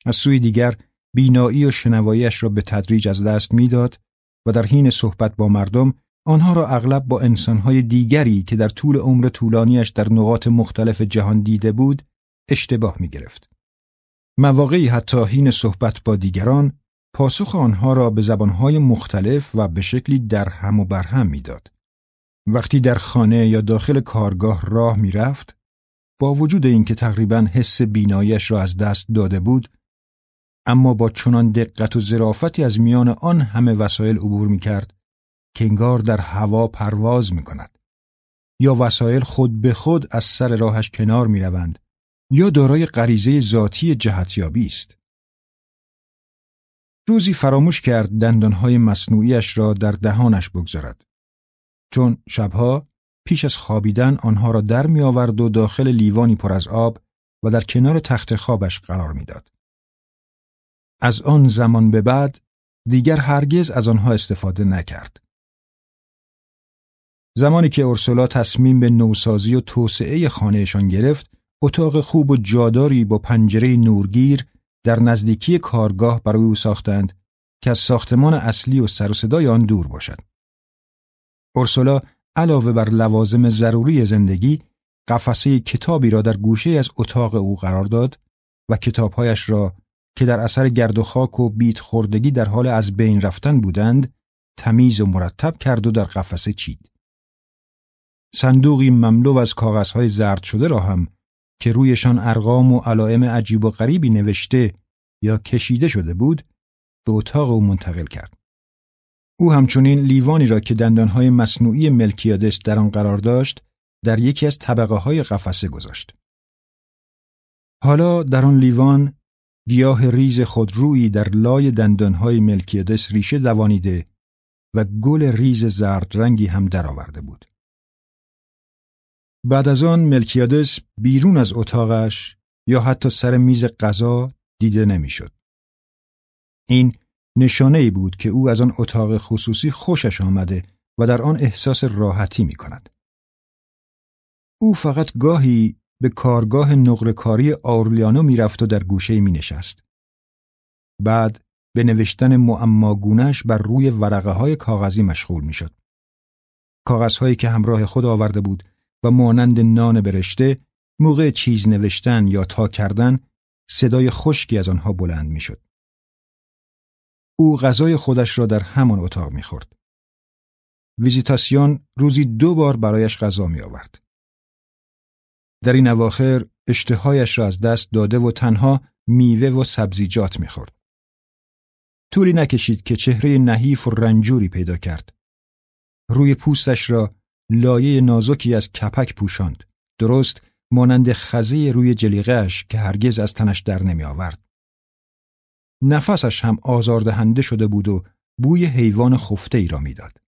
از 0.07 0.17
سوی 0.17 0.41
دیگر 0.41 0.77
بینایی 1.15 1.65
و 1.65 1.71
شنواییش 1.71 2.43
را 2.43 2.49
به 2.49 2.63
تدریج 2.63 3.09
از 3.09 3.25
دست 3.25 3.55
می‌داد 3.55 4.01
و 4.47 4.53
در 4.53 4.67
حین 4.67 4.91
صحبت 4.91 5.37
با 5.37 5.49
مردم 5.49 5.95
آنها 6.27 6.53
را 6.53 6.69
اغلب 6.69 7.05
با 7.05 7.21
انسانهای 7.21 7.83
دیگری 7.83 8.43
که 8.43 8.57
در 8.57 8.69
طول 8.69 8.97
عمر 8.97 9.29
طولانیش 9.29 9.89
در 9.89 10.13
نقاط 10.13 10.47
مختلف 10.47 11.01
جهان 11.01 11.41
دیده 11.41 11.73
بود 11.73 12.03
اشتباه 12.51 12.97
می 13.01 13.09
گرفت. 13.09 13.51
مواقعی 14.39 14.87
حتی 14.87 15.25
حین 15.25 15.51
صحبت 15.51 16.05
با 16.05 16.17
دیگران 16.17 16.73
پاسخ 17.15 17.55
آنها 17.55 17.93
را 17.93 18.11
به 18.11 18.23
زبانهای 18.23 18.79
مختلف 18.79 19.55
و 19.55 19.69
به 19.69 19.81
شکلی 19.81 20.19
در 20.19 20.49
هم 20.49 20.81
و 20.81 20.85
برهم 20.85 21.27
می‌داد. 21.27 21.73
وقتی 22.49 22.81
در 22.81 22.95
خانه 22.95 23.49
یا 23.49 23.61
داخل 23.61 24.01
کارگاه 24.01 24.63
راه 24.67 24.97
می‌رفت، 24.97 25.57
با 26.21 26.35
وجود 26.35 26.67
اینکه 26.67 26.95
تقریبا 26.95 27.49
حس 27.53 27.83
بینایش 27.83 28.51
را 28.51 28.63
از 28.63 28.77
دست 28.77 29.07
داده 29.15 29.41
بود، 29.41 29.71
اما 30.67 30.95
با 30.95 31.11
چنان 31.11 31.53
دقت 31.53 31.97
و 31.97 32.01
ظرافتی 32.01 32.65
از 32.65 32.81
میان 32.81 33.09
آن 33.09 33.41
همه 33.41 33.73
وسایل 33.73 34.17
عبور 34.17 34.49
می 34.49 34.59
کرد 34.59 34.95
که 35.55 35.69
در 36.07 36.21
هوا 36.21 36.69
پرواز 36.69 37.33
می 37.33 37.43
کند. 37.43 37.79
یا 38.61 38.75
وسایل 38.75 39.21
خود 39.21 39.61
به 39.61 39.75
خود 39.75 40.09
از 40.11 40.25
سر 40.25 40.57
راهش 40.57 40.91
کنار 40.91 41.27
می 41.27 41.41
روند 41.41 41.79
یا 42.33 42.51
دارای 42.51 42.87
غریزه 42.87 43.41
ذاتی 43.41 43.95
جهتیابی 43.95 44.67
است. 44.67 44.99
روزی 47.09 47.35
فراموش 47.35 47.81
کرد 47.81 48.09
دندانهای 48.09 48.79
مصنوعیش 48.79 49.59
را 49.59 49.75
در 49.75 49.93
دهانش 49.93 50.51
بگذارد. 50.51 51.05
چون 51.93 52.23
شبها 52.29 52.89
پیش 53.27 53.45
از 53.45 53.57
خوابیدن 53.57 54.17
آنها 54.23 54.51
را 54.51 54.61
در 54.61 54.87
می 54.87 55.01
آورد 55.01 55.41
و 55.41 55.49
داخل 55.49 55.89
لیوانی 55.89 56.37
پر 56.37 56.53
از 56.53 56.69
آب 56.69 56.99
و 57.45 57.51
در 57.51 57.61
کنار 57.61 57.99
تخت 57.99 58.37
خوابش 58.37 58.81
قرار 58.81 59.13
می‌داد. 59.13 59.53
از 61.01 61.23
آن 61.23 61.49
زمان 61.49 61.91
به 61.91 62.03
بعد 62.03 62.41
دیگر 62.89 63.17
هرگز 63.17 63.71
از 63.71 63.89
آنها 63.89 64.13
استفاده 64.13 64.65
نکرد. 64.65 65.23
زمانی 67.35 67.69
که 67.69 67.83
اورسولا 67.83 68.27
تصمیم 68.27 68.81
به 68.81 68.91
نوسازی 68.91 69.55
و 69.55 69.61
توسعه 69.61 70.29
خانهشان 70.29 70.89
گرفت، 70.89 71.31
اتاق 71.63 72.01
خوب 72.01 72.31
و 72.31 72.37
جاداری 72.37 73.05
با 73.05 73.19
پنجره 73.19 73.77
نورگیر 73.77 74.47
در 74.85 75.01
نزدیکی 75.01 75.59
کارگاه 75.59 76.23
برای 76.23 76.43
او 76.43 76.55
ساختند 76.55 77.13
که 77.63 77.71
از 77.71 77.79
ساختمان 77.79 78.35
اصلی 78.35 78.81
و 78.81 78.87
سر 78.87 79.11
و 79.11 79.15
صدای 79.15 79.47
آن 79.47 79.67
دور 79.67 79.87
باشد. 79.87 80.19
اورسولا 81.55 82.01
علاوه 82.37 82.73
بر 82.73 82.89
لوازم 82.89 83.51
ضروری 83.51 84.07
زندگی، 84.07 84.59
قفسه 85.09 85.61
کتابی 85.61 86.11
را 86.11 86.23
در 86.23 86.37
گوشه 86.37 86.71
از 86.71 86.91
اتاق 86.97 87.35
او 87.35 87.57
قرار 87.57 87.85
داد 87.85 88.19
و 88.71 88.77
کتابهایش 88.77 89.49
را 89.49 89.77
که 90.17 90.25
در 90.25 90.41
اثر 90.41 90.69
گرد 90.69 90.99
و 90.99 91.03
خاک 91.03 91.41
و 91.41 91.51
بیت 91.51 91.79
خوردگی 91.79 92.31
در 92.31 92.49
حال 92.49 92.67
از 92.67 92.97
بین 92.97 93.21
رفتن 93.21 93.61
بودند 93.61 94.15
تمیز 94.59 95.01
و 95.01 95.07
مرتب 95.07 95.59
کرد 95.59 95.87
و 95.87 95.91
در 95.91 96.05
قفسه 96.05 96.53
چید. 96.53 96.92
صندوقی 98.35 98.91
مملو 98.91 99.37
از 99.37 99.55
کاغذهای 99.55 100.09
زرد 100.09 100.43
شده 100.43 100.67
را 100.67 100.81
هم 100.81 101.09
که 101.61 101.73
رویشان 101.73 102.19
ارقام 102.19 102.73
و 102.73 102.79
علائم 102.79 103.25
عجیب 103.25 103.65
و 103.65 103.71
غریبی 103.71 104.11
نوشته 104.11 104.75
یا 105.23 105.39
کشیده 105.39 105.89
شده 105.89 106.15
بود 106.15 106.43
به 107.07 107.13
اتاق 107.13 107.51
او 107.51 107.61
منتقل 107.61 108.05
کرد. 108.05 108.35
او 109.41 109.53
همچنین 109.53 109.99
لیوانی 109.99 110.47
را 110.47 110.61
که 110.61 110.75
دندانهای 110.75 111.31
مصنوعی 111.31 111.91
ملکیادس 111.91 112.59
در 112.59 112.79
آن 112.79 112.91
قرار 112.91 113.19
داشت 113.19 113.63
در 114.05 114.19
یکی 114.19 114.47
از 114.47 114.59
طبقه 114.59 114.95
های 114.95 115.23
قفسه 115.23 115.69
گذاشت. 115.69 116.15
حالا 117.85 118.23
در 118.23 118.45
آن 118.45 118.59
لیوان 118.59 119.15
گیاه 119.69 120.11
ریز 120.11 120.41
خودرویی 120.41 121.09
در 121.09 121.29
لای 121.29 121.71
دندانهای 121.71 122.41
ملکیادس 122.41 123.13
ریشه 123.13 123.39
دوانیده 123.39 124.05
و 124.75 124.85
گل 124.85 125.23
ریز 125.23 125.67
زرد 125.67 126.13
رنگی 126.15 126.47
هم 126.47 126.67
درآورده 126.67 127.21
بود. 127.21 127.52
بعد 129.45 129.69
از 129.69 129.83
آن 129.83 130.01
ملکیادس 130.01 130.79
بیرون 130.99 131.37
از 131.37 131.53
اتاقش 131.53 132.37
یا 132.69 132.81
حتی 132.81 133.11
سر 133.11 133.37
میز 133.37 133.65
غذا 133.65 134.33
دیده 134.61 134.85
نمی‌شد. 134.85 135.33
این 136.69 136.93
نشانه 137.39 137.79
ای 137.79 137.91
بود 137.91 138.17
که 138.17 138.29
او 138.29 138.49
از 138.49 138.61
آن 138.61 138.73
اتاق 138.79 139.19
خصوصی 139.19 139.71
خوشش 139.71 140.21
آمده 140.21 140.63
و 141.01 141.07
در 141.07 141.23
آن 141.23 141.37
احساس 141.37 141.85
راحتی 141.85 142.45
می 142.45 142.55
کند. 142.55 142.89
او 144.61 144.75
فقط 144.75 145.19
گاهی 145.19 145.77
به 146.03 146.09
کارگاه 146.09 146.75
نقرکاری 146.75 147.53
آرلیانو 147.53 148.23
می‌رفت 148.23 148.63
و 148.63 148.67
در 148.67 148.85
گوشه 148.85 149.21
می 149.21 149.33
نشست. 149.33 149.83
بعد 151.03 151.41
به 151.75 151.85
نوشتن 151.85 152.37
معماگونش 152.37 153.43
بر 153.43 153.59
روی 153.59 153.91
ورقه 153.91 154.31
های 154.31 154.57
کاغذی 154.57 155.03
مشغول 155.03 155.45
می 155.45 155.53
شد. 155.53 155.75
کاغذهایی 156.87 157.37
که 157.37 157.49
همراه 157.49 157.87
خود 157.87 158.05
آورده 158.05 158.41
بود 158.41 158.72
و 159.05 159.11
مانند 159.11 159.61
نان 159.61 160.01
برشته 160.01 160.61
موقع 161.01 161.31
چیز 161.31 161.69
نوشتن 161.69 162.27
یا 162.27 162.45
تا 162.45 162.69
کردن 162.69 163.21
صدای 163.71 164.11
خشکی 164.11 164.59
از 164.59 164.69
آنها 164.69 164.93
بلند 164.93 165.31
می 165.31 165.41
شد. 165.41 165.63
او 167.39 167.57
غذای 167.57 167.97
خودش 167.97 168.39
را 168.39 168.47
در 168.47 168.61
همان 168.61 168.99
اتاق 168.99 169.33
می 169.33 169.43
خورد. 169.43 169.73
ویزیتاسیون 170.99 171.87
روزی 171.99 172.25
دو 172.25 172.55
بار 172.55 172.77
برایش 172.77 173.19
غذا 173.19 173.47
می 173.47 173.61
آورد. 173.61 174.03
در 175.65 175.73
این 175.73 175.89
اواخر 175.89 176.47
اشتهایش 176.69 177.39
را 177.39 177.47
از 177.47 177.61
دست 177.61 177.93
داده 177.93 178.19
و 178.19 178.31
تنها 178.31 178.81
میوه 179.07 179.49
و 179.49 179.65
سبزیجات 179.65 180.41
می 180.41 180.49
خورد. 180.49 180.77
طولی 182.13 182.33
نکشید 182.33 182.83
که 182.83 182.97
چهره 182.97 183.39
نحیف 183.39 183.87
و 183.87 183.91
رنجوری 183.91 184.49
پیدا 184.49 184.77
کرد. 184.77 185.13
روی 186.11 186.35
پوستش 186.35 186.91
را 186.91 187.15
لایه 187.55 188.01
نازکی 188.01 188.55
از 188.55 188.73
کپک 188.73 189.15
پوشاند. 189.15 189.65
درست 189.99 190.43
مانند 190.73 191.13
خزه 191.13 191.73
روی 191.73 191.95
جلیقهش 191.95 192.65
که 192.65 192.79
هرگز 192.79 193.19
از 193.19 193.35
تنش 193.35 193.61
در 193.61 193.83
نمی 193.83 194.03
آورد. 194.03 194.45
نفسش 195.83 196.45
هم 196.45 196.59
آزاردهنده 196.63 197.43
شده 197.43 197.67
بود 197.67 197.89
و 197.89 198.03
بوی 198.43 198.65
حیوان 198.65 199.17
خفته 199.17 199.59
ای 199.59 199.69
را 199.69 199.79
می‌داد. 199.79 200.21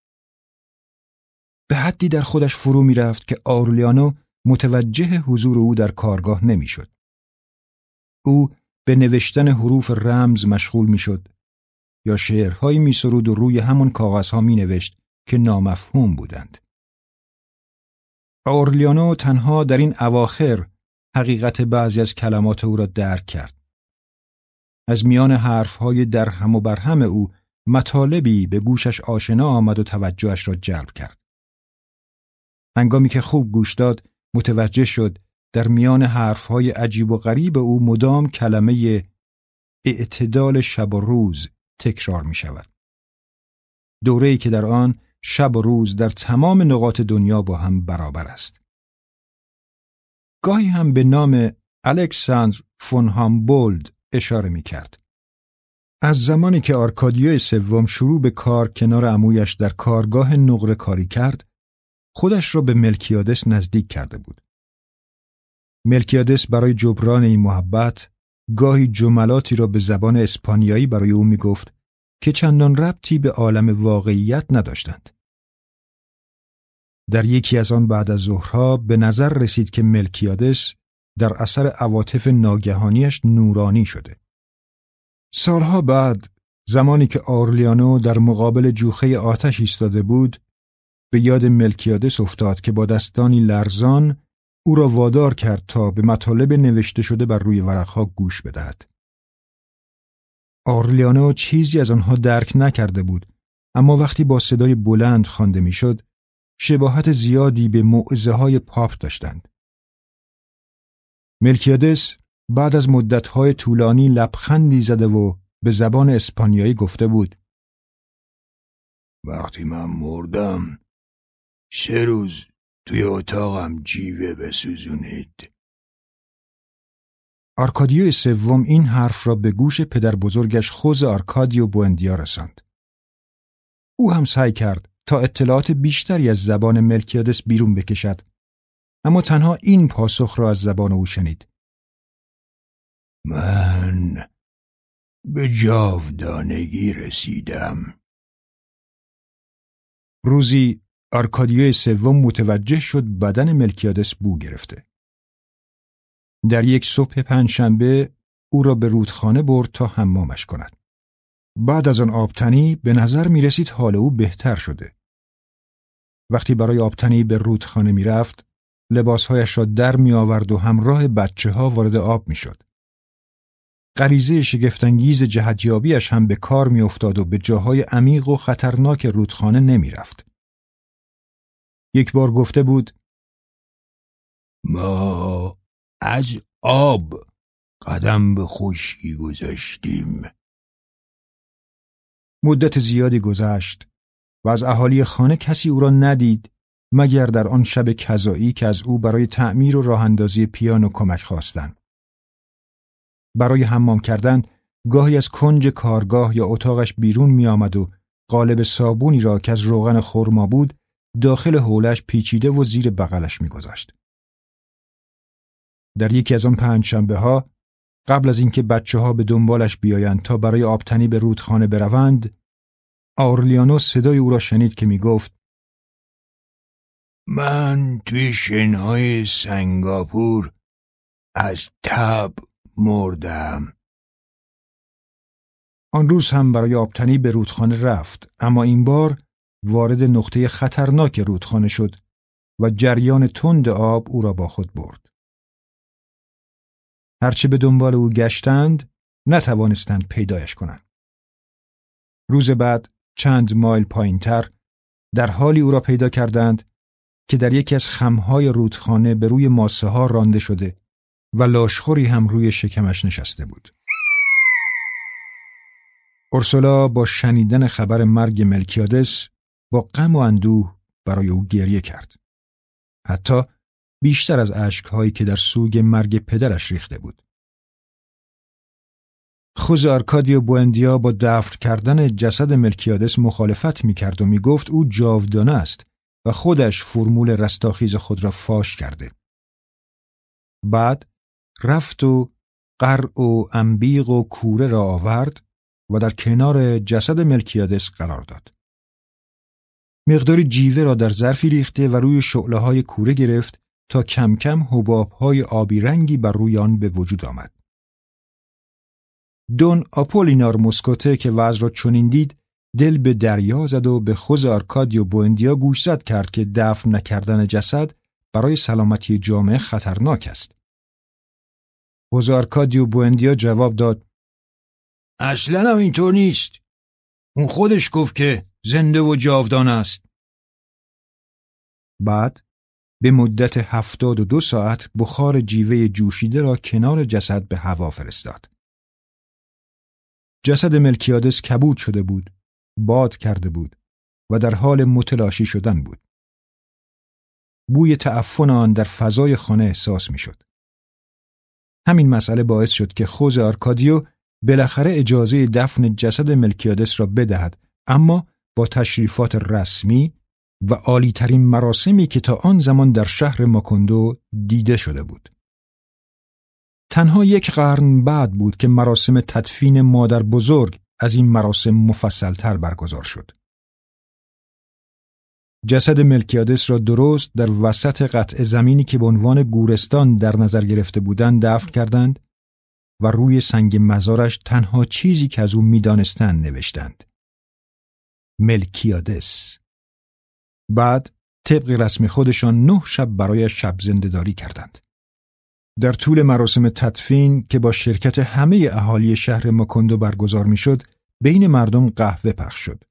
به 1.68 1.77
حدی 1.77 2.09
در 2.09 2.20
خودش 2.20 2.55
فرو 2.55 2.83
می 2.83 2.95
رفت 2.95 3.29
که 3.29 3.37
آرلیانو 3.45 4.12
متوجه 4.47 5.18
حضور 5.18 5.59
او 5.59 5.75
در 5.75 5.91
کارگاه 5.91 6.45
نمی‌شد. 6.45 6.89
او 8.25 8.49
به 8.87 8.97
نوشتن 8.97 9.49
حروف 9.49 9.91
رمز 9.91 10.47
مشغول 10.47 10.87
می‌شد 10.87 11.29
یا 12.07 12.16
شعرهایی 12.16 12.79
می 12.79 12.93
سرود 12.93 13.29
و 13.29 13.35
روی 13.35 13.59
همون 13.59 13.91
کاغذها 13.91 14.41
می 14.41 14.57
نوشت 14.57 14.99
که 15.29 15.39
نامفهوم 15.39 16.16
بودند. 16.16 16.59
اورلیانو 18.47 19.14
تنها 19.14 19.64
در 19.64 19.76
این 19.76 19.95
اواخر 20.01 20.66
حقیقت 21.16 21.62
بعضی 21.62 22.01
از 22.01 22.14
کلمات 22.14 22.64
او 22.64 22.76
را 22.76 22.86
درک 22.86 23.26
کرد. 23.26 23.55
از 24.88 25.07
میان 25.07 25.30
حرفهای 25.30 26.05
در 26.05 26.28
هم 26.28 26.55
و 26.55 26.61
برهم 26.61 27.03
او 27.03 27.28
مطالبی 27.68 28.47
به 28.47 28.61
گوشش 28.61 29.01
آشنا 29.01 29.49
آمد 29.49 29.78
و 29.78 29.82
توجهش 29.82 30.49
را 30.49 30.55
جلب 30.55 30.90
کرد. 30.90 31.18
هنگامی 32.76 33.09
که 33.09 33.20
خوب 33.20 33.53
گوش 33.53 33.74
داد 33.74 34.03
متوجه 34.36 34.84
شد 34.84 35.18
در 35.55 35.68
میان 35.68 36.03
حرفهای 36.03 36.70
عجیب 36.70 37.11
و 37.11 37.18
غریب 37.18 37.59
او 37.59 37.84
مدام 37.84 38.28
کلمه 38.28 39.05
اعتدال 39.86 40.61
شب 40.61 40.95
و 40.95 41.01
روز 41.01 41.51
تکرار 41.80 42.22
می 42.22 42.34
شود. 42.34 42.66
دوره‌ای 44.05 44.38
که 44.38 44.51
در 44.51 44.64
آن 44.64 44.99
شب 45.27 45.57
و 45.57 45.62
روز 45.62 45.97
در 45.97 46.11
تمام 46.11 46.62
نقاط 46.62 47.01
دنیا 47.01 47.43
با 47.43 47.57
هم 47.57 47.85
برابر 47.85 48.27
است. 48.27 48.61
گاهی 50.43 50.66
هم 50.66 50.93
به 50.93 51.05
نام 51.05 51.51
الکساندر 51.85 52.59
فون 52.81 53.09
هامبولد 53.09 53.93
اشاره 54.12 54.49
می 54.49 54.62
کرد. 54.62 55.01
از 56.03 56.16
زمانی 56.25 56.61
که 56.61 56.75
آرکادیو 56.75 57.39
سوم 57.39 57.87
شروع 57.87 58.20
به 58.20 58.31
کار 58.31 58.68
کنار 58.68 59.05
عمویش 59.05 59.55
در 59.55 59.68
کارگاه 59.68 60.37
نقره 60.37 60.75
کاری 60.75 61.07
کرد، 61.07 61.45
خودش 62.16 62.55
را 62.55 62.61
به 62.61 62.75
ملکیادس 62.75 63.47
نزدیک 63.49 63.89
کرده 63.89 64.18
بود. 64.18 64.41
ملکیادس 65.87 66.47
برای 66.47 66.75
جبران 66.75 67.25
این 67.25 67.41
محبت 67.41 68.11
گاهی 68.57 68.89
جملاتی 68.89 69.57
را 69.57 69.66
به 69.66 69.79
زبان 69.79 70.16
اسپانیایی 70.16 70.87
برای 70.87 71.11
او 71.11 71.25
می 71.25 71.37
گفت 71.37 71.75
که 72.22 72.33
چندان 72.33 72.77
ربطی 72.77 73.18
به 73.18 73.31
عالم 73.31 73.83
واقعیت 73.83 74.47
نداشتند. 74.51 75.13
در 77.11 77.24
یکی 77.24 77.59
از 77.59 77.72
آن 77.72 77.86
بعد 77.86 78.11
از 78.11 78.20
ظهرها 78.20 78.76
به 78.76 78.96
نظر 78.96 79.28
رسید 79.28 79.70
که 79.70 79.82
ملکیادس 79.82 80.74
در 81.18 81.42
اثر 81.42 81.66
عواطف 81.66 82.26
ناگهانیش 82.26 83.20
نورانی 83.24 83.84
شده. 83.84 84.16
سالها 85.34 85.80
بعد 85.82 86.28
زمانی 86.68 87.07
که 87.07 87.20
آرلیانو 87.20 87.98
در 87.98 88.18
مقابل 88.18 88.70
جوخه 88.70 89.18
آتش 89.18 89.61
ایستاده 89.61 90.02
بود 90.02 90.36
به 91.12 91.20
یاد 91.20 91.44
ملکیادس 91.44 92.20
افتاد 92.20 92.61
که 92.61 92.72
با 92.72 92.86
دستانی 92.86 93.40
لرزان 93.40 94.16
او 94.66 94.74
را 94.74 94.88
وادار 94.88 95.34
کرد 95.34 95.64
تا 95.68 95.90
به 95.90 96.02
مطالب 96.02 96.52
نوشته 96.52 97.02
شده 97.02 97.26
بر 97.26 97.38
روی 97.38 97.61
ورقها 97.61 98.05
گوش 98.05 98.42
بدهد. 98.42 98.82
آرلیانو 100.66 101.32
چیزی 101.32 101.80
از 101.80 101.90
آنها 101.90 102.16
درک 102.16 102.52
نکرده 102.55 103.02
بود 103.02 103.26
اما 103.74 103.96
وقتی 103.96 104.24
با 104.24 104.38
صدای 104.38 104.74
بلند 104.74 105.26
خوانده 105.26 105.61
می‌شد 105.61 106.02
شباهت 106.61 107.12
زیادی 107.12 107.68
به 107.68 107.82
موعظه 107.82 108.32
های 108.32 108.59
پاپ 108.59 108.94
داشتند. 109.00 109.48
ملکیادس 111.42 112.16
بعد 112.50 112.76
از 112.76 112.88
مدتهای 112.88 113.55
طولانی 113.55 114.09
لبخندی 114.09 114.82
زده 114.82 115.07
و 115.07 115.36
به 115.64 115.70
زبان 115.70 116.11
اسپانیایی 116.11 116.74
گفته 116.74 117.07
بود 117.07 117.36
وقتی 119.26 119.64
من 119.64 119.86
مردم 119.86 120.78
سه 121.72 122.05
روز 122.05 122.46
توی 122.86 123.02
اتاقم 123.02 123.82
جیوه 123.82 124.34
بسوزونید 124.34 125.55
آرکادیو 127.59 128.12
سوم 128.12 128.62
این 128.62 128.82
حرف 128.82 129.26
را 129.26 129.34
به 129.34 129.52
گوش 129.52 129.80
پدر 129.80 130.14
بزرگش 130.16 130.70
خوزه 130.70 131.03
آرکادیو 131.02 131.66
بوئندیا 131.66 132.14
رساند. 132.14 132.61
او 133.98 134.12
هم 134.12 134.24
سعی 134.24 134.52
کرد 134.52 134.93
تا 135.09 135.20
اطلاعات 135.20 135.70
بیشتری 135.70 136.28
از 136.28 136.44
زبان 136.44 136.80
ملکیادس 136.80 137.42
بیرون 137.42 137.74
بکشد. 137.74 138.20
اما 139.05 139.22
تنها 139.22 139.55
این 139.62 139.88
پاسخ 139.88 140.38
را 140.38 140.50
از 140.50 140.57
زبان 140.57 140.92
او 140.92 141.07
شنید. 141.07 141.48
من 143.26 144.28
به 145.24 145.48
جاودانگی 145.48 146.92
رسیدم. 146.92 148.00
روزی 150.24 150.80
آرکادیو 151.12 151.72
سوم 151.72 152.16
متوجه 152.26 152.80
شد 152.80 153.05
بدن 153.05 153.52
ملکیادس 153.52 154.14
بو 154.14 154.38
گرفته. 154.38 154.86
در 156.50 156.64
یک 156.64 156.84
صبح 156.84 157.22
پنجشنبه 157.22 158.14
او 158.52 158.62
را 158.62 158.74
به 158.74 158.88
رودخانه 158.88 159.42
برد 159.42 159.70
تا 159.72 159.86
حمامش 159.86 160.46
کند. 160.46 160.76
بعد 161.59 161.88
از 161.88 162.00
آن 162.00 162.11
آبتنی 162.11 162.76
به 162.76 162.92
نظر 162.92 163.28
می 163.28 163.40
رسید 163.40 163.68
حال 163.68 163.96
او 163.96 164.11
بهتر 164.11 164.57
شده. 164.57 164.96
وقتی 166.32 166.55
برای 166.55 166.78
آبتنی 166.78 167.24
به 167.24 167.38
رودخانه 167.38 167.92
می 167.92 168.05
رفت، 168.05 168.46
لباسهایش 168.92 169.59
را 169.59 169.64
در 169.64 169.96
می 169.96 170.12
آورد 170.12 170.52
و 170.52 170.59
همراه 170.59 171.09
بچه 171.09 171.50
ها 171.50 171.70
وارد 171.70 171.96
آب 171.96 172.28
می 172.28 172.34
شد. 172.34 172.62
غریزه 173.98 174.42
شگفتانگیز 174.42 175.22
جهتیابیش 175.22 176.12
هم 176.12 176.26
به 176.26 176.36
کار 176.36 176.68
می 176.68 176.80
افتاد 176.80 177.18
و 177.18 177.24
به 177.24 177.38
جاهای 177.38 177.82
عمیق 177.82 178.28
و 178.28 178.36
خطرناک 178.36 179.07
رودخانه 179.07 179.61
نمی 179.61 179.90
رفت. 179.90 180.26
یک 181.94 182.12
بار 182.12 182.30
گفته 182.30 182.62
بود 182.62 182.94
ما 184.64 185.59
از 186.02 186.42
آب 186.62 187.26
قدم 187.86 188.34
به 188.34 188.44
خشکی 188.46 189.14
گذاشتیم 189.14 190.22
مدت 192.45 192.78
زیادی 192.78 193.20
گذشت 193.20 193.88
و 194.45 194.49
از 194.49 194.62
اهالی 194.62 195.05
خانه 195.05 195.36
کسی 195.36 195.68
او 195.68 195.80
را 195.80 195.90
ندید 195.90 196.51
مگر 196.92 197.26
در 197.26 197.49
آن 197.49 197.64
شب 197.64 197.92
کذایی 197.92 198.53
که 198.53 198.66
از 198.66 198.82
او 198.82 198.99
برای 198.99 199.26
تعمیر 199.26 199.76
و 199.76 199.82
راه 199.82 200.01
اندازی 200.01 200.47
پیانو 200.47 200.88
کمک 200.92 201.22
خواستند. 201.22 201.80
برای 203.36 203.62
حمام 203.62 203.99
کردن 203.99 204.42
گاهی 204.90 205.16
از 205.16 205.28
کنج 205.28 205.66
کارگاه 205.66 206.36
یا 206.36 206.47
اتاقش 206.47 206.95
بیرون 206.95 207.30
می 207.30 207.47
آمد 207.47 207.76
و 207.76 207.90
قالب 208.30 208.62
صابونی 208.62 209.20
را 209.20 209.38
که 209.38 209.53
از 209.53 209.61
روغن 209.61 210.01
خرما 210.01 210.47
بود 210.47 210.74
داخل 211.20 211.59
حولش 211.59 212.03
پیچیده 212.03 212.51
و 212.51 212.64
زیر 212.64 212.90
بغلش 212.90 213.40
میگذاشت. 213.40 213.95
در 215.99 216.12
یکی 216.12 216.34
از 216.34 216.47
آن 216.47 216.55
پنج 216.55 216.84
شنبه 216.84 217.16
ها 217.16 217.51
قبل 218.09 218.28
از 218.28 218.38
اینکه 218.38 218.62
بچه 218.62 218.98
ها 218.98 219.12
به 219.12 219.24
دنبالش 219.24 219.76
بیایند 219.76 220.22
تا 220.22 220.36
برای 220.36 220.64
آبتنی 220.64 221.09
به 221.09 221.18
رودخانه 221.18 221.66
بروند، 221.66 222.36
آورلیانو 223.18 223.78
صدای 223.78 224.18
او 224.18 224.30
را 224.30 224.38
شنید 224.38 224.74
که 224.74 224.86
می 224.86 224.98
گفت 224.98 225.34
من 227.28 228.00
توی 228.07 228.32
شنهای 228.32 229.26
سنگاپور 229.26 230.52
از 231.34 231.70
تب 231.82 232.34
مردم 232.76 233.72
آن 235.92 236.09
روز 236.09 236.30
هم 236.30 236.52
برای 236.52 236.74
آبتنی 236.74 237.18
به 237.18 237.30
رودخانه 237.30 237.82
رفت 237.82 238.28
اما 238.38 238.62
این 238.62 238.84
بار 238.84 239.18
وارد 239.64 240.02
نقطه 240.02 240.48
خطرناک 240.48 241.20
رودخانه 241.20 241.68
شد 241.68 241.96
و 242.61 242.70
جریان 242.70 243.28
تند 243.28 243.68
آب 243.68 244.09
او 244.11 244.22
را 244.22 244.32
با 244.32 244.48
خود 244.48 244.72
برد. 244.74 245.03
هرچه 247.25 247.49
به 247.49 247.59
دنبال 247.59 247.95
او 247.95 248.11
گشتند 248.11 248.91
نتوانستند 249.29 250.09
پیدایش 250.09 250.55
کنند. 250.55 250.83
روز 252.31 252.51
بعد 252.51 252.89
چند 253.16 253.55
مایل 253.55 253.85
پایینتر 253.85 254.51
در 255.14 255.31
حالی 255.31 255.61
او 255.61 255.70
را 255.70 255.81
پیدا 255.81 256.09
کردند 256.09 256.62
که 257.29 257.37
در 257.37 257.53
یکی 257.53 257.75
از 257.75 257.89
خمهای 257.89 258.49
رودخانه 258.49 259.14
به 259.14 259.29
روی 259.29 259.49
ماسه 259.49 259.87
ها 259.87 260.07
رانده 260.07 260.39
شده 260.39 260.77
و 261.35 261.43
لاشخوری 261.43 262.05
هم 262.05 262.29
روی 262.29 262.53
شکمش 262.53 263.05
نشسته 263.05 263.45
بود. 263.45 263.75
اورسولا 266.33 266.89
با 266.89 267.05
شنیدن 267.05 267.66
خبر 267.66 268.05
مرگ 268.05 268.43
ملکیادس 268.43 269.29
با 269.72 269.81
غم 269.81 270.16
و 270.16 270.18
اندوه 270.18 270.77
برای 271.05 271.29
او 271.29 271.45
گریه 271.45 271.81
کرد. 271.81 272.14
حتی 273.07 273.43
بیشتر 274.05 274.40
از 274.40 274.50
اشکهایی 274.50 275.11
که 275.11 275.24
در 275.24 275.36
سوگ 275.36 275.78
مرگ 275.78 276.18
پدرش 276.18 276.72
ریخته 276.72 276.98
بود. 276.98 277.22
خوز 279.57 279.86
آرکادی 279.86 280.34
و 280.34 280.40
بوندیا 280.40 280.98
با 280.98 281.12
دفن 281.12 281.57
کردن 281.61 282.16
جسد 282.16 282.52
ملکیادس 282.52 283.18
مخالفت 283.18 283.84
می‌کرد 283.84 284.22
و 284.22 284.26
می‌گفت 284.26 284.70
او 284.70 284.84
جاودانه 284.84 285.52
است 285.52 285.86
و 286.26 286.32
خودش 286.32 286.82
فرمول 286.82 287.30
رستاخیز 287.30 287.94
خود 287.94 288.24
را 288.24 288.30
فاش 288.30 288.76
کرده. 288.76 289.11
بعد 290.64 291.09
رفت 291.62 292.05
و 292.05 292.32
قرع 292.80 293.20
و 293.20 293.44
انبیق 293.52 294.09
و 294.09 294.22
کوره 294.22 294.66
را 294.66 294.82
آورد 294.82 295.42
و 295.90 295.98
در 295.98 296.11
کنار 296.11 296.78
جسد 296.78 297.20
ملکیادس 297.20 297.90
قرار 297.90 298.22
داد. 298.22 298.52
مقداری 300.09 300.44
جیوه 300.44 300.82
را 300.82 300.94
در 300.94 301.11
ظرفی 301.11 301.48
ریخته 301.48 301.88
و 301.88 301.96
روی 301.96 302.22
شعله 302.22 302.59
های 302.59 302.82
کوره 302.82 303.12
گرفت 303.12 303.63
تا 303.91 304.03
کم 304.03 304.37
کم 304.37 304.62
حباب 304.62 305.12
های 305.12 305.43
آبی 305.43 305.80
رنگی 305.80 306.16
بر 306.16 306.32
روی 306.32 306.59
آن 306.59 306.78
به 306.78 306.89
وجود 306.89 307.24
آمد. 307.24 307.55
دون 309.59 309.85
آپولینار 309.93 310.57
مسکوته 310.57 311.16
که 311.16 311.30
وضع 311.30 311.61
را 311.61 311.68
چنین 311.68 312.09
دید 312.09 312.37
دل 312.78 312.99
به 312.99 313.14
دریا 313.14 313.66
زد 313.66 313.87
و 313.87 314.01
به 314.01 314.14
خوز 314.14 314.45
آرکادیو 314.45 315.05
بوندیا 315.05 315.57
گوشزد 315.57 316.03
کرد 316.03 316.30
که 316.30 316.45
دفن 316.45 316.97
نکردن 316.97 317.47
جسد 317.47 317.95
برای 318.35 318.57
سلامتی 318.57 319.18
جامعه 319.18 319.59
خطرناک 319.59 320.28
است. 320.30 320.53
خوز 322.12 322.30
آرکادیو 322.30 322.87
بوندیا 322.87 323.35
جواب 323.35 323.76
داد 323.76 324.07
اصلا 325.20 325.70
هم 325.70 325.78
اینطور 325.78 326.12
نیست. 326.12 326.53
اون 327.37 327.47
خودش 327.47 327.91
گفت 327.93 328.14
که 328.14 328.47
زنده 328.64 329.01
و 329.01 329.16
جاودان 329.16 329.68
است. 329.68 330.05
بعد 332.01 332.43
به 333.05 333.11
مدت 333.11 333.57
هفتاد 333.57 334.20
و 334.20 334.24
دو 334.24 334.40
ساعت 334.40 334.90
بخار 334.98 335.40
جیوه 335.40 335.88
جوشیده 335.88 336.42
را 336.42 336.57
کنار 336.57 337.05
جسد 337.05 337.48
به 337.48 337.57
هوا 337.57 337.90
فرستاد. 337.90 338.50
جسد 340.44 340.76
ملکیادس 340.76 341.40
کبود 341.42 341.76
شده 341.76 342.02
بود، 342.02 342.30
باد 342.78 343.16
کرده 343.16 343.50
بود 343.50 343.76
و 344.32 344.38
در 344.38 344.55
حال 344.55 344.84
متلاشی 344.84 345.46
شدن 345.46 345.82
بود. 345.82 345.98
بوی 347.68 347.96
تعفن 347.96 348.50
آن 348.50 348.72
در 348.72 348.84
فضای 348.84 349.36
خانه 349.36 349.64
احساس 349.64 350.11
می‌شد. 350.11 350.42
همین 351.88 352.09
مسئله 352.09 352.42
باعث 352.42 352.70
شد 352.70 352.92
که 352.92 353.07
خوز 353.07 353.38
آرکادیو 353.38 354.02
بالاخره 354.44 354.90
اجازه 354.94 355.46
دفن 355.46 355.96
جسد 355.96 356.30
ملکیادس 356.30 357.00
را 357.00 357.07
بدهد 357.07 357.59
اما 357.86 358.26
با 358.57 358.66
تشریفات 358.66 359.34
رسمی 359.34 360.14
و 360.62 360.74
عالیترین 360.74 361.46
مراسمی 361.46 362.07
که 362.07 362.20
تا 362.20 362.34
آن 362.34 362.59
زمان 362.59 362.92
در 362.92 363.05
شهر 363.05 363.44
ماکندو 363.44 364.16
دیده 364.46 364.76
شده 364.76 365.02
بود. 365.02 365.28
تنها 366.90 367.24
یک 367.24 367.50
قرن 367.50 368.05
بعد 368.05 368.32
بود 368.32 368.57
که 368.57 368.68
مراسم 368.68 369.20
تدفین 369.20 369.80
مادر 369.80 370.22
بزرگ 370.22 370.78
از 371.00 371.14
این 371.14 371.28
مراسم 371.28 371.70
مفصلتر 371.70 372.57
برگزار 372.57 373.02
شد. 373.02 373.30
جسد 375.66 376.00
ملکیادس 376.00 376.70
را 376.70 376.78
درست 376.78 377.30
در 377.36 377.50
وسط 377.50 378.02
قطع 378.02 378.42
زمینی 378.42 378.84
که 378.84 378.98
به 378.98 379.07
عنوان 379.07 379.42
گورستان 379.42 380.16
در 380.16 380.36
نظر 380.36 380.61
گرفته 380.61 381.00
بودند 381.00 381.46
دفن 381.46 381.70
کردند 381.70 382.20
و 383.02 383.07
روی 383.07 383.40
سنگ 383.40 383.76
مزارش 383.80 384.38
تنها 384.38 384.84
چیزی 384.84 385.28
که 385.28 385.42
از 385.42 385.55
او 385.55 385.62
می‌دانستند 385.62 386.46
نوشتند. 386.46 387.05
ملکیادس 388.40 389.59
بعد 390.70 391.10
طبق 391.46 391.70
رسم 391.70 392.06
خودشان 392.06 392.66
نه 392.66 392.82
شب 392.86 393.06
برای 393.06 393.48
شب 393.48 393.76
زندهداری 393.80 394.34
کردند. 394.34 394.78
در 395.80 395.92
طول 395.92 396.22
مراسم 396.22 396.68
تدفین 396.68 397.46
که 397.46 397.58
با 397.58 397.72
شرکت 397.72 398.18
همه 398.18 398.68
اهالی 398.72 399.16
شهر 399.16 399.50
ماکندو 399.50 399.98
برگزار 399.98 400.46
می‌شد، 400.46 400.82
بین 401.22 401.46
مردم 401.46 401.90
قهوه 401.90 402.32
پخش 402.32 402.58
شد. 402.58 402.84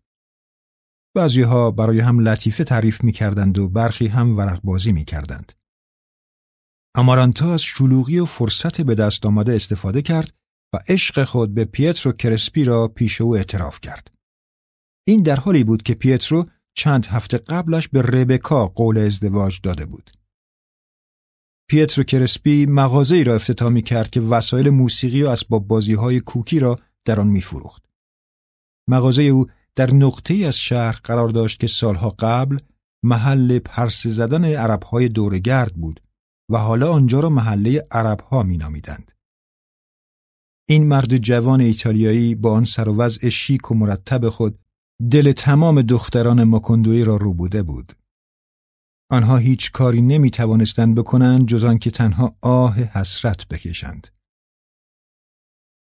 بعضیها 1.16 1.72
برای 1.72 2.00
هم 2.00 2.20
لطیفه 2.20 2.64
تعریف 2.64 3.04
می 3.04 3.12
کردند 3.12 3.58
و 3.58 3.70
برخی 3.70 4.08
هم 4.08 4.38
ورق 4.38 4.62
بازی 4.62 4.92
می 4.92 5.06
کردند. 5.06 5.52
امارانتا 6.96 7.54
از 7.54 7.62
شلوغی 7.62 8.20
و 8.20 8.26
فرصت 8.26 8.82
به 8.82 8.96
دست 8.96 9.26
آمده 9.26 9.56
استفاده 9.56 10.02
کرد 10.02 10.34
و 10.74 10.80
عشق 10.88 11.24
خود 11.24 11.54
به 11.54 11.66
پیترو 11.66 12.12
کرسپی 12.12 12.64
را 12.64 12.88
پیش 12.88 13.22
او 13.22 13.36
اعتراف 13.36 13.80
کرد. 13.82 14.12
این 15.08 15.24
در 15.24 15.36
حالی 15.36 15.64
بود 15.64 15.84
که 15.84 15.94
پیترو 15.94 16.46
چند 16.74 17.06
هفته 17.06 17.38
قبلش 17.38 17.88
به 17.88 18.02
ربکا 18.02 18.68
قول 18.68 18.98
ازدواج 18.98 19.60
داده 19.64 19.86
بود. 19.86 20.12
پیترو 21.70 22.04
کرسپی 22.04 22.66
مغازه 22.66 23.24
را 23.24 23.36
افتتاح 23.36 23.70
می 23.70 23.82
کرد 23.82 24.10
که 24.10 24.22
وسایل 24.22 24.70
موسیقی 24.70 25.24
و 25.24 25.28
اسباب 25.28 25.68
بازی 25.68 25.94
های 25.94 26.20
کوکی 26.20 26.60
را 26.60 26.80
در 27.06 27.20
آن 27.20 27.28
می 27.28 27.42
فروخت. 27.42 27.84
مغازه 28.90 29.24
او 29.24 29.46
در 29.76 29.94
نقطه 29.94 30.34
از 30.34 30.58
شهر 30.58 31.00
قرار 31.04 31.30
داشت 31.30 31.60
که 31.60 31.68
سالها 31.68 32.16
قبل 32.20 32.60
محل 33.04 33.60
پرس 33.60 34.08
زدن 34.08 34.46
عربهای 34.46 35.10
دورگرد 35.10 35.74
بود 35.74 36.02
و 36.50 36.58
حالا 36.58 36.94
آنجا 36.94 37.20
را 37.20 37.30
محله 37.30 37.88
عربها 37.92 38.44
می 38.44 38.58
نامیدند. 38.58 39.12
این 40.70 40.88
مرد 40.88 41.18
جوان 41.18 41.62
ایتالیایی 41.62 42.36
با 42.36 42.52
آن 42.52 42.66
سر 42.66 42.90
و 42.90 42.96
وضع 42.96 43.30
شیک 43.30 43.72
و 43.72 43.76
مرتب 43.76 44.30
خود 44.30 44.60
دل 45.12 45.32
تمام 45.32 45.82
دختران 45.82 46.44
ماکندوی 46.44 47.04
را 47.04 47.16
روبوده 47.16 47.64
بود. 47.64 47.94
آنها 49.12 49.38
هیچ 49.38 49.72
کاری 49.72 50.02
نمی 50.02 50.32
توانستند 50.32 50.96
بکنند 50.96 51.48
جز 51.48 51.64
آنکه 51.64 51.92
تنها 51.92 52.36
آه 52.42 52.78
حسرت 52.80 53.48
بکشند. 53.48 54.08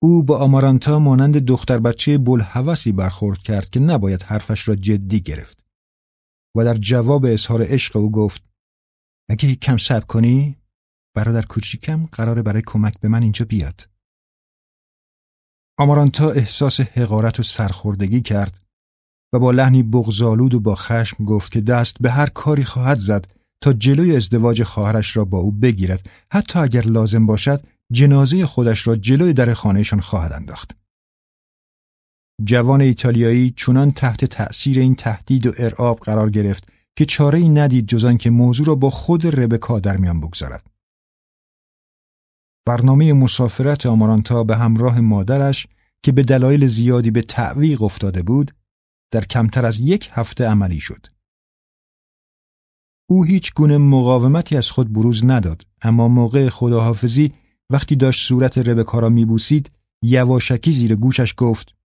او 0.03 0.24
با 0.24 0.38
آمارانتا 0.38 0.99
مانند 0.99 1.38
دختر 1.38 1.80
بچه 1.80 2.18
بلحوثی 2.18 2.91
برخورد 2.91 3.38
کرد 3.38 3.70
که 3.70 3.80
نباید 3.80 4.24
حرفش 4.24 4.68
را 4.68 4.76
جدی 4.76 5.22
گرفت 5.22 5.64
و 6.57 6.64
در 6.64 6.74
جواب 6.74 7.26
اظهار 7.26 7.64
عشق 7.64 7.97
او 7.97 8.12
گفت 8.12 8.43
اگه 9.30 9.55
کم 9.55 9.78
صبر 9.78 10.05
کنی 10.05 10.57
برادر 11.16 11.45
کوچیکم 11.45 12.05
قراره 12.05 12.41
برای 12.41 12.62
کمک 12.66 12.99
به 12.99 13.07
من 13.07 13.24
اینجا 13.24 13.45
بیاد. 13.45 13.89
آمارانتا 15.80 16.32
احساس 16.32 16.80
حقارت 16.80 17.39
و 17.39 17.43
سرخوردگی 17.43 18.22
کرد 18.22 18.61
و 19.34 19.39
با 19.39 19.51
لحنی 19.51 19.84
بغزالود 19.84 20.53
و 20.53 20.59
با 20.59 20.75
خشم 20.75 21.25
گفت 21.25 21.51
که 21.51 21.61
دست 21.61 21.97
به 21.99 22.11
هر 22.11 22.29
کاری 22.29 22.63
خواهد 22.63 22.99
زد 22.99 23.27
تا 23.61 23.73
جلوی 23.73 24.15
ازدواج 24.15 24.63
خواهرش 24.63 25.17
را 25.17 25.25
با 25.25 25.38
او 25.38 25.51
بگیرد 25.51 26.09
حتی 26.32 26.59
اگر 26.59 26.82
لازم 26.82 27.25
باشد 27.25 27.63
جنازه 27.91 28.45
خودش 28.45 28.88
را 28.88 28.95
جلوی 28.95 29.34
در 29.34 29.53
خانهشان 29.53 29.99
خواهد 29.99 30.34
انداخت. 30.34 30.75
جوان 32.43 32.82
ایتالیایی 32.82 33.53
چونان 33.55 33.91
تحت 33.91 34.25
تأثیر 34.25 34.79
این 34.79 34.95
تهدید 34.95 35.47
و 35.47 35.51
ارعاب 35.57 35.99
قرار 35.99 36.29
گرفت 36.29 36.71
که 36.95 37.05
چاره 37.05 37.39
ای 37.39 37.49
ندید 37.49 37.88
جز 37.88 38.17
که 38.17 38.29
موضوع 38.29 38.65
را 38.65 38.75
با 38.75 38.89
خود 38.89 39.39
ربکا 39.39 39.79
در 39.79 39.97
میان 39.97 40.21
بگذارد. 40.21 40.67
برنامه 42.65 43.13
مسافرت 43.13 43.86
آمارانتا 43.86 44.43
به 44.43 44.57
همراه 44.57 45.01
مادرش 45.01 45.67
که 46.03 46.11
به 46.11 46.23
دلایل 46.23 46.67
زیادی 46.67 47.11
به 47.11 47.21
تعویق 47.21 47.82
افتاده 47.82 48.23
بود 48.23 48.51
در 49.12 49.26
کمتر 49.26 49.66
از 49.66 49.80
یک 49.80 50.09
هفته 50.14 50.47
عملی 50.47 50.80
شد. 50.80 51.07
او 53.09 53.24
هیچ 53.24 53.53
گونه 53.53 53.78
مقاومتی 53.78 54.57
از 54.57 54.72
خود 54.72 54.93
بروز 54.93 55.26
نداد 55.26 55.68
اما 55.82 56.07
موقع 56.07 56.49
خداحافظی 56.49 57.34
وقتی 57.70 57.95
داشت 57.95 58.28
صورت 58.28 58.57
ربکا 58.57 58.99
را 58.99 59.09
میبوسید 59.09 59.72
یواشکی 60.03 60.74
زیر 60.74 60.95
گوشش 60.95 61.34
گفت 61.38 61.76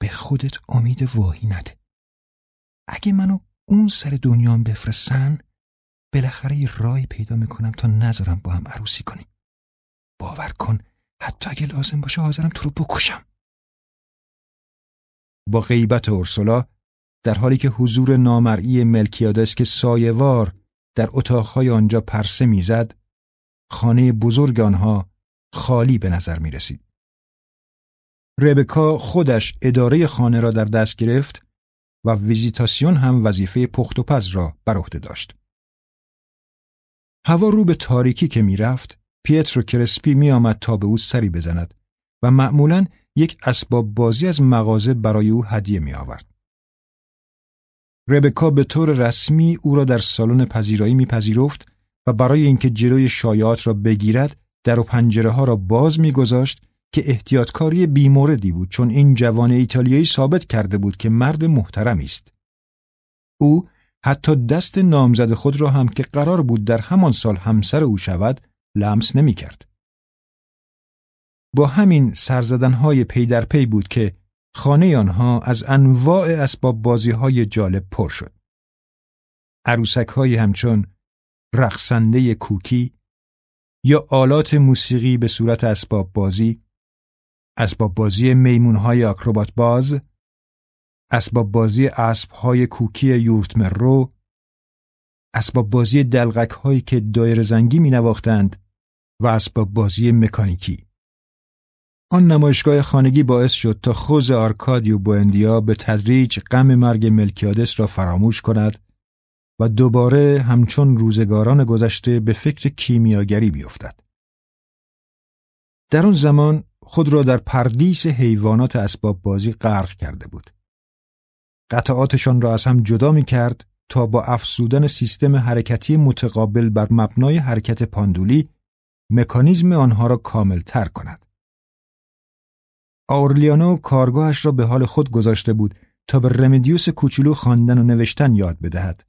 به 0.00 0.08
خودت 0.08 0.54
امید 0.68 1.16
واهی 1.16 1.48
نده. 1.48 1.78
اگه 2.88 3.12
منو 3.12 3.38
اون 3.68 3.88
سر 3.88 4.18
دنیام 4.22 4.62
بفرستن 4.62 5.38
بالاخره 6.14 6.76
رای 6.76 7.06
پیدا 7.06 7.36
می‌کنم 7.36 7.72
تا 7.72 7.88
نذارم 7.88 8.40
با 8.44 8.52
هم 8.52 8.68
عروسی 8.68 9.04
کنیم. 9.04 9.26
باور 10.20 10.52
کن 10.58 10.78
حتی 11.22 11.50
اگه 11.50 11.66
لازم 11.66 12.00
باشه 12.00 12.22
حاضرم 12.22 12.48
تو 12.48 12.62
رو 12.62 12.70
بکشم. 12.70 13.24
با 15.48 15.60
غیبت 15.60 16.08
اورسولا 16.08 16.64
در 17.24 17.34
حالی 17.34 17.56
که 17.56 17.68
حضور 17.68 18.16
نامرئی 18.16 18.84
ملکیادس 18.84 19.54
که 19.54 19.64
سایوار 19.64 20.54
در 20.96 21.08
اتاقهای 21.12 21.70
آنجا 21.70 22.00
پرسه 22.00 22.46
می‌زد 22.46 22.94
خانه 23.72 24.12
بزرگ 24.12 24.60
آنها 24.60 25.10
خالی 25.54 25.98
به 25.98 26.08
نظر 26.08 26.38
می 26.38 26.50
رسید. 26.50 26.84
ربکا 28.40 28.98
خودش 28.98 29.54
اداره 29.62 30.06
خانه 30.06 30.40
را 30.40 30.50
در 30.50 30.64
دست 30.64 30.96
گرفت 30.96 31.46
و 32.06 32.10
ویزیتاسیون 32.14 32.96
هم 32.96 33.26
وظیفه 33.26 33.66
پخت 33.66 33.98
و 33.98 34.02
پز 34.02 34.26
را 34.26 34.58
بر 34.64 34.76
عهده 34.76 34.98
داشت. 34.98 35.36
هوا 37.26 37.48
رو 37.48 37.64
به 37.64 37.74
تاریکی 37.74 38.28
که 38.28 38.42
می‌رفت، 38.42 39.00
پیترو 39.26 39.62
کرسپی 39.62 40.14
می 40.14 40.30
آمد 40.30 40.58
تا 40.60 40.76
به 40.76 40.86
او 40.86 40.96
سری 40.96 41.30
بزند 41.30 41.74
و 42.22 42.30
معمولا 42.30 42.86
یک 43.16 43.38
اسباب 43.42 43.94
بازی 43.94 44.26
از 44.26 44.42
مغازه 44.42 44.94
برای 44.94 45.30
او 45.30 45.44
هدیه 45.44 45.80
می 45.80 45.94
آورد. 45.94 46.34
ربکا 48.08 48.50
به 48.50 48.64
طور 48.64 48.92
رسمی 48.92 49.58
او 49.62 49.76
را 49.76 49.84
در 49.84 49.98
سالن 49.98 50.44
پذیرایی 50.44 50.94
میپذیرفت 50.94 51.68
و 52.06 52.12
برای 52.12 52.46
اینکه 52.46 52.70
جلوی 52.70 53.08
شایعات 53.08 53.66
را 53.66 53.72
بگیرد 53.74 54.36
در 54.64 54.80
و 54.80 54.82
پنجره 54.82 55.30
ها 55.30 55.44
را 55.44 55.56
باز 55.56 56.00
میگذاشت 56.00 56.62
که 56.92 57.02
احتیاطکاری 57.10 57.86
بیموردی 57.86 58.52
بود 58.52 58.68
چون 58.68 58.90
این 58.90 59.14
جوان 59.14 59.50
ایتالیایی 59.50 60.04
ثابت 60.04 60.44
کرده 60.44 60.78
بود 60.78 60.96
که 60.96 61.08
مرد 61.08 61.44
محترمی 61.44 62.04
است. 62.04 62.32
او 63.40 63.68
حتی 64.04 64.36
دست 64.36 64.78
نامزد 64.78 65.34
خود 65.34 65.60
را 65.60 65.70
هم 65.70 65.88
که 65.88 66.02
قرار 66.02 66.42
بود 66.42 66.64
در 66.64 66.78
همان 66.78 67.12
سال 67.12 67.36
همسر 67.36 67.84
او 67.84 67.98
شود 67.98 68.40
لمس 68.76 69.16
نمی 69.16 69.34
کرد. 69.34 69.73
با 71.54 71.66
همین 71.66 72.12
سرزدنهای 72.12 73.04
پی 73.04 73.26
در 73.26 73.44
پی 73.44 73.66
بود 73.66 73.88
که 73.88 74.16
خانه 74.54 74.96
آنها 74.96 75.40
از 75.40 75.64
انواع 75.68 76.28
اسباب 76.28 76.82
بازی 76.82 77.10
های 77.10 77.46
جالب 77.46 77.86
پر 77.90 78.08
شد. 78.08 78.32
عروسک 79.66 80.08
هایی 80.08 80.36
همچون 80.36 80.86
رقصنده 81.54 82.34
کوکی 82.34 82.94
یا 83.84 84.06
آلات 84.10 84.54
موسیقی 84.54 85.16
به 85.16 85.28
صورت 85.28 85.64
اسباب 85.64 86.12
بازی، 86.12 86.62
اسباب 87.58 87.94
بازی 87.94 88.34
میمون 88.34 88.76
های 88.76 89.04
آکروبات 89.04 89.54
باز، 89.54 90.00
اسباب 91.12 91.50
بازی 91.50 91.86
اسب 91.86 92.30
های 92.30 92.66
کوکی 92.66 93.18
یورتمه 93.18 93.56
رو، 93.56 94.12
اسباب 95.34 95.70
بازی 95.70 96.04
دلغک 96.04 96.50
هایی 96.50 96.80
که 96.80 97.00
دایر 97.00 97.42
زنگی 97.42 97.78
می 97.78 97.90
نواختند 97.90 98.62
و 99.22 99.26
اسباب 99.26 99.72
بازی 99.72 100.12
مکانیکی. 100.12 100.83
آن 102.14 102.26
نمایشگاه 102.26 102.82
خانگی 102.82 103.22
باعث 103.22 103.52
شد 103.52 103.78
تا 103.82 103.92
خوز 103.92 104.30
آرکادیو 104.30 104.98
بوندیا 104.98 105.60
به 105.60 105.74
تدریج 105.74 106.38
غم 106.50 106.74
مرگ 106.74 107.06
ملکیادس 107.06 107.80
را 107.80 107.86
فراموش 107.86 108.40
کند 108.40 108.78
و 109.60 109.68
دوباره 109.68 110.44
همچون 110.48 110.96
روزگاران 110.96 111.64
گذشته 111.64 112.20
به 112.20 112.32
فکر 112.32 112.68
کیمیاگری 112.68 113.50
بیفتد. 113.50 114.00
در 115.90 116.06
آن 116.06 116.12
زمان 116.12 116.64
خود 116.82 117.08
را 117.08 117.22
در 117.22 117.36
پردیس 117.36 118.06
حیوانات 118.06 118.76
اسباب 118.76 119.22
بازی 119.22 119.52
غرق 119.52 119.90
کرده 119.90 120.26
بود. 120.26 120.50
قطعاتشان 121.70 122.40
را 122.40 122.54
از 122.54 122.64
هم 122.64 122.82
جدا 122.82 123.12
می 123.12 123.24
کرد 123.24 123.66
تا 123.88 124.06
با 124.06 124.22
افزودن 124.22 124.86
سیستم 124.86 125.36
حرکتی 125.36 125.96
متقابل 125.96 126.68
بر 126.68 126.86
مبنای 126.90 127.38
حرکت 127.38 127.82
پاندولی 127.82 128.48
مکانیزم 129.10 129.72
آنها 129.72 130.06
را 130.06 130.16
کامل 130.16 130.60
تر 130.60 130.84
کند. 130.84 131.23
آورلیانو 133.08 133.76
کارگاهش 133.76 134.44
را 134.44 134.52
به 134.52 134.64
حال 134.64 134.86
خود 134.86 135.10
گذاشته 135.10 135.52
بود 135.52 135.74
تا 136.08 136.20
به 136.20 136.28
رمدیوس 136.28 136.88
کوچولو 136.88 137.34
خواندن 137.34 137.78
و 137.78 137.82
نوشتن 137.82 138.34
یاد 138.34 138.58
بدهد. 138.60 139.04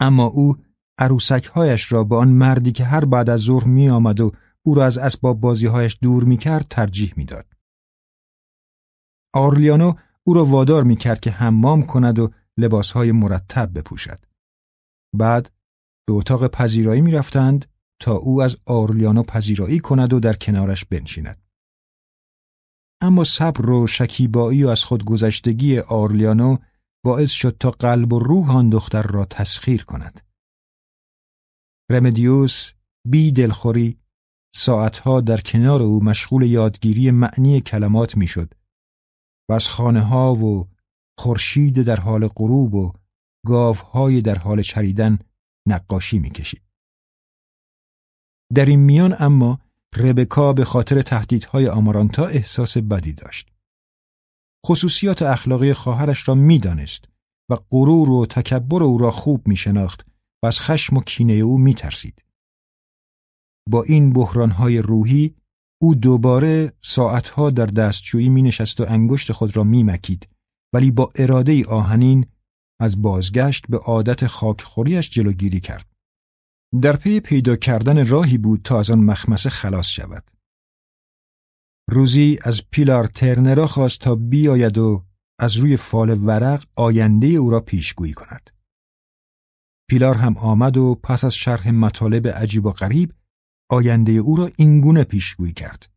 اما 0.00 0.24
او 0.24 0.56
عروسکهایش 0.98 1.92
را 1.92 2.04
به 2.04 2.16
آن 2.16 2.28
مردی 2.28 2.72
که 2.72 2.84
هر 2.84 3.04
بعد 3.04 3.30
از 3.30 3.40
ظهر 3.40 3.64
می 3.64 3.88
آمد 3.88 4.20
و 4.20 4.32
او 4.62 4.74
را 4.74 4.84
از 4.84 4.98
اسباب 4.98 5.40
بازیهایش 5.40 5.98
دور 6.02 6.24
می 6.24 6.36
کرد 6.36 6.66
ترجیح 6.70 7.12
می 7.16 7.24
داد. 7.24 7.46
آرلیانو 9.34 9.92
او 10.24 10.34
را 10.34 10.44
وادار 10.44 10.84
می 10.84 10.96
کرد 10.96 11.20
که 11.20 11.30
حمام 11.30 11.82
کند 11.82 12.18
و 12.18 12.30
لباسهای 12.56 13.12
مرتب 13.12 13.78
بپوشد. 13.78 14.18
بعد 15.14 15.50
به 16.06 16.12
اتاق 16.12 16.46
پذیرایی 16.46 17.00
می 17.00 17.12
رفتند 17.12 17.66
تا 18.00 18.12
او 18.12 18.42
از 18.42 18.56
آرلیانو 18.66 19.22
پذیرایی 19.22 19.78
کند 19.78 20.12
و 20.12 20.20
در 20.20 20.32
کنارش 20.32 20.84
بنشیند. 20.84 21.43
اما 23.04 23.24
صبر 23.24 23.70
و 23.70 23.86
شکیبایی 23.86 24.64
و 24.64 24.68
از 24.68 24.84
خودگذشتگی 24.84 25.78
آرلیانو 25.78 26.56
باعث 27.04 27.30
شد 27.30 27.56
تا 27.60 27.70
قلب 27.70 28.12
و 28.12 28.18
روح 28.18 28.56
آن 28.56 28.70
دختر 28.70 29.02
را 29.02 29.24
تسخیر 29.24 29.84
کند. 29.84 30.20
رمدیوس 31.90 32.72
بی 33.08 33.32
دلخوری 33.32 33.98
ساعتها 34.54 35.20
در 35.20 35.40
کنار 35.40 35.82
او 35.82 36.04
مشغول 36.04 36.42
یادگیری 36.42 37.10
معنی 37.10 37.60
کلمات 37.60 38.16
می‌شد 38.16 38.54
و 39.50 39.52
از 39.52 39.68
خانه 39.68 40.00
ها 40.00 40.34
و 40.34 40.68
خورشید 41.18 41.82
در 41.82 42.00
حال 42.00 42.28
غروب 42.28 42.74
و 42.74 42.92
گاوهای 43.46 44.20
در 44.20 44.38
حال 44.38 44.62
چریدن 44.62 45.18
نقاشی 45.68 46.18
می‌کشید. 46.18 46.62
در 48.54 48.64
این 48.64 48.80
میان 48.80 49.14
اما 49.18 49.60
ربکا 49.96 50.52
به 50.52 50.64
خاطر 50.64 51.02
تهدیدهای 51.02 51.68
آمارانتا 51.68 52.26
احساس 52.26 52.78
بدی 52.78 53.12
داشت. 53.12 53.48
خصوصیات 54.66 55.22
اخلاقی 55.22 55.72
خواهرش 55.72 56.28
را 56.28 56.34
می‌دانست 56.34 57.08
و 57.50 57.56
غرور 57.70 58.10
و 58.10 58.26
تکبر 58.26 58.82
او 58.82 58.98
را 58.98 59.10
خوب 59.10 59.48
می 59.48 59.56
شناخت 59.56 60.06
و 60.42 60.46
از 60.46 60.60
خشم 60.60 60.96
و 60.96 61.00
کینه 61.00 61.32
او 61.32 61.58
می 61.58 61.74
ترسید. 61.74 62.24
با 63.70 63.82
این 63.82 64.12
بحرانهای 64.12 64.78
روحی 64.78 65.34
او 65.82 65.94
دوباره 65.94 66.72
ساعتها 66.80 67.50
در 67.50 67.66
دستشویی 67.66 68.28
می 68.28 68.42
نشست 68.42 68.80
و 68.80 68.84
انگشت 68.88 69.32
خود 69.32 69.56
را 69.56 69.64
می 69.64 69.82
مکید 69.82 70.28
ولی 70.74 70.90
با 70.90 71.12
اراده 71.14 71.66
آهنین 71.66 72.26
از 72.80 73.02
بازگشت 73.02 73.64
به 73.68 73.78
عادت 73.78 74.26
خاکخوریش 74.26 75.10
جلوگیری 75.10 75.60
کرد. 75.60 75.93
در 76.82 76.96
پی 76.96 77.20
پیدا 77.20 77.56
کردن 77.56 78.06
راهی 78.06 78.38
بود 78.38 78.60
تا 78.64 78.80
از 78.80 78.90
آن 78.90 78.98
مخمسه 78.98 79.50
خلاص 79.50 79.86
شود. 79.86 80.30
روزی 81.90 82.38
از 82.42 82.62
پیلار 82.70 83.06
ترنرا 83.06 83.66
خواست 83.66 84.00
تا 84.00 84.14
بیاید 84.14 84.78
و 84.78 85.04
از 85.38 85.56
روی 85.56 85.76
فال 85.76 86.26
ورق 86.26 86.64
آینده 86.76 87.26
او 87.26 87.50
را 87.50 87.60
پیشگویی 87.60 88.12
کند. 88.12 88.50
پیلار 89.90 90.14
هم 90.14 90.36
آمد 90.38 90.76
و 90.76 90.94
پس 90.94 91.24
از 91.24 91.34
شرح 91.34 91.70
مطالب 91.70 92.28
عجیب 92.28 92.66
و 92.66 92.70
غریب 92.70 93.12
آینده 93.70 94.12
او 94.12 94.36
را 94.36 94.50
اینگونه 94.56 95.04
پیشگویی 95.04 95.52
کرد. 95.52 95.92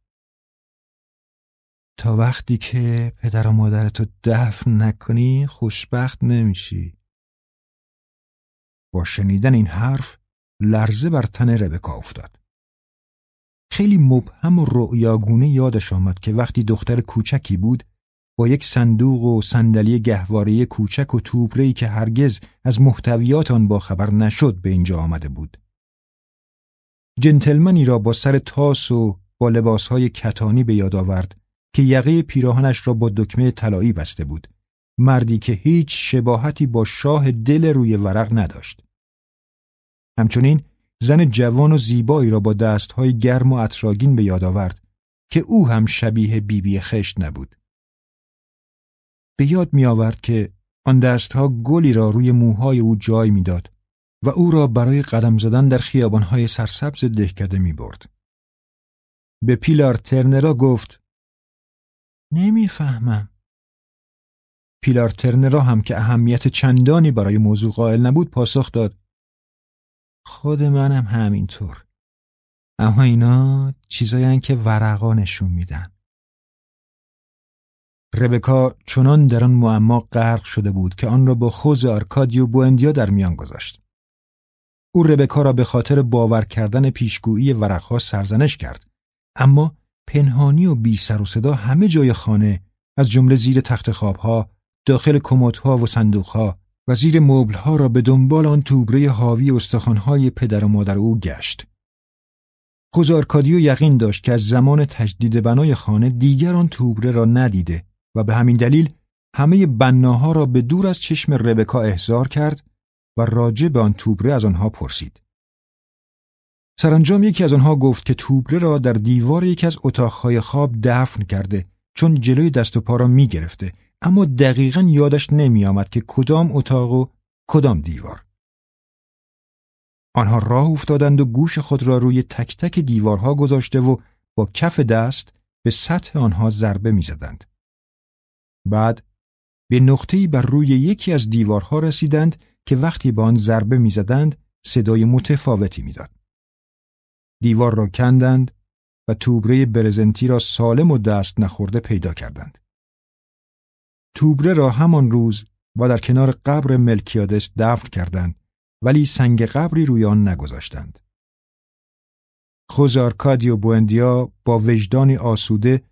تا 2.00 2.16
وقتی 2.16 2.58
که 2.58 3.14
پدر 3.18 3.48
و 3.48 3.52
مادرتو 3.52 4.06
دفن 4.24 4.82
نکنی 4.82 5.48
خوشبخت 5.48 6.24
نمیشی. 6.24 6.98
با 8.94 9.04
شنیدن 9.04 9.54
این 9.54 9.68
حرف 9.68 10.18
لرزه 10.62 11.10
بر 11.10 11.24
تن 11.24 11.50
ربکا 11.50 11.94
افتاد. 11.94 12.40
خیلی 13.72 13.98
مبهم 13.98 14.60
و 14.60 14.66
رؤیاگونه 14.66 15.50
یادش 15.50 15.94
آمد 15.94 16.20
که 16.20 16.34
وقتی 16.34 16.64
دختر 16.64 17.02
کوچکی 17.02 17.58
بود 17.58 17.84
با 18.38 18.48
یک 18.48 18.64
صندوق 18.64 19.24
و 19.24 19.42
صندلی 19.42 20.00
گهواره 20.00 20.66
کوچک 20.66 21.14
و 21.14 21.20
توبرهی 21.20 21.74
که 21.74 21.88
هرگز 21.88 22.40
از 22.64 22.82
محتویات 22.82 23.52
آن 23.52 23.68
با 23.68 23.80
خبر 23.80 24.12
نشد 24.12 24.62
به 24.62 24.70
اینجا 24.70 25.00
آمده 25.00 25.30
بود. 25.30 25.58
جنتلمنی 27.20 27.86
را 27.86 28.00
با 28.00 28.14
سر 28.14 28.40
تاس 28.40 28.92
و 28.92 29.20
با 29.38 29.50
لباسهای 29.50 30.10
کتانی 30.10 30.64
به 30.64 30.76
یاد 30.76 30.96
آورد 30.96 31.38
که 31.76 31.82
یقه 31.82 32.22
پیراهنش 32.22 32.88
را 32.88 32.94
با 32.94 33.10
دکمه 33.10 33.52
طلایی 33.52 33.94
بسته 33.94 34.26
بود. 34.26 34.48
مردی 34.98 35.38
که 35.38 35.54
هیچ 35.54 35.88
شباهتی 36.12 36.66
با 36.66 36.86
شاه 36.86 37.32
دل 37.32 37.66
روی 37.66 37.96
ورق 37.96 38.38
نداشت. 38.38 38.87
همچنین 40.18 40.64
زن 41.02 41.26
جوان 41.26 41.72
و 41.72 41.78
زیبایی 41.78 42.30
را 42.30 42.40
با 42.40 42.54
دستهای 42.54 43.18
گرم 43.18 43.54
و 43.54 43.56
اطراگین 43.56 44.16
به 44.16 44.24
یاد 44.24 44.44
آورد 44.44 44.82
که 45.32 45.40
او 45.40 45.68
هم 45.68 45.86
شبیه 45.86 46.40
بیبی 46.40 46.62
بی 46.62 46.80
خشت 46.80 47.22
نبود. 47.22 47.56
به 49.38 49.46
یاد 49.46 49.74
می 49.74 49.86
آورد 49.86 50.22
که 50.22 50.54
آن 50.86 51.00
دستها 51.00 51.48
گلی 51.48 51.94
را 51.94 52.10
روی 52.10 52.32
موهای 52.32 52.80
او 52.80 52.96
جای 52.96 53.30
می‌داد 53.30 53.72
و 54.24 54.30
او 54.30 54.52
را 54.52 54.68
برای 54.68 55.02
قدم 55.02 55.38
زدن 55.38 55.68
در 55.68 55.78
خیابانهای 55.78 56.48
سرسبز 56.48 57.06
دهکده 57.06 57.60
می 57.60 57.74
برد. 57.74 58.10
به 59.44 59.56
پیلار 59.56 59.96
ترنرا 59.96 60.54
گفت 60.54 61.02
نمی‌فهمم. 62.34 63.30
پیلار 64.84 65.10
ترنرا 65.10 65.62
هم 65.62 65.82
که 65.82 65.98
اهمیت 65.98 66.48
چندانی 66.48 67.12
برای 67.12 67.38
موضوع 67.38 67.72
قائل 67.72 68.06
نبود 68.06 68.32
پاسخ 68.32 68.72
داد 68.72 68.98
خود 70.28 70.64
منم 70.64 71.06
همینطور. 71.06 71.86
اما 72.80 73.02
اینا 73.02 73.74
چیزایی 73.88 74.40
که 74.40 74.56
ورقا 74.56 75.14
نشون 75.14 75.50
میدن. 75.50 75.86
ربکا 78.14 78.76
چنان 78.86 79.28
در 79.28 79.44
آن 79.44 79.52
معما 79.52 80.00
غرق 80.00 80.44
شده 80.44 80.72
بود 80.72 80.96
که 80.96 81.08
آن 81.08 81.28
را 81.28 81.36
با 81.36 81.50
خوز 81.50 81.86
آرکادیو 81.86 82.48
بوندیا 82.48 82.92
در 82.92 83.10
میان 83.10 83.36
گذاشت. 83.36 83.82
او 84.96 85.04
ربکا 85.04 85.42
را 85.42 85.54
به 85.54 85.64
خاطر 85.64 86.02
باور 86.02 86.46
کردن 86.46 86.90
پیشگویی 86.90 87.54
ورقها 87.54 88.00
سرزنش 88.00 88.58
کرد. 88.58 88.88
اما 89.36 89.78
پنهانی 90.08 90.66
و 90.66 90.76
بی 90.76 90.96
سر 90.96 91.22
و 91.22 91.26
صدا 91.26 91.54
همه 91.54 91.88
جای 91.88 92.14
خانه 92.14 92.64
از 92.98 93.10
جمله 93.10 93.36
زیر 93.36 93.62
تخت 93.62 93.92
خوابها 93.92 94.50
داخل 94.88 95.20
کمدها 95.20 95.78
و 95.78 95.86
صندوقها 95.86 96.60
و 96.88 96.96
زیر 96.96 97.20
مبلها 97.20 97.76
را 97.76 97.90
به 97.90 98.02
دنبال 98.02 98.46
آن 98.46 98.62
توبره 98.62 99.10
حاوی 99.10 99.52
استخوانهای 99.52 100.30
پدر 100.30 100.64
و 100.64 100.68
مادر 100.68 100.98
او 100.98 101.20
گشت 101.20 101.68
خوزارکادیو 102.94 103.60
یقین 103.60 103.98
داشت 103.98 104.24
که 104.24 104.34
از 104.34 104.48
زمان 104.48 104.86
تجدید 104.86 105.44
بنای 105.44 105.76
خانه 105.76 106.10
دیگر 106.10 106.54
آن 106.54 106.68
توبره 106.68 107.12
را 107.12 107.26
ندیده 107.26 107.84
و 108.16 108.24
به 108.24 108.36
همین 108.36 108.58
دلیل 108.58 108.90
همه 109.36 109.66
بناها 109.66 110.32
را 110.32 110.46
به 110.46 110.62
دور 110.62 110.88
از 110.88 111.00
چشم 111.00 111.34
ربکا 111.34 111.82
احضار 111.82 112.28
کرد 112.28 112.64
و 113.18 113.22
راجع 113.22 113.68
به 113.68 113.80
آن 113.80 113.94
توبره 113.94 114.34
از 114.34 114.46
آنها 114.46 114.70
پرسید. 114.70 115.22
سرانجام 116.80 117.24
یکی 117.24 117.44
از 117.44 117.54
آنها 117.54 117.76
گفت 117.76 118.06
که 118.06 118.14
توبره 118.14 118.58
را 118.58 118.78
در 118.78 118.94
دیوار 118.94 119.44
یکی 119.44 119.68
از 119.68 119.78
اتاقهای 119.84 120.40
خواب 120.40 120.76
دفن 120.84 121.24
کرده 121.24 121.66
چون 121.96 122.16
جلوی 122.16 122.50
دست 122.50 122.78
و 122.78 122.82
پا 122.82 122.96
را 122.96 123.08
می 123.08 123.28
گرفته 123.28 123.74
اما 124.02 124.26
دقیقا 124.26 124.82
یادش 124.82 125.34
نمی 125.34 125.66
آمد 125.66 125.90
که 125.90 126.04
کدام 126.08 126.56
اتاق 126.56 126.92
و 126.92 127.08
کدام 127.50 127.82
دیوار. 127.82 128.26
آنها 130.16 130.38
راه 130.38 130.70
افتادند 130.70 131.22
و 131.22 131.26
گوش 131.26 131.60
خود 131.60 131.84
را 131.84 131.98
روی 131.98 132.24
تک 132.24 132.58
تک 132.58 132.80
دیوارها 132.80 133.36
گذاشته 133.36 133.80
و 133.80 133.98
با 134.38 134.50
کف 134.54 134.80
دست 134.80 135.34
به 135.66 135.72
سطح 135.72 136.20
آنها 136.20 136.50
ضربه 136.50 136.92
می 136.92 137.02
زدند. 137.02 137.44
بعد 138.68 139.04
به 139.70 139.80
نقطه‌ای 139.80 140.28
بر 140.28 140.42
روی 140.42 140.68
یکی 140.68 141.14
از 141.14 141.30
دیوارها 141.30 141.80
رسیدند 141.80 142.44
که 142.66 142.76
وقتی 142.76 143.12
به 143.12 143.22
آن 143.22 143.38
ضربه 143.38 143.78
می‌زدند 143.78 144.36
صدای 144.66 145.06
متفاوتی 145.06 145.82
می‌داد. 145.82 146.12
دیوار 147.42 147.76
را 147.76 147.88
کندند 147.88 148.52
و 149.10 149.14
توبره 149.14 149.66
برزنتی 149.66 150.28
را 150.28 150.40
سالم 150.40 150.92
و 150.92 150.98
دست 150.98 151.40
نخورده 151.40 151.80
پیدا 151.80 152.14
کردند. 152.14 152.58
توبره 154.18 154.54
را 154.54 154.70
همان 154.70 155.12
روز 155.12 155.46
و 155.80 155.88
در 155.88 155.98
کنار 155.98 156.32
قبر 156.32 156.78
ملکیادس 156.78 157.50
دفن 157.58 157.88
کردند 157.88 158.36
ولی 158.84 159.06
سنگ 159.06 159.46
قبری 159.46 159.86
روی 159.86 160.06
آن 160.06 160.28
نگذاشتند. 160.28 161.00
خوزارکادی 162.70 163.50
و 163.50 163.58
بوندیا 163.58 164.32
با 164.46 164.60
وجدانی 164.60 165.18
آسوده 165.18 165.84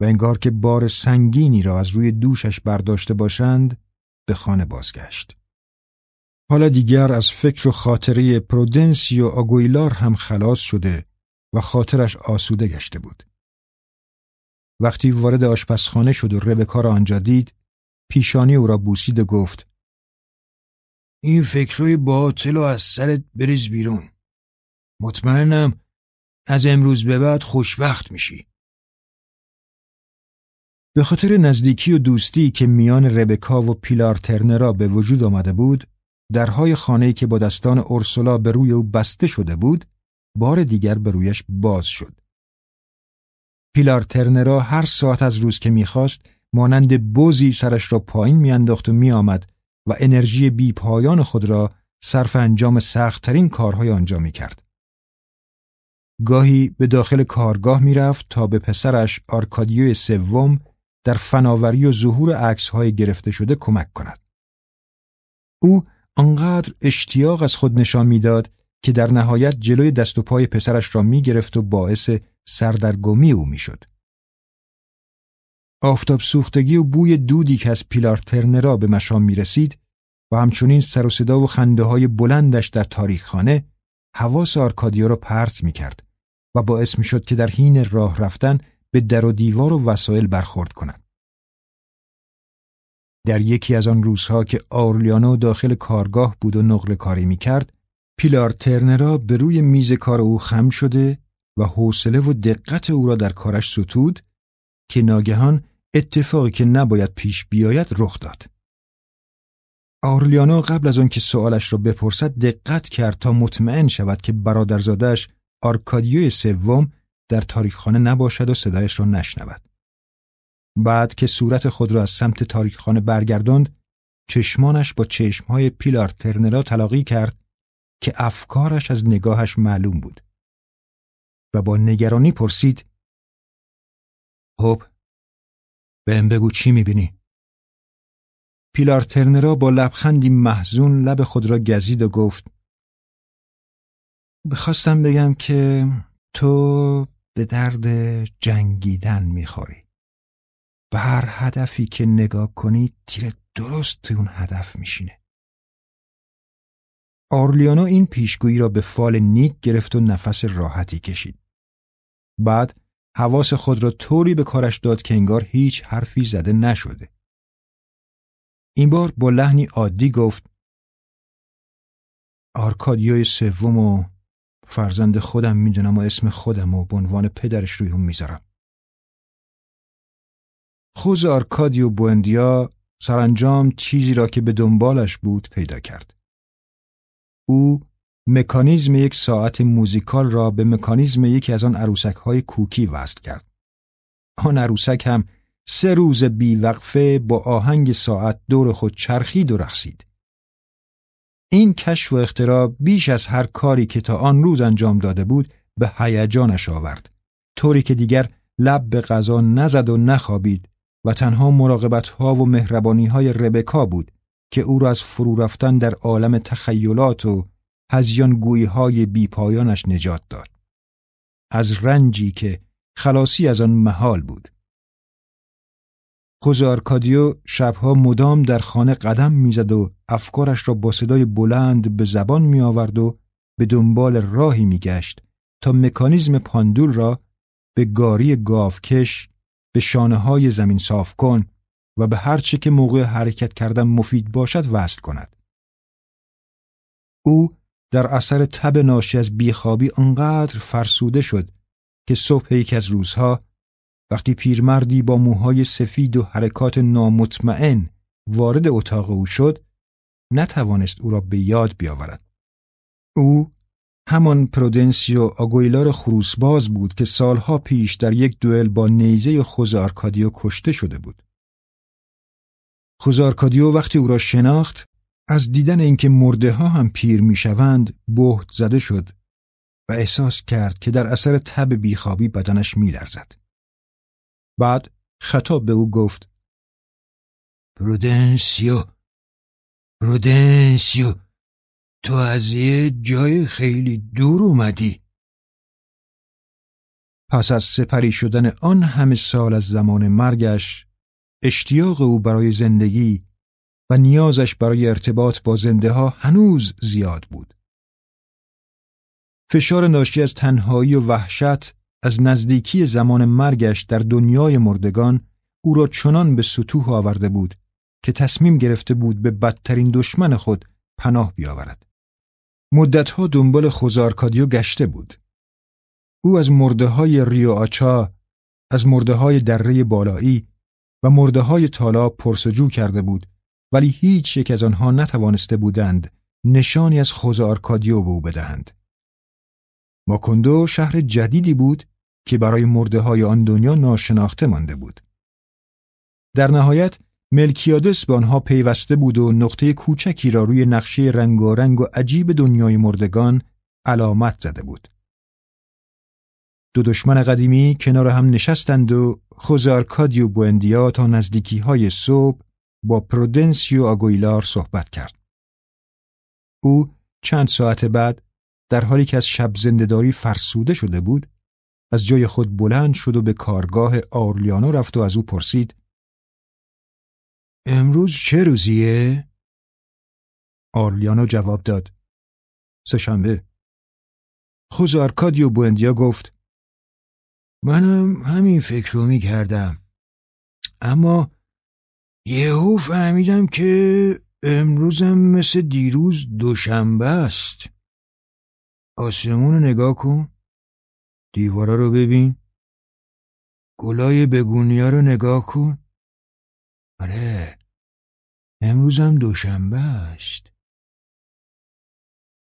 و 0.00 0.04
انگار 0.04 0.38
که 0.38 0.50
بار 0.50 0.88
سنگینی 0.88 1.62
را 1.62 1.80
از 1.80 1.88
روی 1.88 2.12
دوشش 2.12 2.60
برداشته 2.60 3.14
باشند 3.14 3.76
به 4.28 4.34
خانه 4.34 4.64
بازگشت. 4.64 5.36
حالا 6.50 6.68
دیگر 6.68 7.12
از 7.12 7.30
فکر 7.30 7.68
و 7.68 7.72
خاطره 7.72 8.40
پرودنسی 8.40 9.20
و 9.20 9.26
آگویلار 9.26 9.92
هم 9.92 10.14
خلاص 10.14 10.58
شده 10.58 11.04
و 11.54 11.60
خاطرش 11.60 12.16
آسوده 12.16 12.68
گشته 12.68 12.98
بود. 12.98 13.26
وقتی 14.80 15.10
وارد 15.10 15.44
آشپزخانه 15.44 16.12
شد 16.12 16.32
و 16.32 16.38
ربکا 16.38 16.80
را 16.80 16.92
آنجا 16.92 17.18
دید، 17.18 17.52
پیشانی 18.10 18.54
او 18.54 18.66
را 18.66 18.76
بوسید 18.76 19.18
و 19.18 19.24
گفت 19.24 19.68
این 21.22 21.42
فکرهای 21.42 21.96
باطل 21.96 22.56
و 22.56 22.60
از 22.60 22.82
سرت 22.82 23.24
بریز 23.34 23.68
بیرون. 23.68 24.08
مطمئنم 25.02 25.80
از 26.48 26.66
امروز 26.66 27.04
به 27.04 27.18
بعد 27.18 27.42
خوشبخت 27.42 28.12
میشی. 28.12 28.46
به 30.96 31.04
خاطر 31.04 31.36
نزدیکی 31.36 31.92
و 31.92 31.98
دوستی 31.98 32.50
که 32.50 32.66
میان 32.66 33.04
ربکا 33.04 33.62
و 33.62 33.74
پیلار 33.74 34.14
ترنرا 34.14 34.72
به 34.72 34.88
وجود 34.88 35.22
آمده 35.22 35.52
بود، 35.52 35.84
درهای 36.32 36.74
خانه‌ای 36.74 37.12
که 37.12 37.26
با 37.26 37.38
دستان 37.38 37.78
اورسولا 37.78 38.38
به 38.38 38.52
روی 38.52 38.72
او 38.72 38.82
بسته 38.82 39.26
شده 39.26 39.56
بود، 39.56 39.84
بار 40.38 40.64
دیگر 40.64 40.98
به 40.98 41.10
رویش 41.10 41.44
باز 41.48 41.86
شد. 41.86 42.20
پیلار 43.74 44.02
ترنرا 44.02 44.60
هر 44.60 44.84
ساعت 44.84 45.22
از 45.22 45.36
روز 45.36 45.58
که 45.58 45.70
می‌خواست 45.70 46.30
مانند 46.52 47.12
بوزی 47.12 47.52
سرش 47.52 47.92
را 47.92 47.98
پایین 47.98 48.36
میانداخت 48.36 48.88
و 48.88 48.92
میآمد 48.92 49.52
و 49.86 49.94
انرژی 49.98 50.50
بی 50.50 50.72
پایان 50.72 51.22
خود 51.22 51.44
را 51.44 51.70
صرف 52.04 52.36
انجام 52.36 52.80
سختترین 52.80 53.48
کارهای 53.48 53.90
آنجا 53.90 54.18
می‌کرد. 54.18 54.62
گاهی 56.24 56.68
به 56.68 56.86
داخل 56.86 57.22
کارگاه 57.22 57.82
می‌رفت 57.82 58.26
تا 58.30 58.46
به 58.46 58.58
پسرش 58.58 59.20
آرکادیو 59.28 59.94
سوم 59.94 60.60
در 61.04 61.14
فناوری 61.14 61.86
و 61.86 61.92
ظهور 61.92 62.34
عکسهای 62.34 62.94
گرفته 62.94 63.30
شده 63.30 63.54
کمک 63.54 63.92
کند. 63.92 64.18
او 65.62 65.84
آنقدر 66.16 66.72
اشتیاق 66.82 67.42
از 67.42 67.56
خود 67.56 67.78
نشان 67.78 68.06
می‌داد 68.06 68.50
که 68.82 68.92
در 68.92 69.12
نهایت 69.12 69.56
جلوی 69.60 69.90
دست 69.90 70.18
و 70.18 70.22
پای 70.22 70.46
پسرش 70.46 70.94
را 70.94 71.02
می 71.02 71.22
گرفت 71.22 71.56
و 71.56 71.62
باعث 71.62 72.10
سردرگمی 72.48 73.32
او 73.32 73.46
می‌شد. 73.46 73.84
آفتاب 75.82 76.20
سوختگی 76.20 76.76
و 76.76 76.84
بوی 76.84 77.16
دودی 77.16 77.56
که 77.56 77.70
از 77.70 77.88
پیلار 77.88 78.16
ترنرا 78.16 78.76
به 78.76 78.86
مشام 78.86 79.22
می 79.22 79.34
رسید 79.34 79.78
و 80.32 80.36
همچنین 80.36 80.80
سر 80.80 81.06
و 81.06 81.10
صدا 81.10 81.40
و 81.40 81.46
خنده 81.46 81.82
های 81.82 82.06
بلندش 82.06 82.68
در 82.68 82.84
تاریخ 82.84 83.26
خانه 83.26 83.64
حواس 84.16 84.56
آرکادیو 84.56 85.08
را 85.08 85.16
پرت 85.16 85.64
می 85.64 85.72
کرد 85.72 86.02
و 86.56 86.62
باعث 86.62 86.98
می 86.98 87.04
شد 87.04 87.24
که 87.24 87.34
در 87.34 87.50
حین 87.50 87.84
راه 87.84 88.16
رفتن 88.16 88.58
به 88.90 89.00
در 89.00 89.24
و 89.24 89.32
دیوار 89.32 89.72
و 89.72 89.84
وسایل 89.84 90.26
برخورد 90.26 90.72
کند. 90.72 91.04
در 93.26 93.40
یکی 93.40 93.74
از 93.74 93.86
آن 93.86 94.02
روزها 94.02 94.44
که 94.44 94.60
آرلیانو 94.70 95.36
داخل 95.36 95.74
کارگاه 95.74 96.36
بود 96.40 96.56
و 96.56 96.62
نقل 96.62 96.94
کاری 96.94 97.26
می 97.26 97.36
کرد، 97.36 97.72
پیلار 98.18 98.50
ترنرا 98.50 99.18
به 99.18 99.36
روی 99.36 99.60
میز 99.60 99.92
کار 99.92 100.20
او 100.20 100.38
خم 100.38 100.70
شده 100.70 101.18
و 101.58 101.64
حوصله 101.64 102.20
و 102.20 102.32
دقت 102.32 102.90
او 102.90 103.06
را 103.06 103.14
در 103.14 103.32
کارش 103.32 103.72
ستود 103.72 104.20
که 104.90 105.02
ناگهان 105.02 105.64
اتفاقی 105.94 106.50
که 106.50 106.64
نباید 106.64 107.14
پیش 107.14 107.44
بیاید 107.44 107.86
رخ 107.98 108.20
داد. 108.20 108.42
آرلیانو 110.04 110.60
قبل 110.60 110.88
از 110.88 110.98
آنکه 110.98 111.20
سوالش 111.20 111.72
را 111.72 111.78
بپرسد 111.78 112.38
دقت 112.38 112.88
کرد 112.88 113.18
تا 113.18 113.32
مطمئن 113.32 113.88
شود 113.88 114.22
که 114.22 114.32
برادرزادش 114.32 115.28
آرکادیوی 115.62 116.30
سوم 116.30 116.92
در 117.30 117.40
تاریخخانه 117.40 117.98
نباشد 117.98 118.50
و 118.50 118.54
صدایش 118.54 119.00
را 119.00 119.06
نشنود. 119.06 119.60
بعد 120.78 121.14
که 121.14 121.26
صورت 121.26 121.68
خود 121.68 121.92
را 121.92 122.02
از 122.02 122.10
سمت 122.10 122.44
تاریخخانه 122.44 123.00
برگرداند، 123.00 123.76
چشمانش 124.30 124.94
با 124.94 125.04
چشمهای 125.04 125.70
پیلار 125.70 126.08
ترنرا 126.08 126.62
تلاقی 126.62 127.04
کرد 127.04 127.38
که 128.02 128.12
افکارش 128.16 128.90
از 128.90 129.06
نگاهش 129.06 129.58
معلوم 129.58 130.00
بود. 130.00 130.20
و 131.54 131.62
با 131.62 131.76
نگرانی 131.76 132.32
پرسید 132.32 132.84
خب 134.60 134.82
بهم 136.10 136.28
بگو 136.28 136.50
چی 136.50 136.72
می‌بینی؟ 136.72 137.18
پیلار 138.74 139.00
ترنرا 139.00 139.54
با 139.54 139.70
لبخندی 139.70 140.28
محزون 140.28 141.08
لب 141.08 141.22
خود 141.22 141.50
را 141.50 141.58
گزید 141.58 142.02
و 142.02 142.08
گفت 142.08 142.44
بخواستم 144.50 145.02
بگم 145.02 145.34
که 145.34 145.86
تو 146.34 147.06
به 147.36 147.44
درد 147.44 147.86
جنگیدن 148.24 149.22
می‌خوری. 149.22 149.84
به 150.92 150.98
هر 150.98 151.24
هدفی 151.26 151.86
که 151.86 152.06
نگاه 152.06 152.54
کنی 152.54 152.92
تیر 153.06 153.32
درست 153.54 154.02
توی 154.02 154.16
اون 154.16 154.28
هدف 154.30 154.76
میشینه. 154.76 155.20
آرلیانو 157.32 157.82
این 157.82 158.06
پیشگویی 158.06 158.58
را 158.58 158.68
به 158.68 158.80
فال 158.80 159.18
نیک 159.18 159.60
گرفت 159.60 159.94
و 159.94 160.00
نفس 160.00 160.44
راحتی 160.44 160.98
کشید. 160.98 161.38
بعد 162.40 162.79
حواس 163.20 163.54
خود 163.54 163.82
را 163.82 163.90
طوری 163.90 164.34
به 164.34 164.44
کارش 164.44 164.78
داد 164.78 165.02
که 165.02 165.14
انگار 165.14 165.44
هیچ 165.44 165.84
حرفی 165.84 166.24
زده 166.24 166.52
نشده. 166.52 167.08
این 168.76 168.90
بار 168.90 169.12
با 169.16 169.30
لحنی 169.30 169.64
عادی 169.64 170.10
گفت 170.10 170.46
آرکادیوی 172.54 173.24
سوم 173.24 173.78
و 173.78 174.04
فرزند 174.66 175.18
خودم 175.18 175.56
می‌دونم 175.56 175.98
و 175.98 176.00
اسم 176.00 176.30
خودم 176.30 176.74
و 176.74 176.84
به 176.84 176.96
عنوان 176.96 177.28
پدرش 177.28 177.70
روی 177.70 177.90
اون 177.90 178.00
می‌ذارم. 178.00 178.40
خوز 180.96 181.24
آرکادیو 181.24 181.90
بوندیا 181.90 182.70
سرانجام 183.02 183.70
چیزی 183.70 184.14
را 184.14 184.26
که 184.26 184.40
به 184.40 184.52
دنبالش 184.52 185.18
بود 185.18 185.48
پیدا 185.48 185.80
کرد. 185.80 186.14
او 187.48 187.80
مکانیزم 188.26 188.94
یک 188.94 189.14
ساعت 189.14 189.60
موزیکال 189.60 190.30
را 190.30 190.50
به 190.50 190.64
مکانیزم 190.64 191.24
یکی 191.24 191.52
از 191.52 191.64
آن 191.64 191.74
عروسک 191.74 192.16
های 192.16 192.42
کوکی 192.42 192.86
وصل 192.86 193.20
کرد. 193.20 193.44
آن 194.38 194.58
عروسک 194.58 195.02
هم 195.06 195.24
سه 195.68 195.94
روز 195.94 196.24
بیوقفه 196.24 197.18
با 197.18 197.38
آهنگ 197.38 197.92
ساعت 197.92 198.40
دور 198.48 198.72
خود 198.72 198.96
چرخید 198.96 199.52
و 199.52 199.56
رقصید. 199.56 200.06
این 201.52 201.74
کشف 201.74 202.12
و 202.12 202.16
اختراع 202.16 202.66
بیش 202.80 203.08
از 203.08 203.26
هر 203.26 203.44
کاری 203.44 203.86
که 203.86 204.00
تا 204.00 204.16
آن 204.16 204.42
روز 204.42 204.60
انجام 204.60 204.98
داده 204.98 205.24
بود 205.24 205.52
به 205.76 205.92
هیجانش 205.98 206.68
آورد 206.68 207.10
طوری 207.56 207.82
که 207.82 207.94
دیگر 207.94 208.28
لب 208.58 208.90
به 208.90 209.00
غذا 209.00 209.40
نزد 209.40 209.88
و 209.88 209.96
نخوابید 209.96 210.68
و 211.04 211.12
تنها 211.12 211.50
مراقبت 211.50 212.08
ها 212.08 212.34
و 212.34 212.46
مهربانی 212.46 213.06
های 213.06 213.32
ربکا 213.32 213.86
بود 213.86 214.10
که 214.50 214.60
او 214.60 214.78
را 214.78 214.90
از 214.90 215.02
فرو 215.02 215.42
رفتن 215.42 215.78
در 215.78 215.94
عالم 215.94 216.38
تخیلات 216.38 217.26
و 217.26 217.46
هزیان 217.92 218.40
گویی 218.40 218.64
های 218.64 219.06
بیپایانش 219.06 219.88
نجات 219.88 220.22
داد. 220.30 220.48
از 221.52 221.84
رنجی 221.84 222.32
که 222.32 222.60
خلاصی 222.98 223.48
از 223.48 223.60
آن 223.60 223.70
محال 223.70 224.22
بود. 224.22 224.48
خوز 226.42 226.62
آرکادیو 226.62 227.34
شبها 227.46 227.94
مدام 227.94 228.42
در 228.42 228.58
خانه 228.58 228.94
قدم 228.94 229.32
می‌زد 229.32 229.72
و 229.72 229.94
افکارش 230.08 230.68
را 230.68 230.74
با 230.74 230.92
صدای 230.92 231.24
بلند 231.24 231.96
به 231.96 232.04
زبان 232.04 232.42
می 232.42 232.60
آورد 232.60 232.98
و 232.98 233.18
به 233.58 233.66
دنبال 233.66 234.16
راهی 234.16 234.64
میگشت 234.64 235.22
تا 235.62 235.72
مکانیزم 235.72 236.38
پاندول 236.38 236.92
را 236.92 237.20
به 237.76 237.84
گاری 237.84 238.36
گاوکش 238.36 239.28
به 239.74 239.80
شانه 239.80 240.16
های 240.16 240.50
زمین 240.50 240.78
صاف 240.78 241.14
کن 241.14 241.46
و 241.98 242.06
به 242.06 242.16
هر 242.16 242.38
چه 242.38 242.58
که 242.58 242.70
موقع 242.70 243.02
حرکت 243.02 243.54
کردن 243.54 243.82
مفید 243.82 244.32
باشد 244.32 244.64
وصل 244.72 245.00
کند. 245.00 245.36
او 247.26 247.59
در 247.92 248.06
اثر 248.06 248.44
تب 248.44 248.78
ناشی 248.78 249.18
از 249.18 249.36
بیخوابی 249.36 249.90
انقدر 249.98 250.58
فرسوده 250.58 251.20
شد 251.20 251.50
که 252.08 252.14
صبح 252.14 252.54
یکی 252.54 252.76
از 252.76 252.86
روزها 252.86 253.40
وقتی 254.10 254.34
پیرمردی 254.34 255.02
با 255.02 255.16
موهای 255.16 255.64
سفید 255.64 256.16
و 256.16 256.22
حرکات 256.22 256.78
نامطمئن 256.78 257.90
وارد 258.28 258.68
اتاق 258.68 259.10
او 259.10 259.26
شد 259.26 259.64
نتوانست 260.32 261.00
او 261.00 261.10
را 261.10 261.20
به 261.20 261.38
یاد 261.38 261.76
بیاورد. 261.78 262.24
او 263.16 263.52
همان 264.08 264.46
پرودنسیو 264.46 265.22
آگویلار 265.22 265.92
خروسباز 265.92 266.68
بود 266.68 266.94
که 266.94 267.04
سالها 267.04 267.58
پیش 267.58 267.94
در 267.94 268.12
یک 268.12 268.38
دوئل 268.40 268.68
با 268.68 268.88
نیزه 268.88 269.42
خوزه 269.42 269.74
آرکادیو 269.74 270.30
کشته 270.34 270.72
شده 270.72 270.98
بود. 270.98 271.22
خوزه 273.00 273.20
آرکادیو 273.20 273.72
وقتی 273.72 273.98
او 273.98 274.06
را 274.06 274.18
شناخت 274.18 274.89
از 275.30 275.52
دیدن 275.52 275.80
اینکه 275.80 276.08
مرده 276.08 276.52
ها 276.52 276.68
هم 276.68 276.90
پیر 276.90 277.20
می‌شوند 277.20 278.00
بهت 278.08 278.50
زده 278.52 278.78
شد 278.78 279.08
و 279.90 279.92
احساس 279.92 280.42
کرد 280.42 280.78
که 280.78 280.90
در 280.90 281.06
اثر 281.06 281.38
تب 281.38 281.74
بیخوابی 281.74 282.28
بدنش 282.28 282.76
میلرزد. 282.76 283.32
بعد 284.60 284.90
خطاب 285.22 285.66
به 285.66 285.72
او 285.72 285.90
گفت 285.90 286.30
پرودنسیو 287.78 288.84
پرودنسیو 290.02 291.14
تو 292.04 292.14
از 292.14 292.52
یه 292.52 292.90
جای 292.90 293.46
خیلی 293.46 293.98
دور 293.98 294.42
اومدی 294.42 295.02
پس 297.30 297.52
از 297.52 297.64
سپری 297.64 298.12
شدن 298.12 298.46
آن 298.46 298.82
همه 298.82 299.14
سال 299.14 299.54
از 299.54 299.64
زمان 299.64 300.08
مرگش 300.08 300.86
اشتیاق 301.42 302.00
او 302.00 302.20
برای 302.20 302.52
زندگی 302.52 303.29
و 303.90 303.96
نیازش 303.96 304.54
برای 304.54 304.86
ارتباط 304.86 305.42
با 305.42 305.56
زنده 305.56 305.92
ها 305.92 306.08
هنوز 306.08 306.74
زیاد 306.82 307.26
بود. 307.30 307.54
فشار 309.52 309.88
ناشی 309.88 310.22
از 310.22 310.34
تنهایی 310.34 310.94
و 310.94 311.00
وحشت 311.00 311.74
از 312.02 312.22
نزدیکی 312.22 312.86
زمان 312.86 313.24
مرگش 313.24 313.82
در 313.82 313.98
دنیای 313.98 314.58
مردگان 314.58 315.26
او 315.64 315.74
را 315.74 315.86
چنان 315.86 316.36
به 316.36 316.42
سطوح 316.42 316.90
آورده 316.90 317.28
بود 317.28 317.54
که 318.04 318.12
تصمیم 318.12 318.58
گرفته 318.58 318.94
بود 318.94 319.22
به 319.22 319.30
بدترین 319.30 319.90
دشمن 319.90 320.36
خود 320.36 320.64
پناه 320.98 321.32
بیاورد. 321.34 321.86
مدتها 322.72 323.26
دنبال 323.26 323.68
خوزارکادیو 323.68 324.46
گشته 324.46 324.86
بود. 324.86 325.20
او 326.24 326.38
از 326.38 326.50
مرده 326.50 326.86
های 326.86 327.24
ریو 327.24 327.52
آچا، 327.52 328.12
از 328.72 328.86
مرده 328.86 329.14
های 329.14 329.40
دره 329.40 329.84
بالایی 329.84 330.48
و 331.04 331.10
مرده 331.10 331.40
های 331.40 331.68
تالا 331.68 332.08
پرسجو 332.08 332.68
کرده 332.68 333.02
بود 333.02 333.26
ولی 333.72 333.88
هیچ 333.88 334.36
یک 334.36 334.50
از 334.50 334.62
آنها 334.62 334.90
نتوانسته 334.90 335.56
بودند 335.56 336.12
نشانی 336.44 337.00
از 337.00 337.12
خوزارکادیو 337.12 338.02
به 338.02 338.10
او 338.10 338.20
بدهند. 338.20 338.70
ماکندو 340.08 340.66
شهر 340.66 341.00
جدیدی 341.00 341.54
بود 341.54 341.84
که 342.26 342.38
برای 342.38 342.64
مرده 342.64 343.00
های 343.00 343.22
آن 343.22 343.44
دنیا 343.44 343.74
ناشناخته 343.74 344.46
مانده 344.46 344.76
بود. 344.76 345.00
در 346.36 346.50
نهایت 346.50 346.98
ملکیادس 347.32 348.06
به 348.06 348.14
آنها 348.14 348.40
پیوسته 348.40 348.96
بود 348.96 349.18
و 349.18 349.32
نقطه 349.32 349.72
کوچکی 349.72 350.30
را 350.30 350.44
روی 350.44 350.66
نقشه 350.66 351.02
رنگارنگ 351.02 351.80
و 351.80 351.86
عجیب 351.94 352.32
دنیای 352.32 352.76
مردگان 352.76 353.42
علامت 353.86 354.40
زده 354.40 354.62
بود. 354.62 354.88
دو 356.74 356.82
دشمن 356.82 357.22
قدیمی 357.22 357.76
کنار 357.80 358.08
هم 358.08 358.30
نشستند 358.30 358.92
و 358.92 359.20
خوزارکادیو 359.36 360.28
بوندیا 360.28 360.90
تا 360.90 361.06
نزدیکی 361.06 361.58
های 361.58 361.90
صبح 361.90 362.40
با 362.84 363.00
پرودنسیو 363.00 363.84
آگویلار 363.84 364.42
صحبت 364.42 364.90
کرد. 364.90 365.18
او 366.62 366.94
چند 367.24 367.48
ساعت 367.48 367.84
بعد 367.84 368.22
در 368.70 368.84
حالی 368.84 369.04
که 369.04 369.16
از 369.16 369.26
شب 369.26 369.56
زندهداری 369.56 370.12
فرسوده 370.12 370.74
شده 370.74 371.00
بود 371.00 371.26
از 371.92 372.06
جای 372.06 372.26
خود 372.26 372.56
بلند 372.56 372.94
شد 372.94 373.16
و 373.16 373.22
به 373.22 373.32
کارگاه 373.32 373.92
آرلیانو 374.12 374.70
رفت 374.70 374.96
و 374.96 375.00
از 375.00 375.16
او 375.16 375.22
پرسید 375.22 375.74
امروز 377.66 378.10
چه 378.12 378.44
روزیه؟ 378.44 379.28
آرلیانو 380.74 381.26
جواب 381.26 381.62
داد 381.62 381.92
سهشنبه 382.88 383.44
خوز 384.72 384.96
آرکادیو 384.96 385.50
بوندیا 385.50 385.94
گفت 385.94 386.34
منم 387.64 388.22
همین 388.22 388.60
فکر 388.60 388.92
رو 388.92 389.06
می 389.06 389.20
کردم 389.20 389.76
اما 390.80 391.30
یهو 392.26 392.76
فهمیدم 392.76 393.46
که 393.46 394.20
امروزم 394.42 395.18
مثل 395.18 395.60
دیروز 395.60 396.26
دوشنبه 396.38 397.06
است. 397.06 397.58
آسمون 398.98 399.54
رو 399.54 399.60
نگاه 399.60 399.94
کن. 399.94 400.32
دیوارا 401.34 401.74
رو 401.74 401.90
ببین. 401.90 402.36
گلای 403.80 404.26
بگونیا 404.26 404.88
رو 404.88 405.02
نگاه 405.02 405.46
کن. 405.46 405.78
آره 407.00 407.58
امروزم 408.62 409.14
دوشنبه 409.14 409.78
است. 409.78 410.46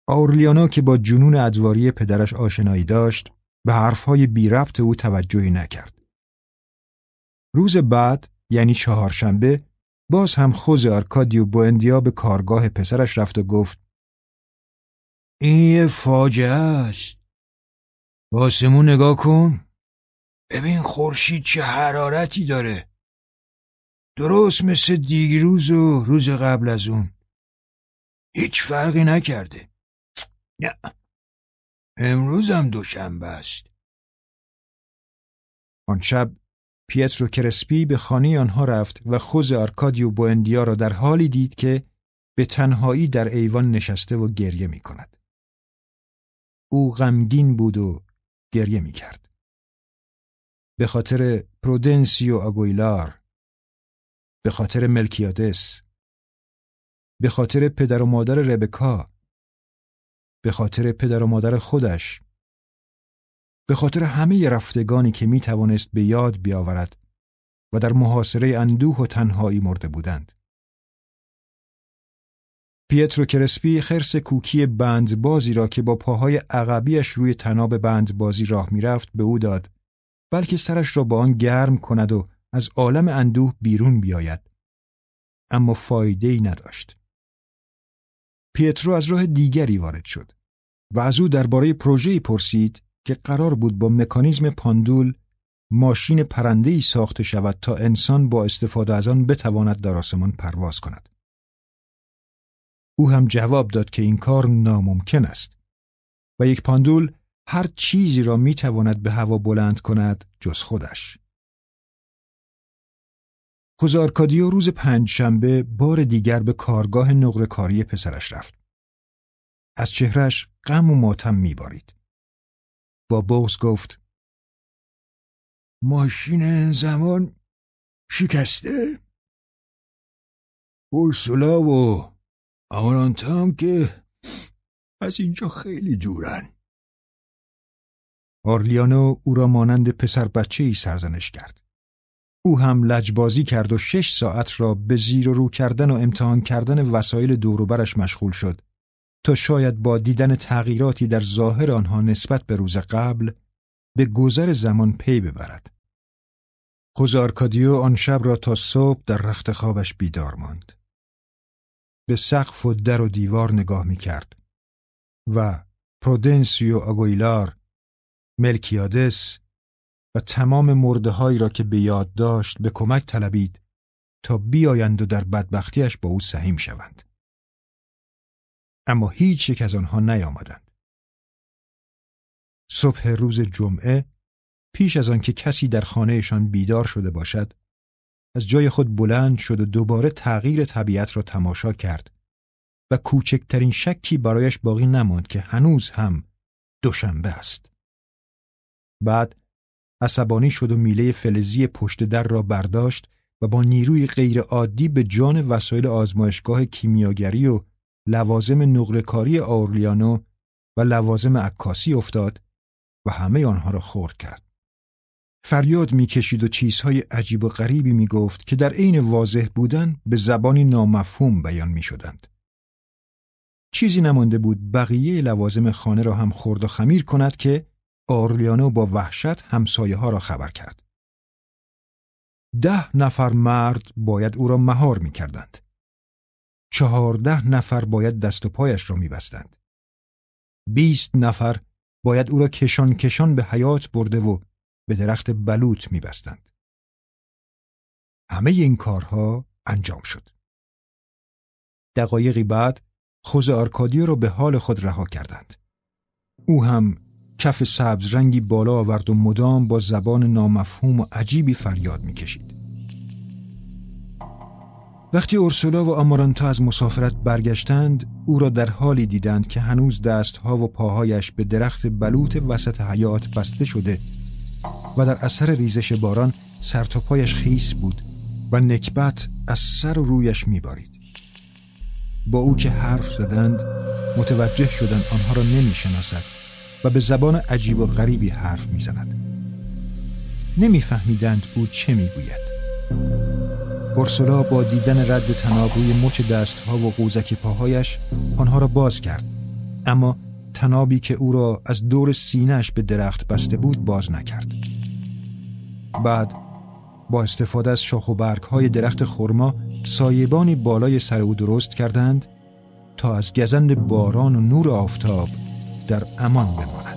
آورلیانا 0.08 0.68
که 0.68 0.82
با 0.82 0.98
جنون 0.98 1.36
ادواری 1.36 1.92
پدرش 1.92 2.34
آشنایی 2.34 2.84
داشت 2.84 3.30
به 3.66 3.74
حرفهای 3.74 4.28
بی 4.28 4.50
ربط 4.50 4.80
او 4.80 4.96
توجهی 4.96 5.52
نکرد. 5.52 6.02
روز 7.56 7.78
بعد 7.78 8.33
یعنی 8.52 8.74
چهارشنبه 8.74 9.64
باز 10.12 10.36
هم 10.36 10.52
خوز 10.52 10.86
آرکادیو 10.86 11.46
بوندیا 11.46 12.02
به 12.02 12.12
کارگاه 12.12 12.70
پسرش 12.70 13.18
رفت 13.18 13.38
و 13.38 13.44
گفت 13.44 13.80
این 15.42 15.60
یه 15.60 15.88
فاجعه 15.88 16.88
است. 16.90 17.20
باسمون 18.34 18.90
نگاه 18.90 19.16
کن. 19.18 19.68
ببین 20.52 20.82
خورشید 20.82 21.44
چه 21.44 21.62
حرارتی 21.62 22.46
داره. 22.46 22.90
درست 24.18 24.64
مثل 24.64 24.96
دیروز 24.96 25.72
و 25.72 26.04
روز 26.04 26.30
قبل 26.30 26.70
از 26.70 26.88
اون. 26.88 27.14
هیچ 28.36 28.64
فرقی 28.64 29.04
نکرده. 29.04 29.70
نه. 30.62 30.80
امروز 31.98 32.50
هم 32.50 32.70
دوشنبه 32.70 33.28
است. 33.28 33.74
آن 35.90 36.02
شب 36.02 36.32
پیترو 36.94 37.28
کرسپی 37.28 37.86
به 37.86 37.98
خانه 37.98 38.40
آنها 38.40 38.66
رفت 38.66 39.02
و 39.06 39.20
خوز 39.20 39.52
آرکادیو 39.52 40.12
بوندیا 40.12 40.64
را 40.64 40.76
در 40.76 40.94
حالی 40.94 41.30
دید 41.30 41.56
که 41.56 41.84
به 42.38 42.46
تنهایی 42.46 43.08
در 43.08 43.28
ایوان 43.28 43.72
نشسته 43.72 44.16
و 44.16 44.28
گریه 44.28 44.68
می 44.68 44.80
کند. 44.80 45.18
او 46.72 46.92
غمگین 46.92 47.58
بود 47.58 47.78
و 47.78 48.04
گریه 48.54 48.80
می 48.80 48.92
کرد. 48.92 49.30
به 50.80 50.88
خاطر 50.88 51.44
پرودنسیو 51.64 52.38
آگویلار 52.38 53.22
به 54.44 54.52
خاطر 54.52 54.88
ملکیادس 54.88 55.82
به 57.22 57.30
خاطر 57.30 57.70
پدر 57.70 58.02
و 58.02 58.06
مادر 58.06 58.36
ربکا 58.36 59.12
به 60.44 60.52
خاطر 60.52 60.92
پدر 60.92 61.24
و 61.24 61.28
مادر 61.28 61.58
خودش 61.58 62.23
به 63.70 63.76
خاطر 63.76 64.04
همه 64.04 64.50
رفتگانی 64.50 65.12
که 65.12 65.26
می 65.26 65.40
توانست 65.40 65.92
به 65.94 66.04
یاد 66.04 66.42
بیاورد 66.42 66.98
و 67.74 67.80
در 67.80 67.94
محاصره 67.94 68.60
اندوه 68.60 68.98
و 68.98 69.08
تنهایی 69.08 69.60
مرده 69.60 69.88
بودند. 69.88 70.32
پیترو 72.90 73.26
کرسپی 73.26 73.82
خرس 73.82 74.16
کوکی 74.16 74.66
بندبازی 74.66 75.54
را 75.54 75.68
که 75.68 75.82
با 75.82 75.96
پاهای 75.96 76.38
عقبیش 76.38 77.08
روی 77.08 77.34
تناب 77.34 77.78
بندبازی 77.78 78.46
راه 78.46 78.74
می‌رفت 78.74 79.10
به 79.16 79.24
او 79.24 79.40
داد 79.40 79.72
بلکه 80.32 80.58
سرش 80.58 80.98
را 80.98 81.04
با 81.04 81.20
آن 81.20 81.34
گرم 81.34 81.78
کند 81.78 82.12
و 82.12 82.30
از 82.54 82.70
عالم 82.76 83.08
اندوه 83.08 83.54
بیرون 83.62 84.02
بیاید 84.02 84.40
اما 85.52 85.74
فایده 85.74 86.28
ای 86.28 86.40
نداشت. 86.40 86.98
پیترو 88.56 88.94
از 88.94 89.06
راه 89.06 89.26
دیگری 89.26 89.78
وارد 89.78 90.06
شد 90.06 90.32
و 90.94 91.00
از 91.00 91.20
او 91.20 91.28
درباره 91.28 91.74
پروژه‌ای 91.74 92.20
پرسید 92.20 92.82
که 93.06 93.14
قرار 93.14 93.56
بود 93.56 93.80
با 93.80 93.90
مکانیزم 93.90 94.50
پاندول 94.50 95.14
ماشین 95.72 96.28
ای 96.66 96.82
ساخته 96.82 97.24
شود 97.24 97.58
تا 97.62 97.76
انسان 97.76 98.30
با 98.30 98.46
استفاده 98.46 98.94
از 98.94 99.08
آن 99.08 99.26
بتواند 99.26 99.82
در 99.82 99.96
آسمان 99.96 100.32
پرواز 100.32 100.80
کند. 100.80 101.10
او 103.00 103.10
هم 103.10 103.28
جواب 103.28 103.68
داد 103.68 103.90
که 103.90 104.02
این 104.02 104.18
کار 104.18 104.48
ناممکن 104.48 105.26
است 105.26 105.58
و 106.40 106.48
یک 106.48 106.62
پاندول 106.62 107.12
هر 107.48 107.68
چیزی 107.76 108.24
را 108.24 108.38
می 108.38 108.56
تواند 108.56 109.04
به 109.04 109.12
هوا 109.12 109.38
بلند 109.38 109.82
کند 109.82 110.26
جز 110.40 110.60
خودش. 110.60 111.18
خوزارکادیو 113.80 114.50
روز 114.50 114.70
پنج 114.70 115.10
شنبه 115.10 115.64
بار 115.64 116.04
دیگر 116.04 116.40
به 116.40 116.54
کارگاه 116.54 117.14
نقره 117.14 117.46
کاری 117.46 117.84
پسرش 117.84 118.34
رفت. 118.34 118.54
از 119.78 119.92
چهرش 119.92 120.48
غم 120.66 120.92
و 120.92 120.96
ماتم 120.96 121.36
میبارید. 121.36 121.94
بغز 123.22 123.58
گفت 123.58 124.02
ماشین 125.84 126.72
زمان 126.72 127.36
شکسته؟ 128.12 129.00
اورسولا 130.94 131.62
و 131.62 132.04
آمارانتا 132.72 133.42
هم 133.42 133.56
که 133.56 134.04
از 135.02 135.20
اینجا 135.20 135.50
خیلی 135.50 135.96
دورن. 135.96 136.54
آرلیانو 138.46 139.16
او 139.24 139.34
را 139.34 139.48
مانند 139.48 139.90
پسر 139.90 140.28
بچه 140.28 140.64
ای 140.64 140.74
سرزنش 140.74 141.32
کرد. 141.32 141.64
او 142.46 142.60
هم 142.60 142.84
لجبازی 142.84 143.44
کرد 143.44 143.74
و 143.74 143.78
شش 143.78 144.18
ساعت 144.18 144.60
را 144.60 144.76
به 144.76 144.96
زیر 144.96 145.30
و 145.30 145.34
رو 145.34 145.50
کردن 145.50 145.92
و 145.92 145.94
امتحان 145.94 146.42
کردن 146.42 146.90
وسایل 146.90 147.36
دوروبرش 147.36 147.98
مشغول 147.98 148.32
شد 148.32 148.62
تا 149.26 149.36
شاید 149.36 149.76
با 149.82 149.98
دیدن 149.98 150.36
تغییراتی 150.36 151.08
در 151.08 151.22
ظاهر 151.22 151.72
آنها 151.72 152.02
نسبت 152.02 152.44
به 152.44 152.56
روز 152.56 152.78
قبل 152.78 153.32
به 153.98 154.06
گذر 154.06 154.54
زمان 154.54 154.98
پی 154.98 155.20
ببرد. 155.20 155.74
خوزه 156.96 157.29
آرکادیو 157.29 157.76
آن 157.76 157.96
شب 157.96 158.22
را 158.24 158.36
تا 158.36 158.56
صبح 158.56 159.02
در 159.06 159.18
رخت 159.18 159.52
خوابش 159.52 159.94
بیدار 159.94 160.36
ماند. 160.36 160.72
به 162.08 162.16
سقف 162.16 162.66
و 162.66 162.74
در 162.74 163.02
و 163.02 163.10
دیوار 163.10 163.52
نگاه 163.52 163.86
می 163.86 163.96
کرد 163.96 164.36
و 165.34 165.64
پرودنسیو 166.04 166.78
آگویلار، 166.78 167.58
ملکیادس 168.40 169.40
و 170.16 170.20
تمام 170.20 170.74
مرده 170.74 171.10
هایی 171.10 171.38
را 171.38 171.50
که 171.50 171.64
به 171.64 171.80
یاد 171.80 172.14
داشت 172.14 172.62
به 172.62 172.70
کمک 172.70 173.06
طلبید 173.06 173.60
تا 174.26 174.38
بیایند 174.38 175.02
و 175.02 175.06
در 175.06 175.24
بدبختیش 175.24 175.98
با 175.98 176.10
او 176.10 176.20
سهیم 176.20 176.58
شوند. 176.58 177.13
اما 178.88 179.10
هیچ 179.10 179.50
یک 179.50 179.62
از 179.62 179.76
آنها 179.76 180.00
نیامدند. 180.00 180.72
صبح 182.72 183.08
روز 183.08 183.42
جمعه 183.42 184.06
پیش 184.76 184.98
از 184.98 185.10
آنکه 185.10 185.34
کسی 185.34 185.68
در 185.68 185.82
خانهشان 185.82 186.48
بیدار 186.48 186.86
شده 186.86 187.12
باشد 187.12 187.54
از 188.36 188.48
جای 188.48 188.70
خود 188.70 188.96
بلند 188.96 189.38
شد 189.38 189.62
و 189.62 189.66
دوباره 189.66 190.10
تغییر 190.10 190.66
طبیعت 190.66 191.18
را 191.18 191.24
تماشا 191.24 191.74
کرد 191.74 192.12
و 192.92 192.98
کوچکترین 192.98 193.72
شکی 193.72 194.18
برایش 194.18 194.60
باقی 194.60 194.86
نماند 194.86 195.28
که 195.28 195.40
هنوز 195.40 195.90
هم 195.90 196.24
دوشنبه 196.84 197.30
است. 197.30 197.72
بعد 199.04 199.36
عصبانی 200.02 200.50
شد 200.50 200.72
و 200.72 200.78
میله 200.78 201.12
فلزی 201.12 201.68
پشت 201.68 202.04
در 202.04 202.24
را 202.24 202.42
برداشت 202.42 203.08
و 203.42 203.48
با 203.48 203.64
نیروی 203.64 204.08
غیر 204.08 204.40
عادی 204.40 204.88
به 204.88 205.04
جان 205.04 205.48
وسایل 205.48 205.88
آزمایشگاه 205.88 206.66
کیمیاگری 206.66 207.48
و 207.48 207.62
لوازم 208.08 208.78
نقرهکاری 208.78 209.40
آورلیانو 209.40 210.18
و 210.78 210.82
لوازم 210.82 211.38
عکاسی 211.38 211.94
افتاد 211.94 212.42
و 213.08 213.12
همه 213.12 213.46
آنها 213.46 213.72
را 213.72 213.80
خورد 213.80 214.18
کرد. 214.18 214.44
فریاد 215.46 215.92
می‌کشید 215.92 216.44
و 216.44 216.48
چیزهای 216.48 217.00
عجیب 217.00 217.44
و 217.44 217.50
غریبی 217.50 217.92
می‌گفت 217.92 218.48
که 218.48 218.56
در 218.56 218.74
عین 218.74 219.00
واضح 219.00 219.48
بودن 219.56 219.96
به 220.06 220.18
زبانی 220.18 220.64
نامفهوم 220.64 221.42
بیان 221.42 221.70
می‌شدند. 221.70 222.28
چیزی 223.74 224.02
نمانده 224.02 224.38
بود 224.38 224.72
بقیه 224.72 225.22
لوازم 225.22 225.72
خانه 225.72 226.02
را 226.02 226.16
هم 226.16 226.30
خورد 226.30 226.64
و 226.64 226.68
خمیر 226.68 227.04
کند 227.04 227.36
که 227.36 227.68
آرلیانو 228.10 228.70
با 228.70 228.86
وحشت 228.86 229.42
همسایه 229.42 229.96
ها 229.96 230.10
را 230.10 230.20
خبر 230.20 230.50
کرد. 230.50 230.84
ده 232.62 232.98
نفر 232.98 233.30
مرد 233.30 233.82
باید 233.98 234.38
او 234.38 234.48
را 234.48 234.58
مهار 234.58 235.00
می 235.00 235.12
کردند. 235.12 235.58
چهارده 236.74 237.48
نفر 237.48 237.86
باید 237.86 238.20
دست 238.20 238.46
و 238.46 238.50
پایش 238.50 238.90
را 238.90 238.96
می 238.96 239.10
بستند. 239.10 239.56
بیست 240.70 241.16
نفر 241.16 241.62
باید 242.06 242.32
او 242.32 242.40
را 242.40 242.48
کشان 242.48 242.94
کشان 242.94 243.36
به 243.36 243.44
حیات 243.44 243.92
برده 243.92 244.20
و 244.20 244.40
به 244.88 244.96
درخت 244.96 245.32
بلوط 245.32 245.92
می 245.92 246.00
بستند. 246.00 246.50
همه 248.30 248.52
این 248.52 248.76
کارها 248.76 249.46
انجام 249.66 250.02
شد. 250.02 250.30
دقایقی 251.96 252.44
بعد 252.44 252.82
خوز 253.24 253.50
آرکادیو 253.50 254.06
را 254.06 254.16
به 254.16 254.30
حال 254.30 254.58
خود 254.58 254.86
رها 254.86 255.06
کردند. 255.06 255.54
او 256.48 256.64
هم 256.64 256.98
کف 257.38 257.64
سبز 257.64 258.14
رنگی 258.14 258.42
بالا 258.42 258.74
آورد 258.74 259.10
و 259.10 259.14
مدام 259.14 259.68
با 259.68 259.80
زبان 259.80 260.24
نامفهوم 260.24 261.00
و 261.00 261.06
عجیبی 261.12 261.54
فریاد 261.54 262.04
می‌کشید. 262.04 262.63
وقتی 265.14 265.36
اورسولا 265.36 265.86
و 265.86 265.96
آمارانتا 265.96 266.50
از 266.50 266.62
مسافرت 266.62 267.14
برگشتند 267.16 268.06
او 268.26 268.40
را 268.40 268.50
در 268.50 268.70
حالی 268.70 269.06
دیدند 269.06 269.48
که 269.48 269.60
هنوز 269.60 270.02
دستها 270.02 270.58
و 270.58 270.68
پاهایش 270.68 271.32
به 271.32 271.44
درخت 271.44 271.88
بلوط 271.88 272.42
وسط 272.48 272.82
حیات 272.82 273.28
بسته 273.28 273.66
شده 273.66 274.00
و 274.98 275.06
در 275.06 275.16
اثر 275.16 275.52
ریزش 275.52 275.94
باران 275.94 276.34
سر 276.60 276.84
تا 276.84 277.00
پایش 277.00 277.36
خیس 277.36 277.74
بود 277.74 278.02
و 278.52 278.60
نکبت 278.60 279.28
از 279.48 279.60
سر 279.60 280.00
و 280.00 280.04
رویش 280.04 280.48
میبارید. 280.48 280.92
با 282.28 282.40
او 282.40 282.56
که 282.56 282.70
حرف 282.70 283.14
زدند 283.14 283.64
متوجه 284.18 284.70
شدند 284.70 285.04
آنها 285.12 285.34
را 285.34 285.44
نمی‌شناسد 285.44 286.24
و 286.84 286.90
به 286.90 287.00
زبان 287.00 287.36
عجیب 287.36 287.80
و 287.80 287.86
غریبی 287.86 288.30
حرف 288.30 288.68
می‌زند. 288.68 289.16
نمیفهمیدند 290.58 291.44
او 291.56 291.68
چه 291.68 291.94
می‌گوید. 291.94 292.44
اورسولا 293.96 294.44
با 294.44 294.64
دیدن 294.64 295.12
رد 295.12 295.34
تناب 295.34 295.72
روی 295.76 295.94
مچ 295.94 296.22
دستها 296.22 296.78
و 296.78 296.92
قوزک 296.98 297.34
پاهایش 297.34 298.00
آنها 298.38 298.58
را 298.58 298.68
باز 298.68 299.02
کرد. 299.02 299.24
اما 299.86 300.18
تنابی 300.54 301.00
که 301.00 301.14
او 301.14 301.32
را 301.32 301.62
از 301.66 301.90
دور 301.90 302.14
سینهش 302.14 302.72
به 302.72 302.82
درخت 302.82 303.28
بسته 303.28 303.58
بود 303.58 303.86
باز 303.86 304.12
نکرد. 304.12 304.48
بعد 306.04 306.32
با 307.10 307.24
استفاده 307.24 307.72
از 307.72 307.82
شاخ 307.82 308.08
و 308.08 308.16
برگ 308.16 308.44
های 308.44 308.70
درخت 308.70 309.04
خرما 309.04 309.56
سایبانی 309.86 310.56
بالای 310.56 311.00
سر 311.00 311.22
او 311.22 311.36
درست 311.36 311.76
کردند 311.76 312.26
تا 312.98 313.16
از 313.16 313.34
گزند 313.34 313.88
باران 313.88 314.36
و 314.36 314.42
نور 314.42 314.70
آفتاب 314.70 315.30
در 315.88 316.04
امان 316.20 316.46
بماند. 316.46 316.93